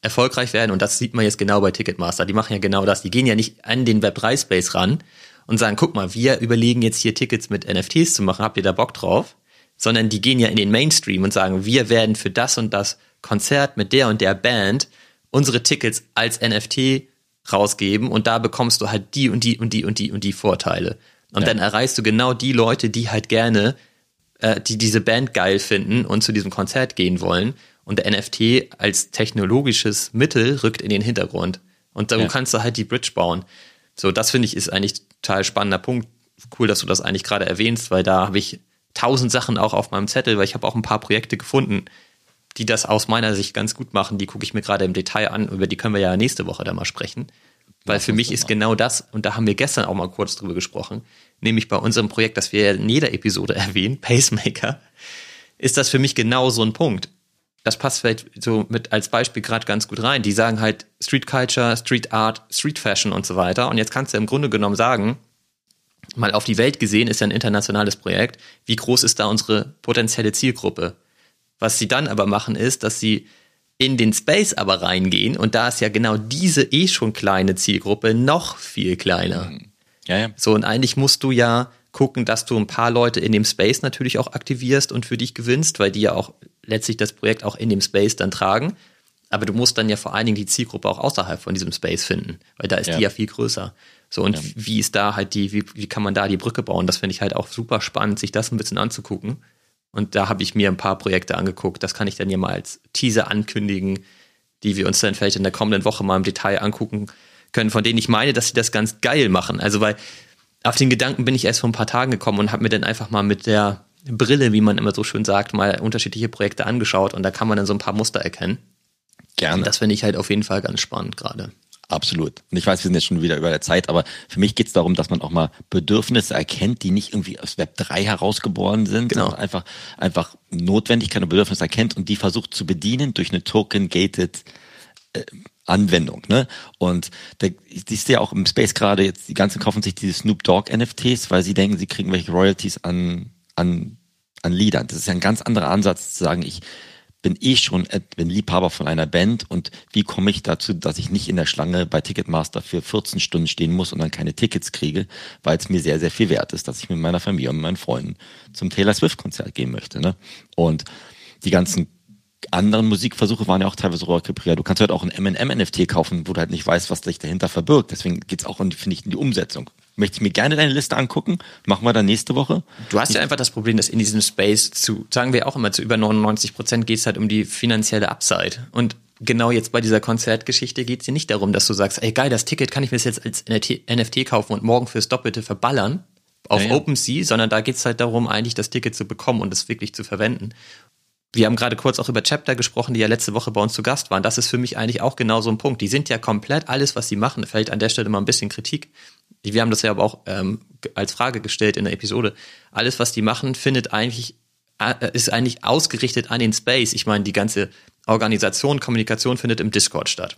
erfolgreich 0.06 0.54
werden. 0.54 0.72
Und 0.72 0.82
das 0.82 0.98
sieht 0.98 1.14
man 1.14 1.26
jetzt 1.26 1.38
genau 1.38 1.60
bei 1.60 1.72
Ticketmaster. 1.72 2.26
Die 2.26 2.34
machen 2.34 2.54
ja 2.54 2.60
genau 2.60 2.86
das. 2.86 3.02
Die 3.02 3.12
gehen 3.12 3.26
ja 3.26 3.36
nicht 3.36 3.66
an 3.66 3.84
den 3.84 4.02
Web3-Space 4.02 4.74
ran 4.74 5.00
und 5.48 5.58
sagen, 5.58 5.76
guck 5.76 5.96
mal, 5.96 6.14
wir 6.14 6.40
überlegen 6.40 6.82
jetzt 6.82 7.00
hier 7.02 7.14
Tickets 7.14 7.50
mit 7.50 7.68
NFTs 7.68 8.14
zu 8.14 8.24
machen. 8.24 8.46
Habt 8.46 8.58
ihr 8.58 8.64
da 8.64 8.72
Bock 8.72 8.94
drauf? 8.94 9.36
Sondern 9.76 10.08
die 10.08 10.22
gehen 10.22 10.40
ja 10.40 10.48
in 10.48 10.56
den 10.56 10.72
Mainstream 10.72 11.24
und 11.24 11.34
sagen, 11.34 11.66
wir 11.66 11.90
werden 11.90 12.16
für 12.16 12.30
das 12.30 12.58
und 12.58 12.74
das 12.74 12.98
Konzert 13.22 13.76
mit 13.76 13.92
der 13.92 14.08
und 14.08 14.22
der 14.22 14.36
Band 14.36 14.88
unsere 15.32 15.64
Tickets 15.64 16.04
als 16.14 16.40
NFT 16.40 17.10
rausgeben 17.52 18.10
und 18.10 18.28
da 18.28 18.40
bekommst 18.40 18.82
du 18.82 18.90
halt 18.90 19.16
die 19.16 19.30
und 19.30 19.44
die 19.44 19.58
und 19.60 19.74
die 19.74 19.84
und 19.84 20.00
die 20.00 20.12
und 20.12 20.24
die 20.24 20.34
Vorteile. 20.34 20.98
Und 21.34 21.42
ja. 21.42 21.48
dann 21.48 21.60
erreichst 21.60 21.98
du 21.98 22.04
genau 22.04 22.34
die 22.34 22.54
Leute, 22.54 22.90
die 22.90 23.10
halt 23.10 23.28
gerne, 23.28 23.76
äh, 24.40 24.62
die 24.62 24.78
diese 24.78 25.02
Band 25.02 25.34
geil 25.34 25.60
finden 25.60 26.06
und 26.06 26.24
zu 26.24 26.32
diesem 26.32 26.52
Konzert 26.52 26.96
gehen 26.96 27.20
wollen. 27.20 27.54
Und 27.86 28.00
der 28.00 28.12
NFT 28.12 28.80
als 28.80 29.12
technologisches 29.12 30.12
Mittel 30.14 30.58
rückt 30.58 30.82
in 30.82 30.90
den 30.90 31.02
Hintergrund. 31.02 31.62
Und 31.94 32.12
da 32.12 32.18
ja. 32.18 32.28
kannst 32.28 32.54
du 32.54 32.62
halt 32.62 32.78
die 32.78 32.84
Bridge 32.84 33.12
bauen. 33.16 33.46
So, 33.96 34.12
das 34.12 34.32
finde 34.32 34.48
ich 34.48 34.58
ist 34.58 34.70
eigentlich 34.70 35.08
total 35.22 35.44
spannender 35.44 35.78
Punkt. 35.78 36.08
Cool, 36.60 36.68
dass 36.68 36.80
du 36.80 36.88
das 36.88 37.00
eigentlich 37.00 37.24
gerade 37.24 37.46
erwähnst, 37.46 37.92
weil 37.92 38.04
da 38.04 38.28
habe 38.28 38.38
ich 38.38 38.60
tausend 38.94 39.32
Sachen 39.32 39.58
auch 39.58 39.74
auf 39.74 39.92
meinem 39.92 40.08
Zettel, 40.08 40.38
weil 40.38 40.44
ich 40.44 40.56
habe 40.56 40.68
auch 40.68 40.76
ein 40.76 40.82
paar 40.82 41.00
Projekte 41.00 41.38
gefunden, 41.38 41.86
die 42.58 42.66
das 42.66 42.86
aus 42.86 43.08
meiner 43.08 43.36
Sicht 43.36 43.54
ganz 43.54 43.76
gut 43.76 43.94
machen, 43.94 44.18
die 44.18 44.26
gucke 44.26 44.44
ich 44.44 44.54
mir 44.54 44.62
gerade 44.62 44.86
im 44.86 44.94
Detail 44.94 45.30
an, 45.32 45.48
über 45.48 45.68
die 45.68 45.78
können 45.78 45.94
wir 45.94 46.02
ja 46.02 46.18
nächste 46.18 46.46
Woche 46.48 46.64
dann 46.64 46.76
mal 46.76 46.86
sprechen. 46.86 47.28
Weil 47.86 48.00
für 48.00 48.14
mich 48.14 48.32
ist 48.32 48.48
genau 48.48 48.74
das, 48.74 49.08
und 49.12 49.28
da 49.28 49.36
haben 49.36 49.46
wir 49.46 49.54
gestern 49.54 49.86
auch 49.86 49.94
mal 49.94 50.10
kurz 50.10 50.36
drüber 50.36 50.56
gesprochen, 50.56 51.04
nämlich 51.40 51.68
bei 51.68 51.76
unserem 51.76 52.10
Projekt, 52.10 52.36
das 52.36 52.52
wir 52.52 52.72
in 52.72 52.90
jeder 52.90 53.14
Episode 53.14 53.56
erwähnen, 53.56 54.02
Pacemaker, 54.02 54.82
ist 55.58 55.78
das 55.78 55.90
für 55.90 56.00
mich 56.00 56.16
genau 56.16 56.50
so 56.50 56.64
ein 56.64 56.74
Punkt. 56.74 57.10
Das 57.66 57.78
passt 57.78 58.00
vielleicht 58.00 58.28
so 58.42 58.66
mit 58.70 58.94
als 58.94 59.10
Beispiel 59.10 59.42
gerade 59.42 59.66
ganz 59.66 59.88
gut 59.88 60.02
rein. 60.02 60.22
Die 60.22 60.32
sagen 60.32 60.62
halt 60.62 60.86
Street 61.02 61.26
Culture, 61.26 61.76
Street 61.76 62.14
Art, 62.14 62.44
Street 62.52 62.80
Fashion 62.80 63.12
und 63.12 63.26
so 63.26 63.36
weiter. 63.36 63.70
Und 63.70 63.78
jetzt 63.78 63.92
kannst 63.92 64.14
du 64.14 64.18
im 64.18 64.28
Grunde 64.28 64.50
genommen 64.52 64.76
sagen, 64.76 65.18
mal 66.16 66.32
auf 66.32 66.44
die 66.44 66.60
Welt 66.60 66.80
gesehen 66.80 67.08
ist 67.08 67.22
ja 67.22 67.28
ein 67.28 67.32
internationales 67.32 67.96
Projekt. 67.96 68.40
Wie 68.66 68.76
groß 68.76 69.04
ist 69.04 69.20
da 69.20 69.26
unsere 69.26 69.74
potenzielle 69.82 70.32
Zielgruppe? 70.32 70.96
Was 71.58 71.80
sie 71.80 71.88
dann 71.88 72.08
aber 72.08 72.28
machen, 72.28 72.56
ist, 72.56 72.84
dass 72.84 73.00
sie 73.00 73.28
in 73.78 73.98
den 73.98 74.14
Space 74.14 74.54
aber 74.54 74.82
reingehen 74.84 75.36
und 75.36 75.56
da 75.56 75.68
ist 75.68 75.82
ja 75.82 75.90
genau 75.90 76.18
diese 76.18 76.62
eh 76.62 76.88
schon 76.88 77.14
kleine 77.14 77.56
Zielgruppe 77.56 78.14
noch 78.14 78.58
viel 78.58 78.96
kleiner. 78.96 79.50
Mhm. 79.50 79.72
Ja, 80.08 80.18
ja. 80.18 80.30
So, 80.38 80.54
und 80.54 80.64
eigentlich 80.64 80.98
musst 80.98 81.24
du 81.24 81.32
ja 81.32 81.72
gucken, 81.92 82.26
dass 82.26 82.46
du 82.46 82.58
ein 82.58 82.68
paar 82.68 82.92
Leute 82.92 83.20
in 83.20 83.32
dem 83.32 83.46
Space 83.46 83.82
natürlich 83.82 84.18
auch 84.18 84.34
aktivierst 84.34 84.92
und 84.92 85.06
für 85.06 85.18
dich 85.18 85.34
gewinnst, 85.34 85.80
weil 85.80 85.92
die 85.92 86.02
ja 86.02 86.14
auch 86.14 86.34
letztlich 86.66 86.98
das 86.98 87.14
Projekt 87.14 87.44
auch 87.44 87.56
in 87.56 87.70
dem 87.70 87.82
Space 87.82 88.16
dann 88.16 88.32
tragen. 88.32 88.76
Aber 89.30 89.46
du 89.46 89.54
musst 89.54 89.78
dann 89.78 89.90
ja 89.90 89.96
vor 89.96 90.14
allen 90.14 90.28
Dingen 90.28 90.36
die 90.36 90.46
Zielgruppe 90.46 90.88
auch 90.88 91.00
außerhalb 91.00 91.42
von 91.42 91.54
diesem 91.54 91.72
Space 91.72 92.06
finden, 92.06 92.40
weil 92.58 92.68
da 92.68 92.78
ist 92.78 92.88
ja. 92.88 92.98
die 92.98 93.04
ja 93.04 93.10
viel 93.10 93.26
größer. 93.26 93.74
So, 94.10 94.24
und 94.24 94.36
ja. 94.36 94.42
wie 94.56 94.80
ist 94.80 94.96
da 94.96 95.16
halt 95.16 95.34
die, 95.34 95.52
wie, 95.52 95.64
wie 95.74 95.88
kann 95.88 96.04
man 96.04 96.14
da 96.14 96.28
die 96.28 96.38
Brücke 96.38 96.64
bauen? 96.64 96.88
Das 96.88 96.98
finde 96.98 97.14
ich 97.14 97.22
halt 97.22 97.36
auch 97.36 97.48
super 97.48 97.82
spannend, 97.82 98.20
sich 98.20 98.32
das 98.32 98.52
ein 98.52 98.58
bisschen 98.58 98.78
anzugucken. 98.78 99.38
Und 99.92 100.16
da 100.16 100.30
habe 100.30 100.44
ich 100.44 100.56
mir 100.56 100.70
ein 100.70 100.78
paar 100.78 100.98
Projekte 100.98 101.38
angeguckt. 101.38 101.82
Das 101.82 101.94
kann 101.94 102.08
ich 102.08 102.16
dann 102.16 102.30
hier 102.30 102.38
mal 102.38 102.54
als 102.54 102.82
Teaser 102.94 103.32
ankündigen, 103.32 104.00
die 104.64 104.78
wir 104.78 104.88
uns 104.88 105.00
dann 105.00 105.16
vielleicht 105.16 105.38
in 105.38 105.44
der 105.44 105.52
kommenden 105.52 105.86
Woche 105.86 106.04
mal 106.04 106.18
im 106.18 106.24
Detail 106.24 106.62
angucken 106.62 107.08
können, 107.52 107.72
von 107.72 107.84
denen 107.84 107.98
ich 107.98 108.10
meine, 108.10 108.34
dass 108.34 108.50
sie 108.50 108.54
das 108.54 108.72
ganz 108.72 109.02
geil 109.02 109.30
machen. 109.30 109.60
Also 109.60 109.80
weil 109.80 109.96
auf 110.64 110.76
den 110.76 110.90
Gedanken 110.90 111.26
bin 111.26 111.36
ich 111.36 111.46
erst 111.46 111.62
vor 111.62 111.70
ein 111.70 111.74
paar 111.74 111.88
Tagen 111.88 112.12
gekommen 112.12 112.40
und 112.40 112.52
habe 112.52 112.64
mir 112.64 112.70
dann 112.70 112.84
einfach 112.84 113.10
mal 113.10 113.24
mit 113.24 113.46
der 113.48 113.86
Brille, 114.06 114.52
wie 114.54 114.62
man 114.62 114.78
immer 114.78 114.94
so 114.94 115.04
schön 115.04 115.26
sagt, 115.26 115.54
mal 115.54 115.80
unterschiedliche 115.80 116.30
Projekte 116.30 116.66
angeschaut 116.66 117.14
und 117.14 117.24
da 117.24 117.32
kann 117.32 117.48
man 117.48 117.58
dann 117.58 117.66
so 117.66 117.74
ein 117.74 117.80
paar 117.80 117.94
Muster 117.94 118.22
erkennen. 118.22 118.58
Gerne. 119.36 119.58
Und 119.58 119.68
das 119.68 119.78
finde 119.78 119.96
ich 119.96 120.04
halt 120.04 120.16
auf 120.16 120.30
jeden 120.30 120.44
Fall 120.44 120.62
ganz 120.62 120.80
spannend 120.80 121.18
gerade. 121.18 121.52
Absolut. 121.88 122.42
Und 122.52 122.58
ich 122.58 122.66
weiß, 122.66 122.80
wir 122.80 122.84
sind 122.84 122.96
jetzt 122.96 123.06
schon 123.06 123.22
wieder 123.22 123.38
über 123.38 123.50
der 123.50 123.62
Zeit, 123.62 123.90
aber 123.90 124.06
für 124.28 124.40
mich 124.40 124.56
geht 124.56 124.68
es 124.68 124.74
darum, 124.74 124.96
dass 124.96 125.10
man 125.10 125.22
auch 125.22 125.30
mal 125.30 125.52
Bedürfnisse 125.70 126.34
erkennt, 126.34 126.82
die 126.84 126.92
nicht 126.92 127.14
irgendwie 127.14 127.40
aus 127.40 127.58
Web 127.58 127.78
3 127.78 128.04
herausgeboren 128.04 128.86
sind, 128.88 129.10
genau. 129.10 129.26
sondern 129.26 129.42
einfach, 129.42 129.66
einfach 129.98 130.36
Notwendigkeit 130.50 131.22
und 131.22 131.30
Bedürfnisse 131.30 131.64
erkennt 131.64 131.96
und 131.96 132.10
die 132.10 132.16
versucht 132.16 132.56
zu 132.56 132.66
bedienen 132.66 133.14
durch 133.14 133.30
eine 133.30 133.44
Token-Gated 133.44 134.44
äh, 135.14 135.24
Anwendung, 135.68 136.24
ne? 136.28 136.48
Und 136.78 137.10
da 137.40 137.48
siehst 137.88 138.08
du 138.08 138.14
ja 138.14 138.20
auch 138.20 138.32
im 138.32 138.46
Space 138.46 138.76
gerade 138.76 139.04
jetzt, 139.04 139.28
die 139.28 139.34
ganzen 139.34 139.60
kaufen 139.60 139.82
sich 139.82 139.96
diese 139.96 140.14
Snoop 140.14 140.44
Dogg 140.44 140.72
NFTs, 140.72 141.32
weil 141.32 141.42
sie 141.42 141.56
denken, 141.56 141.78
sie 141.78 141.88
kriegen 141.88 142.12
welche 142.12 142.32
Royalties 142.32 142.84
an, 142.84 143.32
an, 143.56 143.98
an 144.42 144.54
Liedern. 144.54 144.88
Das 144.88 144.98
ist 144.98 145.08
ja 145.08 145.14
ein 145.14 145.20
ganz 145.20 145.42
anderer 145.42 145.70
Ansatz 145.70 146.14
zu 146.14 146.24
sagen, 146.24 146.42
ich 146.42 146.62
bin 147.26 147.38
eh 147.42 147.56
schon 147.56 147.88
bin 148.16 148.30
Liebhaber 148.30 148.70
von 148.70 148.88
einer 148.88 149.08
Band 149.08 149.50
und 149.50 149.72
wie 149.92 150.04
komme 150.04 150.30
ich 150.30 150.44
dazu, 150.44 150.74
dass 150.74 151.00
ich 151.00 151.10
nicht 151.10 151.28
in 151.28 151.38
der 151.38 151.48
Schlange 151.48 151.88
bei 151.88 152.00
Ticketmaster 152.00 152.62
für 152.62 152.84
14 152.84 153.20
Stunden 153.20 153.48
stehen 153.48 153.74
muss 153.74 153.92
und 153.92 153.98
dann 153.98 154.12
keine 154.12 154.36
Tickets 154.36 154.72
kriege, 154.72 155.08
weil 155.42 155.58
es 155.58 155.68
mir 155.68 155.80
sehr, 155.80 156.00
sehr 156.00 156.12
viel 156.12 156.30
wert 156.30 156.54
ist, 156.54 156.68
dass 156.68 156.84
ich 156.84 156.90
mit 156.90 157.00
meiner 157.00 157.20
Familie 157.20 157.50
und 157.50 157.58
meinen 157.58 157.78
Freunden 157.78 158.16
zum 158.54 158.70
Taylor 158.70 158.94
Swift 158.94 159.18
Konzert 159.18 159.56
gehen 159.56 159.72
möchte. 159.72 160.00
Ne? 160.00 160.16
Und 160.56 160.84
die 161.44 161.50
ganzen 161.50 161.88
anderen 162.52 162.86
Musikversuche 162.88 163.48
waren 163.48 163.62
ja 163.62 163.68
auch 163.68 163.76
teilweise 163.76 164.06
Rohrkrepierer. 164.06 164.56
Du 164.56 164.62
kannst 164.62 164.82
halt 164.82 164.92
auch 164.92 165.02
ein 165.02 165.10
M&M-NFT 165.10 165.88
kaufen, 165.88 166.28
wo 166.28 166.34
du 166.34 166.40
halt 166.40 166.52
nicht 166.52 166.68
weißt, 166.68 166.92
was 166.92 167.00
sich 167.00 167.18
dahinter 167.18 167.50
verbirgt. 167.50 167.90
Deswegen 167.90 168.20
geht's 168.20 168.46
auch, 168.46 168.58
finde 168.58 168.92
ich, 168.92 169.06
in 169.06 169.10
die 169.10 169.18
Umsetzung. 169.18 169.72
Möchte 169.96 170.18
ich 170.18 170.22
mir 170.22 170.30
gerne 170.30 170.56
deine 170.56 170.74
Liste 170.74 170.98
angucken. 170.98 171.40
Machen 171.66 171.86
wir 171.86 171.94
dann 171.94 172.06
nächste 172.06 172.36
Woche. 172.36 172.64
Du 172.90 173.00
hast 173.00 173.14
ja 173.14 173.22
einfach 173.22 173.38
das 173.38 173.50
Problem, 173.50 173.78
dass 173.78 173.88
in 173.88 174.00
diesem 174.00 174.22
Space 174.22 174.72
zu, 174.72 175.08
sagen 175.10 175.32
wir 175.32 175.48
auch 175.48 175.56
immer, 175.56 175.72
zu 175.72 175.82
über 175.82 175.96
99 175.96 176.54
Prozent 176.54 176.86
geht's 176.86 177.06
halt 177.06 177.18
um 177.18 177.30
die 177.30 177.46
finanzielle 177.46 178.10
Upside. 178.10 178.68
Und 178.72 178.98
genau 179.22 179.52
jetzt 179.52 179.72
bei 179.72 179.82
dieser 179.82 180.02
Konzertgeschichte 180.02 180.84
geht's 180.84 181.06
dir 181.06 181.14
nicht 181.14 181.32
darum, 181.32 181.54
dass 181.54 181.68
du 181.68 181.74
sagst, 181.74 182.04
ey 182.04 182.12
geil, 182.12 182.30
das 182.30 182.46
Ticket 182.46 182.72
kann 182.72 182.84
ich 182.84 182.92
mir 182.92 182.98
jetzt 182.98 183.26
als 183.26 183.46
NFT 183.50 184.26
kaufen 184.26 184.54
und 184.54 184.64
morgen 184.64 184.88
fürs 184.88 185.08
Doppelte 185.08 185.42
verballern 185.42 186.04
auf 186.50 186.62
ja, 186.62 186.70
ja. 186.70 186.76
OpenSea, 186.76 187.24
sondern 187.24 187.50
da 187.50 187.62
geht's 187.62 187.86
halt 187.86 188.00
darum, 188.00 188.28
eigentlich 188.28 188.54
das 188.54 188.70
Ticket 188.70 188.96
zu 188.96 189.06
bekommen 189.06 189.42
und 189.42 189.52
es 189.54 189.70
wirklich 189.70 189.94
zu 189.94 190.04
verwenden. 190.04 190.54
Wir 191.34 191.48
haben 191.48 191.58
gerade 191.58 191.76
kurz 191.76 192.00
auch 192.00 192.08
über 192.08 192.24
Chapter 192.24 192.56
gesprochen, 192.56 192.94
die 192.94 193.02
ja 193.02 193.08
letzte 193.08 193.34
Woche 193.34 193.52
bei 193.52 193.62
uns 193.62 193.74
zu 193.74 193.84
Gast 193.84 194.10
waren. 194.10 194.24
Das 194.24 194.38
ist 194.38 194.48
für 194.48 194.58
mich 194.58 194.78
eigentlich 194.78 195.02
auch 195.02 195.18
genau 195.18 195.42
so 195.42 195.50
ein 195.50 195.58
Punkt. 195.58 195.82
Die 195.82 195.90
sind 195.90 196.08
ja 196.08 196.18
komplett 196.18 196.70
alles, 196.70 196.96
was 196.96 197.10
sie 197.10 197.18
machen, 197.18 197.46
fällt 197.46 197.72
an 197.72 197.80
der 197.80 197.90
Stelle 197.90 198.08
mal 198.08 198.20
ein 198.20 198.26
bisschen 198.26 198.48
Kritik. 198.48 198.90
Wir 199.54 199.62
haben 199.62 199.70
das 199.70 199.82
ja 199.82 199.92
aber 199.92 200.04
auch 200.04 200.20
ähm, 200.26 200.62
als 200.94 201.14
Frage 201.14 201.42
gestellt 201.42 201.78
in 201.78 201.86
der 201.86 201.94
Episode. 201.94 202.34
Alles, 202.72 203.00
was 203.00 203.12
die 203.12 203.22
machen, 203.22 203.56
findet 203.56 203.94
eigentlich, 203.94 204.36
äh, 204.80 205.12
ist 205.14 205.32
eigentlich 205.32 205.64
ausgerichtet 205.64 206.32
an 206.32 206.40
den 206.40 206.54
Space. 206.54 206.94
Ich 206.94 207.06
meine, 207.06 207.24
die 207.24 207.34
ganze 207.34 207.70
Organisation, 208.08 208.80
Kommunikation 208.80 209.38
findet 209.38 209.60
im 209.60 209.72
Discord 209.72 210.10
statt. 210.10 210.38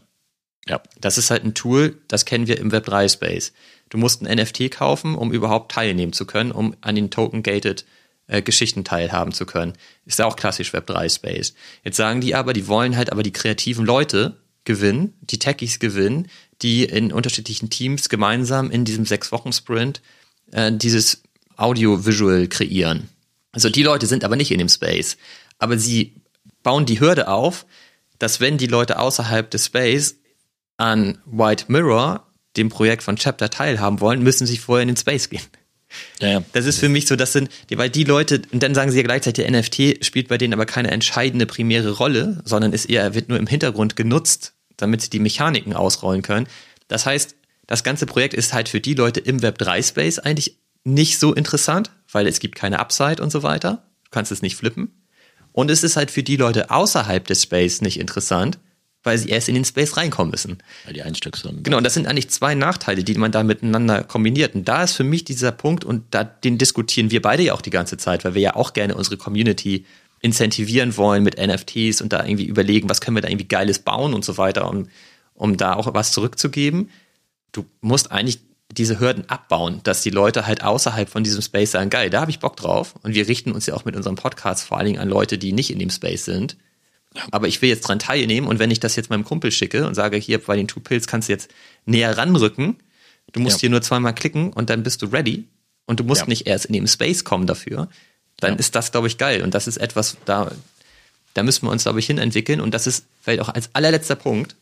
Ja. 0.68 0.82
Das 1.00 1.18
ist 1.18 1.32
halt 1.32 1.44
ein 1.44 1.54
Tool, 1.54 2.02
das 2.08 2.26
kennen 2.26 2.48
wir 2.48 2.58
im 2.58 2.72
Web3 2.72 3.10
Space. 3.10 3.54
Du 3.90 3.98
musst 3.98 4.22
ein 4.22 4.38
NFT 4.38 4.72
kaufen, 4.72 5.16
um 5.16 5.32
überhaupt 5.32 5.72
teilnehmen 5.72 6.14
zu 6.14 6.26
können, 6.26 6.52
um 6.52 6.76
an 6.82 6.96
den 6.96 7.10
Token-Gated 7.10 7.86
äh, 8.28 8.42
Geschichten 8.42 8.84
teilhaben 8.84 9.32
zu 9.32 9.46
können. 9.46 9.74
Ist 10.06 10.20
ja 10.20 10.26
auch 10.26 10.36
klassisch 10.36 10.74
Web3 10.74 11.14
Space. 11.14 11.54
Jetzt 11.84 11.98
sagen 11.98 12.22
die 12.22 12.36
aber, 12.36 12.54
die 12.54 12.68
wollen 12.68 12.98
halt 12.98 13.12
aber 13.12 13.24
die 13.24 13.32
kreativen 13.32 13.86
Leute 13.86 14.38
gewinnen, 14.66 15.14
die 15.22 15.40
Techies 15.40 15.80
gewinnen, 15.80 16.28
die 16.62 16.86
in 16.86 17.12
unterschiedlichen 17.12 17.70
Teams 17.70 18.10
gemeinsam 18.10 18.72
in 18.72 18.86
diesem 18.86 19.06
sechs 19.06 19.32
Wochen 19.32 19.54
Sprint 19.54 20.02
äh, 20.52 20.72
dieses 20.72 21.22
Audio-Visual 21.56 22.48
kreieren. 22.48 23.10
Also 23.52 23.70
die 23.70 23.84
Leute 23.84 24.06
sind 24.06 24.24
aber 24.24 24.36
nicht 24.36 24.52
in 24.52 24.60
dem 24.60 24.70
Space, 24.70 25.18
aber 25.58 25.78
sie 25.78 26.14
bauen 26.64 26.86
die 26.86 27.00
Hürde 27.00 27.28
auf, 27.28 27.66
dass 28.20 28.40
wenn 28.40 28.58
die 28.58 28.68
Leute 28.68 29.00
außerhalb 29.00 29.50
des 29.50 29.66
Space 29.66 30.16
an 30.78 31.18
White 31.26 31.66
Mirror, 31.68 32.28
dem 32.56 32.70
Projekt 32.70 33.04
von 33.04 33.16
Chapter 33.16 33.50
teilhaben 33.50 34.00
wollen, 34.00 34.24
müssen 34.24 34.48
sie 34.48 34.58
vorher 34.58 34.82
in 34.82 34.90
den 34.90 34.98
Space 34.98 35.30
gehen. 35.30 35.44
Ja, 36.20 36.28
ja. 36.28 36.44
Das 36.54 36.66
ist 36.66 36.80
für 36.80 36.90
mich 36.90 37.08
so, 37.08 37.16
das 37.16 37.34
sind, 37.34 37.50
weil 37.74 37.90
die 37.90 38.04
Leute, 38.04 38.42
und 38.52 38.62
dann 38.62 38.76
sagen 38.76 38.92
sie 38.92 38.98
ja 38.98 39.04
gleichzeitig, 39.04 39.46
der 39.46 39.60
NFT 39.60 40.06
spielt 40.06 40.28
bei 40.28 40.38
denen 40.38 40.54
aber 40.54 40.66
keine 40.66 40.92
entscheidende 40.92 41.46
primäre 41.46 41.92
Rolle, 41.92 42.42
sondern 42.44 42.74
ist 42.74 42.90
eher, 42.90 43.14
wird 43.16 43.30
nur 43.30 43.38
im 43.38 43.48
Hintergrund 43.48 43.96
genutzt, 43.96 44.54
damit 44.78 45.02
sie 45.02 45.10
die 45.10 45.20
Mechaniken 45.20 45.74
ausrollen 45.74 46.22
können. 46.22 46.48
Das 46.88 47.06
heißt, 47.06 47.36
das 47.66 47.84
ganze 47.84 48.06
Projekt 48.06 48.34
ist 48.34 48.54
halt 48.54 48.70
für 48.70 48.80
die 48.80 48.94
Leute 48.94 49.20
im 49.20 49.42
Web 49.42 49.58
3 49.58 49.82
Space 49.82 50.20
eigentlich 50.20 50.58
nicht 50.84 51.20
so 51.20 51.34
interessant, 51.34 51.92
weil 52.12 52.28
es 52.28 52.40
gibt 52.40 52.56
keine 52.56 52.80
Upside 52.80 53.22
und 53.22 53.32
so 53.32 53.44
weiter. 53.44 53.84
Du 54.06 54.12
kannst 54.12 54.32
es 54.32 54.42
nicht 54.42 54.56
flippen. 54.56 55.04
Und 55.52 55.70
es 55.70 55.84
ist 55.84 55.98
halt 55.98 56.12
für 56.12 56.24
die 56.24 56.38
Leute 56.38 56.70
außerhalb 56.70 57.26
des 57.28 57.44
Space 57.44 57.82
nicht 57.82 58.00
interessant, 58.00 58.60
weil 59.04 59.18
sie 59.18 59.30
erst 59.30 59.50
in 59.50 59.56
den 59.56 59.66
Space 59.66 59.98
reinkommen 59.98 60.32
müssen. 60.32 60.60
Weil 60.86 60.94
die 60.94 61.02
Einstiegshürden. 61.02 61.64
Genau, 61.64 61.78
und 61.78 61.84
das 61.84 61.94
sind 61.94 62.08
eigentlich 62.08 62.30
zwei 62.30 62.56
Nachteile, 62.56 63.04
die 63.04 63.16
man 63.16 63.32
da 63.32 63.44
miteinander 63.44 64.04
kombiniert. 64.04 64.56
Und 64.56 64.68
da 64.68 64.84
ist 64.84 64.94
für 64.94 65.04
mich 65.04 65.24
dieser 65.24 65.52
Punkt, 65.52 65.84
und 65.84 66.04
da, 66.12 66.24
den 66.24 66.58
diskutieren 66.58 67.12
wir 67.12 67.22
beide 67.22 67.44
ja 67.44 67.54
auch 67.54 67.62
die 67.62 67.70
ganze 67.70 67.98
Zeit, 67.98 68.24
weil 68.24 68.34
wir 68.34 68.42
ja 68.42 68.56
auch 68.56 68.74
gerne 68.74 68.96
unsere 68.96 69.18
Community 69.18 69.86
incentivieren 70.22 70.98
wollen 70.98 71.24
mit 71.24 71.38
NFTs 71.38 72.02
und 72.02 72.14
da 72.14 72.26
irgendwie 72.26 72.46
überlegen, 72.46 72.90
was 72.90 73.02
können 73.02 73.16
wir 73.16 73.22
da 73.22 73.30
irgendwie 73.30 73.48
Geiles 73.48 73.80
bauen 73.80 74.14
und 74.14 74.26
so 74.26 74.38
weiter, 74.38 74.70
um, 74.70 74.88
um 75.34 75.58
da 75.58 75.74
auch 75.74 75.94
was 75.94 76.12
zurückzugeben. 76.12 76.90
Du 77.52 77.66
musst 77.82 78.12
eigentlich 78.12 78.40
diese 78.72 79.00
Hürden 79.00 79.30
abbauen, 79.30 79.80
dass 79.84 80.02
die 80.02 80.10
Leute 80.10 80.46
halt 80.46 80.64
außerhalb 80.64 81.08
von 81.10 81.24
diesem 81.24 81.42
Space 81.42 81.72
sagen, 81.72 81.90
geil, 81.90 82.10
da 82.10 82.22
habe 82.22 82.32
ich 82.32 82.40
Bock 82.40 82.58
drauf. 82.58 82.96
Und 83.04 83.14
wir 83.16 83.28
richten 83.28 83.52
uns 83.52 83.66
ja 83.66 83.74
auch 83.74 83.86
mit 83.86 83.96
unserem 83.96 84.16
Podcast 84.16 84.66
vor 84.66 84.78
allen 84.78 84.88
Dingen 84.88 85.00
an 85.00 85.10
Leute, 85.10 85.38
die 85.38 85.54
nicht 85.54 85.72
in 85.72 85.80
dem 85.80 85.90
Space 85.90 86.26
sind 86.26 86.58
aber 87.32 87.48
ich 87.48 87.62
will 87.62 87.70
jetzt 87.70 87.88
dran 87.88 88.00
teilnehmen 88.00 88.48
und 88.48 88.60
wenn 88.60 88.72
ich 88.72 88.80
das 88.80 88.96
jetzt 88.96 89.10
meinem 89.10 89.24
Kumpel 89.24 89.52
schicke 89.52 89.88
und 89.88 89.96
sage, 89.96 90.18
hier 90.18 90.40
bei 90.40 90.56
den 90.56 90.68
Two 90.68 90.80
Pills 90.80 91.08
kannst 91.08 91.30
du 91.30 91.34
jetzt 91.34 91.50
näher 91.86 92.18
ranrücken, 92.18 92.78
du 93.32 93.40
musst 93.40 93.58
ja. 93.58 93.62
hier 93.62 93.70
nur 93.72 93.82
zweimal 93.82 94.14
klicken 94.14 94.54
und 94.54 94.70
dann 94.70 94.84
bist 94.84 95.02
du 95.02 95.08
ready 95.08 95.46
und 95.86 96.00
du 96.00 96.04
musst 96.04 96.22
ja. 96.22 96.28
nicht 96.28 96.48
erst 96.48 96.66
in 96.66 96.74
den 96.74 96.88
Space 96.88 97.24
kommen 97.24 97.48
dafür, 97.48 97.90
dann 98.40 98.54
ja. 98.54 98.60
ist 98.60 98.76
das, 98.76 98.92
glaube 98.92 99.08
ich, 99.08 99.18
geil 99.18 99.42
und 99.42 99.54
das 99.54 99.68
ist 99.68 99.78
etwas, 99.78 100.18
da, 100.26 100.52
da 101.34 101.44
müssen 101.44 101.66
wir 101.66 101.72
uns, 101.72 101.84
glaube 101.84 102.00
ich, 102.00 102.06
hinentwickeln 102.06 102.62
und 102.62 102.74
das 102.74 102.88
ist 102.88 103.06
vielleicht 103.22 103.42
auch 103.42 103.50
als 103.50 103.70
allerletzter 103.74 104.16
Punkt, 104.16 104.56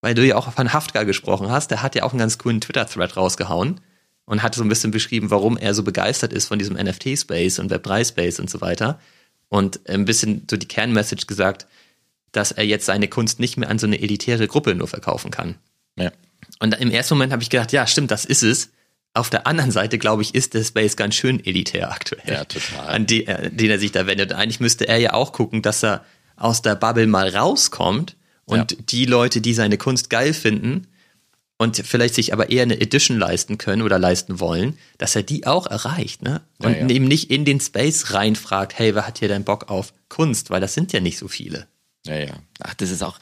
weil 0.00 0.14
du 0.14 0.26
ja 0.26 0.36
auch 0.36 0.52
von 0.52 0.72
Haftgar 0.72 1.04
gesprochen 1.04 1.50
hast, 1.50 1.70
der 1.70 1.82
hat 1.82 1.94
ja 1.94 2.04
auch 2.04 2.12
einen 2.12 2.20
ganz 2.20 2.38
coolen 2.38 2.60
Twitter-Thread 2.60 3.16
rausgehauen 3.16 3.80
und 4.24 4.42
hat 4.42 4.54
so 4.54 4.62
ein 4.62 4.68
bisschen 4.68 4.90
beschrieben, 4.90 5.30
warum 5.30 5.56
er 5.56 5.74
so 5.74 5.82
begeistert 5.82 6.32
ist 6.32 6.46
von 6.46 6.58
diesem 6.58 6.76
NFT-Space 6.76 7.58
und 7.58 7.72
Web3-Space 7.72 8.40
und 8.40 8.48
so 8.48 8.60
weiter 8.60 8.98
und 9.50 9.80
ein 9.88 10.06
bisschen 10.06 10.46
so 10.50 10.56
die 10.56 10.68
Kernmessage 10.68 11.26
gesagt, 11.26 11.66
dass 12.32 12.52
er 12.52 12.64
jetzt 12.64 12.86
seine 12.86 13.08
Kunst 13.08 13.40
nicht 13.40 13.56
mehr 13.56 13.68
an 13.68 13.78
so 13.78 13.86
eine 13.86 14.00
elitäre 14.00 14.46
Gruppe 14.46 14.74
nur 14.74 14.88
verkaufen 14.88 15.30
kann. 15.30 15.56
Ja. 15.96 16.12
Und 16.60 16.74
im 16.80 16.90
ersten 16.90 17.14
Moment 17.14 17.32
habe 17.32 17.42
ich 17.42 17.50
gedacht, 17.50 17.72
ja, 17.72 17.86
stimmt, 17.86 18.10
das 18.10 18.24
ist 18.24 18.42
es. 18.42 18.70
Auf 19.12 19.28
der 19.28 19.46
anderen 19.46 19.72
Seite, 19.72 19.98
glaube 19.98 20.22
ich, 20.22 20.34
ist 20.34 20.54
der 20.54 20.62
Space 20.62 20.96
ganz 20.96 21.16
schön 21.16 21.44
elitär 21.44 21.90
aktuell. 21.90 22.22
Ja, 22.28 22.44
total. 22.44 22.86
An 22.88 23.06
die, 23.06 23.26
äh, 23.26 23.50
den 23.50 23.70
er 23.70 23.78
sich 23.78 23.90
da 23.90 24.06
wendet. 24.06 24.32
Eigentlich 24.32 24.60
müsste 24.60 24.86
er 24.86 24.98
ja 24.98 25.14
auch 25.14 25.32
gucken, 25.32 25.62
dass 25.62 25.82
er 25.82 26.04
aus 26.36 26.62
der 26.62 26.76
Bubble 26.76 27.06
mal 27.06 27.28
rauskommt 27.34 28.16
und 28.44 28.72
ja. 28.72 28.78
die 28.88 29.06
Leute, 29.06 29.40
die 29.40 29.54
seine 29.54 29.78
Kunst 29.78 30.10
geil 30.10 30.32
finden 30.32 30.86
und 31.58 31.76
vielleicht 31.76 32.14
sich 32.14 32.32
aber 32.32 32.50
eher 32.50 32.62
eine 32.62 32.80
Edition 32.80 33.18
leisten 33.18 33.58
können 33.58 33.82
oder 33.82 33.98
leisten 33.98 34.40
wollen, 34.40 34.78
dass 34.96 35.14
er 35.14 35.22
die 35.22 35.46
auch 35.46 35.66
erreicht, 35.66 36.22
ne? 36.22 36.40
Und 36.58 36.72
ja, 36.72 36.78
ja. 36.78 36.88
eben 36.88 37.04
nicht 37.04 37.30
in 37.30 37.44
den 37.44 37.60
Space 37.60 38.14
reinfragt, 38.14 38.78
hey, 38.78 38.94
wer 38.94 39.06
hat 39.06 39.18
hier 39.18 39.28
deinen 39.28 39.44
Bock 39.44 39.68
auf 39.68 39.92
Kunst? 40.08 40.48
Weil 40.48 40.62
das 40.62 40.72
sind 40.72 40.92
ja 40.94 41.00
nicht 41.00 41.18
so 41.18 41.28
viele. 41.28 41.66
Ja, 42.06 42.16
ja. 42.16 42.32
Ach, 42.60 42.72
das 42.74 42.90
ist 42.90 43.02
auch. 43.02 43.18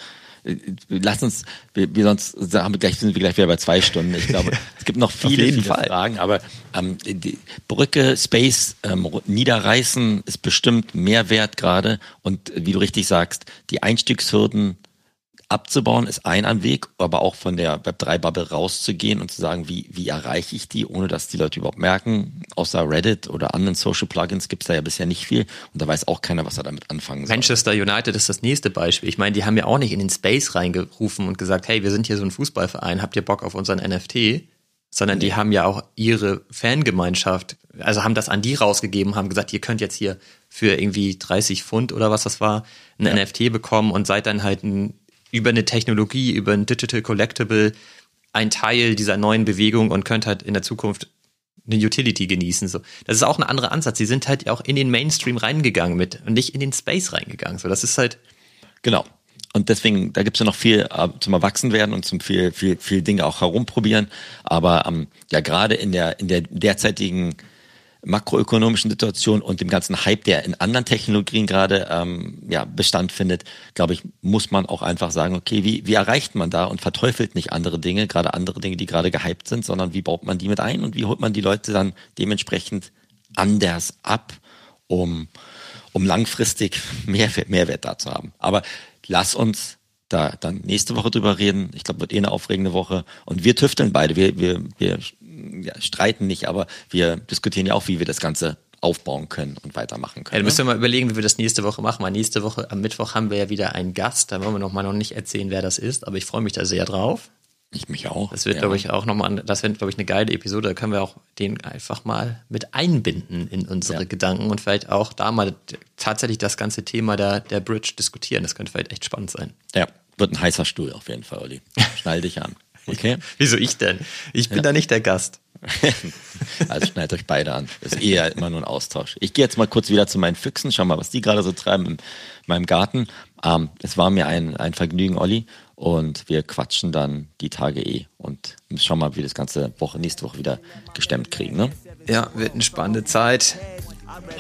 Lass 0.89 1.23
uns, 1.23 1.45
wir, 1.75 1.95
wir 1.95 2.05
sonst 2.05 2.37
haben 2.55 2.75
wir 2.75 2.79
gleich 2.79 2.99
sind 2.99 3.15
wir 3.15 3.21
gleich 3.21 3.37
wieder 3.37 3.47
bei 3.47 3.57
zwei 3.57 3.81
Stunden. 3.81 4.15
Ich 4.15 4.29
glaube, 4.29 4.53
es 4.79 4.85
gibt 4.85 4.99
noch 4.99 5.11
viele, 5.11 5.45
viele 5.45 5.63
Fall. 5.63 5.87
Fragen, 5.87 6.19
aber 6.19 6.41
ähm, 6.75 6.99
die 7.05 7.39
Brücke 7.67 8.17
Space 8.17 8.77
ähm, 8.83 9.09
niederreißen 9.27 10.23
ist 10.27 10.43
bestimmt 10.43 10.95
mehr 10.95 11.31
wert 11.31 11.57
gerade. 11.57 12.01
Und 12.23 12.53
wie 12.55 12.73
du 12.73 12.79
richtig 12.79 13.07
sagst, 13.07 13.47
die 13.71 13.83
Einstiegshürden 13.83 14.77
abzubauen 15.49 16.07
ist 16.07 16.27
ein 16.27 16.45
Anweg, 16.45 16.89
aber 16.99 17.23
auch 17.23 17.35
von 17.35 17.57
der 17.57 17.83
Web3-Bubble 17.83 18.51
rauszugehen 18.51 19.21
und 19.23 19.31
zu 19.31 19.41
sagen, 19.41 19.69
wie, 19.69 19.87
wie 19.91 20.09
erreiche 20.09 20.55
ich 20.55 20.69
die, 20.69 20.85
ohne 20.85 21.09
dass 21.09 21.29
die 21.29 21.39
Leute 21.39 21.61
überhaupt 21.61 21.79
merken. 21.79 22.43
Außer 22.55 22.89
Reddit 22.89 23.29
oder 23.31 23.55
anderen 23.55 23.75
Social 23.75 24.07
Plugins 24.07 24.49
gibt 24.49 24.65
es 24.65 24.67
da 24.67 24.75
ja 24.75 24.83
bisher 24.83 25.07
nicht 25.07 25.27
viel 25.27 25.47
und 25.73 25.81
da 25.81 25.87
weiß 25.87 26.07
auch 26.07 26.21
keiner, 26.21 26.45
was 26.45 26.59
er 26.59 26.65
damit 26.65 26.91
anfangen 26.91 27.27
soll. 27.27 27.35
Manchester 27.35 27.73
United 27.73 28.15
ist 28.15 28.29
das 28.29 28.43
nächste 28.43 28.69
Beispiel. 28.69 29.09
Ich 29.09 29.17
meine, 29.17 29.33
die 29.33 29.45
haben 29.45 29.57
ja 29.57 29.65
auch 29.65 29.79
nicht 29.79 29.93
in 29.93 30.01
den 30.01 30.11
Space 30.11 30.55
reingerufen 30.55 31.27
und 31.27 31.39
gesagt, 31.39 31.67
hey, 31.69 31.83
wir 31.83 31.91
sind 31.91 32.07
hier 32.07 32.19
so 32.19 32.25
ein 32.25 32.31
Fußballverein, 32.31 33.01
habt 33.01 33.17
ihr 33.17 33.25
Bock 33.25 33.43
auf 33.43 33.55
unseren 33.55 33.79
NFT? 33.79 34.43
Sondern 34.91 35.19
nee. 35.19 35.27
die 35.27 35.35
haben 35.35 35.53
ja 35.53 35.65
auch 35.65 35.83
ihre 35.97 36.43
Fangemeinschaft, 36.51 37.57
also 37.79 38.05
haben 38.05 38.15
das 38.15 38.29
an 38.29 38.43
die 38.43 38.55
rausgegeben, 38.55 39.17
haben 39.17 39.29
gesagt, 39.29 39.53
ihr 39.53 39.61
könnt 39.61 39.81
jetzt 39.81 39.95
hier 39.95 40.19
für 40.49 40.75
irgendwie 40.75 41.19
30 41.19 41.63
Pfund 41.63 41.93
oder 41.93 42.11
was 42.11 42.25
das 42.25 42.41
war, 42.41 42.65
ein 42.99 43.07
ja. 43.07 43.15
NFT 43.15 43.53
bekommen 43.53 43.93
und 43.93 44.07
seid 44.07 44.27
dann 44.27 44.43
halt 44.43 44.63
ein 44.63 44.95
über 45.31 45.51
eine 45.51 45.65
Technologie, 45.65 46.33
über 46.33 46.53
ein 46.53 46.67
Digital 46.67 47.03
Collectible 47.03 47.73
ein 48.33 48.51
Teil 48.51 48.95
dieser 48.95 49.17
neuen 49.17 49.45
Bewegung 49.45 49.91
und 49.91 50.05
könnt 50.05 50.27
halt 50.27 50.43
in 50.43 50.55
der 50.55 50.63
Zukunft 50.63 51.09
eine 51.67 51.85
Utility 51.85 52.27
genießen. 52.27 52.69
So, 52.69 52.81
das 53.05 53.17
ist 53.17 53.23
auch 53.23 53.39
ein 53.39 53.43
anderer 53.43 53.73
Ansatz. 53.73 53.99
Sie 53.99 54.07
sind 54.07 54.29
halt 54.29 54.49
auch 54.49 54.63
in 54.63 54.77
den 54.77 54.91
Mainstream 54.91 55.37
reingegangen 55.37 55.97
mit 55.97 56.21
und 56.27 56.35
nicht 56.35 56.55
in 56.55 56.61
den 56.61 56.73
Space 56.73 57.13
reingegangen. 57.13 57.59
So, 57.59 57.69
das 57.69 57.85
ist 57.85 57.99
halt 57.99 58.19
genau. 58.83 59.05
und 59.53 59.69
deswegen, 59.69 60.13
da 60.13 60.23
gibt's 60.23 60.41
ja 60.41 60.47
noch 60.47 60.55
viel 60.55 60.87
äh, 60.91 61.09
zum 61.21 61.35
Erwachsenwerden 61.35 61.95
und 61.95 62.05
zum 62.05 62.21
viel, 62.21 62.53
viel, 62.53 62.77
viel 62.79 63.03
Dinge 63.03 63.27
auch 63.27 63.41
herumprobieren. 63.41 64.09
Aber 64.45 64.85
ähm, 64.87 65.09
ja, 65.31 65.41
gerade 65.41 65.75
in 65.75 65.93
der, 65.93 66.21
in 66.21 66.29
der 66.29 66.43
derzeitigen 66.43 67.35
makroökonomischen 68.09 68.91
Situation 68.91 69.43
und 69.43 69.61
dem 69.61 69.69
ganzen 69.69 70.05
Hype, 70.07 70.25
der 70.25 70.45
in 70.45 70.55
anderen 70.55 70.87
Technologien 70.87 71.47
gerade 71.47 71.89
ähm, 71.91 72.39
ja, 72.49 72.65
Bestand 72.65 73.13
findet, 73.13 73.45
glaube 73.75 73.93
ich, 73.93 74.03
muss 74.23 74.51
man 74.51 74.65
auch 74.65 74.81
einfach 74.81 75.11
sagen, 75.11 75.35
okay, 75.35 75.63
wie, 75.63 75.87
wie 75.87 75.93
erreicht 75.93 76.35
man 76.35 76.49
da 76.49 76.65
und 76.65 76.81
verteufelt 76.81 77.35
nicht 77.35 77.53
andere 77.53 77.79
Dinge, 77.79 78.07
gerade 78.07 78.33
andere 78.33 78.61
Dinge, 78.61 78.77
die 78.77 78.87
gerade 78.87 79.11
gehypt 79.11 79.47
sind, 79.47 79.65
sondern 79.65 79.93
wie 79.93 80.01
baut 80.01 80.25
man 80.25 80.39
die 80.39 80.49
mit 80.49 80.59
ein 80.59 80.83
und 80.83 80.95
wie 80.95 81.05
holt 81.05 81.21
man 81.21 81.35
die 81.35 81.43
Leute 81.43 81.73
dann 81.73 81.93
dementsprechend 82.19 82.93
anders 83.37 83.99
ab, 84.03 84.33
um, 84.87 85.29
um 85.93 86.07
langfristig 86.07 86.81
mehr 87.07 87.31
Mehrwert 87.47 87.85
da 87.85 87.99
zu 87.99 88.11
haben. 88.11 88.33
Aber 88.39 88.63
lass 89.07 89.35
uns 89.35 89.77
da 90.09 90.33
dann 90.41 90.63
nächste 90.65 90.97
Woche 90.97 91.11
drüber 91.11 91.39
reden. 91.39 91.71
Ich 91.75 91.85
glaube, 91.85 92.01
wird 92.01 92.15
eh 92.15 92.17
eine 92.17 92.31
aufregende 92.31 92.73
Woche. 92.73 93.05
Und 93.27 93.45
wir 93.45 93.55
tüfteln 93.55 93.93
beide. 93.93 94.17
Wir, 94.17 94.39
wir, 94.39 94.65
wir 94.79 94.99
ja, 95.63 95.81
streiten 95.81 96.27
nicht, 96.27 96.49
aber 96.49 96.67
wir 96.91 97.17
diskutieren 97.17 97.67
ja 97.67 97.75
auch, 97.75 97.89
wie 97.89 97.99
wir 97.99 98.07
das 98.07 98.21
Ganze 98.21 98.57
aufbauen 98.81 99.29
können 99.29 99.57
und 99.63 99.75
weitermachen 99.75 100.25
können. 100.25 100.35
Ja, 100.35 100.39
dann 100.39 100.45
müssen 100.45 100.59
wir 100.59 100.65
mal 100.65 100.77
überlegen, 100.77 101.11
wie 101.11 101.17
wir 101.17 101.23
das 101.23 101.39
nächste 101.39 101.65
Woche 101.65 101.83
machen. 101.83 102.03
Weil 102.05 102.13
nächste 102.13 102.43
Woche, 102.43 102.71
am 102.71 102.81
Mittwoch 102.81 103.15
haben 103.15 103.31
wir 103.31 103.39
ja 103.39 103.49
wieder 103.49 103.75
einen 103.75 103.95
Gast. 103.95 104.31
Da 104.31 104.43
wollen 104.43 104.55
wir 104.55 104.59
noch 104.59 104.73
mal 104.73 104.83
noch 104.83 104.93
nicht 104.93 105.13
erzählen, 105.13 105.51
wer 105.51 105.63
das 105.63 105.79
ist, 105.79 106.07
aber 106.07 106.17
ich 106.17 106.25
freue 106.25 106.43
mich 106.43 106.53
da 106.53 106.65
sehr 106.65 106.85
drauf. 106.85 107.31
Ich 107.71 107.89
mich 107.89 108.09
auch. 108.09 108.31
Das 108.31 108.47
wird, 108.47 108.57
ja. 108.57 108.61
glaube 108.63 108.77
ich, 108.77 108.89
auch 108.89 109.05
nochmal, 109.05 109.43
das 109.45 109.63
wird, 109.63 109.77
glaube 109.77 109.91
ich, 109.91 109.99
eine 109.99 110.07
geile 110.07 110.33
Episode. 110.33 110.69
Da 110.69 110.75
können 110.75 110.93
wir 110.93 111.03
auch 111.03 111.17
den 111.39 111.61
einfach 111.63 112.05
mal 112.07 112.43
mit 112.49 112.73
einbinden 112.73 113.47
in 113.49 113.69
unsere 113.69 114.01
ja. 114.01 114.05
Gedanken 114.09 114.51
und 114.51 114.61
vielleicht 114.61 114.89
auch 114.89 115.13
da 115.13 115.33
mal 115.33 115.55
tatsächlich 115.97 116.39
das 116.39 116.57
ganze 116.57 116.85
Thema 116.85 117.17
der, 117.17 117.41
der 117.41 117.61
Bridge 117.61 117.93
diskutieren. 117.99 118.43
Das 118.43 118.55
könnte 118.55 118.73
vielleicht 118.73 118.93
echt 118.93 119.05
spannend 119.05 119.31
sein. 119.31 119.53
Ja, 119.75 119.87
wird 120.17 120.33
ein 120.33 120.41
heißer 120.41 120.65
Stuhl 120.65 120.93
auf 120.95 121.09
jeden 121.09 121.25
Fall, 121.25 121.41
Olli. 121.41 121.61
Schnall 121.97 122.23
dich 122.23 122.41
an. 122.41 122.57
Okay? 122.89 123.19
Wieso 123.39 123.57
ich 123.57 123.77
denn? 123.77 123.99
Ich 124.33 124.49
bin 124.49 124.59
ja. 124.59 124.63
da 124.63 124.73
nicht 124.73 124.91
der 124.91 125.01
Gast. 125.01 125.41
also 126.69 126.87
schneidet 126.87 127.15
euch 127.15 127.27
beide 127.27 127.53
an. 127.53 127.69
Das 127.81 127.93
ist 127.93 128.03
eher 128.03 128.35
immer 128.37 128.49
nur 128.49 128.61
ein 128.61 128.65
Austausch. 128.65 129.17
Ich 129.21 129.33
gehe 129.33 129.45
jetzt 129.45 129.59
mal 129.59 129.67
kurz 129.67 129.91
wieder 129.91 130.07
zu 130.07 130.19
meinen 130.19 130.37
Füchsen, 130.37 130.71
schau 130.71 130.85
mal, 130.85 130.99
was 130.99 131.11
die 131.11 131.21
gerade 131.21 131.43
so 131.43 131.53
treiben 131.53 131.87
in 131.87 131.97
meinem 132.47 132.67
Garten. 132.67 133.09
Ähm, 133.43 133.71
es 133.83 133.97
war 133.97 134.11
mir 134.11 134.27
ein, 134.27 134.57
ein 134.57 134.75
Vergnügen, 134.75 135.19
Olli. 135.19 135.47
Und 135.75 136.29
wir 136.29 136.43
quatschen 136.43 136.91
dann 136.91 137.29
die 137.41 137.51
Tage 137.51 137.81
eh 137.81 138.07
und 138.17 138.57
schauen 138.77 138.99
mal, 138.99 139.13
wie 139.13 139.17
wir 139.17 139.23
das 139.23 139.35
ganze 139.35 139.73
Woche, 139.79 140.01
nächste 140.01 140.25
Woche 140.25 140.39
wieder 140.39 140.59
gestemmt 140.93 141.31
kriegen. 141.31 141.57
Ne? 141.57 141.71
Ja, 142.09 142.31
wird 142.35 142.55
eine 142.55 142.63
spannende 142.63 143.05
Zeit. 143.05 143.57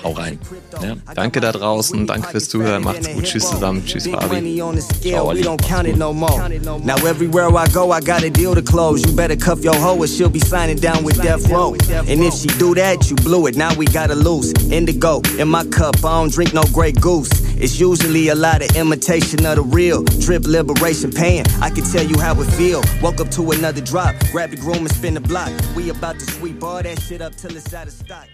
Hau 0.02 0.12
rein. 0.12 0.38
Ja. 0.82 0.96
Danke 1.14 1.40
da 1.40 1.52
draußen, 1.52 2.06
danke 2.06 2.28
fürs 2.28 2.48
Zuhören, 2.48 2.82
macht's 2.84 3.08
gut, 3.12 3.24
tschüss 3.24 3.50
zusammen, 3.50 3.84
tschüss 3.84 4.06
Fabi. 4.06 4.60
Ciao, 5.02 5.28
Ali. 5.28 5.42
Now 5.42 6.96
everywhere 7.06 7.48
I 7.48 7.66
go, 7.72 7.92
I 7.92 8.00
got 8.00 8.22
a 8.22 8.30
deal 8.30 8.54
to 8.54 8.62
close. 8.62 9.04
You 9.06 9.12
better 9.14 9.36
cuff 9.36 9.64
your 9.64 9.74
hoe 9.76 9.98
or 9.98 10.06
she'll 10.06 10.30
be 10.30 10.40
signing 10.40 10.76
down 10.76 11.04
with 11.04 11.20
Death 11.22 11.48
Row. 11.50 11.74
And 12.08 12.22
if 12.22 12.34
she 12.34 12.48
do 12.58 12.74
that, 12.74 13.10
you 13.10 13.16
blew 13.16 13.46
it. 13.46 13.56
Now 13.56 13.74
we 13.74 13.86
gotta 13.86 14.14
lose. 14.14 14.52
Indigo 14.70 15.20
in 15.38 15.48
my 15.48 15.64
cup, 15.64 15.96
I 16.04 16.20
don't 16.20 16.32
drink 16.32 16.54
no 16.54 16.62
Grey 16.72 16.92
Goose. 16.92 17.30
It's 17.60 17.80
usually 17.80 18.28
a 18.28 18.36
lot 18.36 18.62
of 18.62 18.76
imitation 18.76 19.44
of 19.44 19.56
the 19.56 19.62
real. 19.62 20.04
Drip 20.20 20.46
liberation 20.46 21.10
pain. 21.10 21.44
I 21.60 21.70
can 21.70 21.84
tell 21.84 22.04
you 22.06 22.18
how 22.20 22.40
it 22.40 22.46
feel. 22.52 22.82
Woke 23.02 23.20
up 23.20 23.30
to 23.32 23.50
another 23.50 23.80
drop. 23.80 24.14
Grab 24.30 24.50
the 24.50 24.56
groom 24.56 24.78
and 24.78 24.92
spin 24.92 25.14
the 25.14 25.20
block. 25.20 25.50
We 25.74 25.90
about 25.90 26.18
to 26.20 26.26
sweep 26.32 26.62
all 26.62 26.82
that 26.82 27.00
shit 27.00 27.20
up 27.20 27.34
till 27.34 27.56
it's 27.56 27.74
out 27.74 27.88
of 27.88 27.92
stock. 27.92 28.28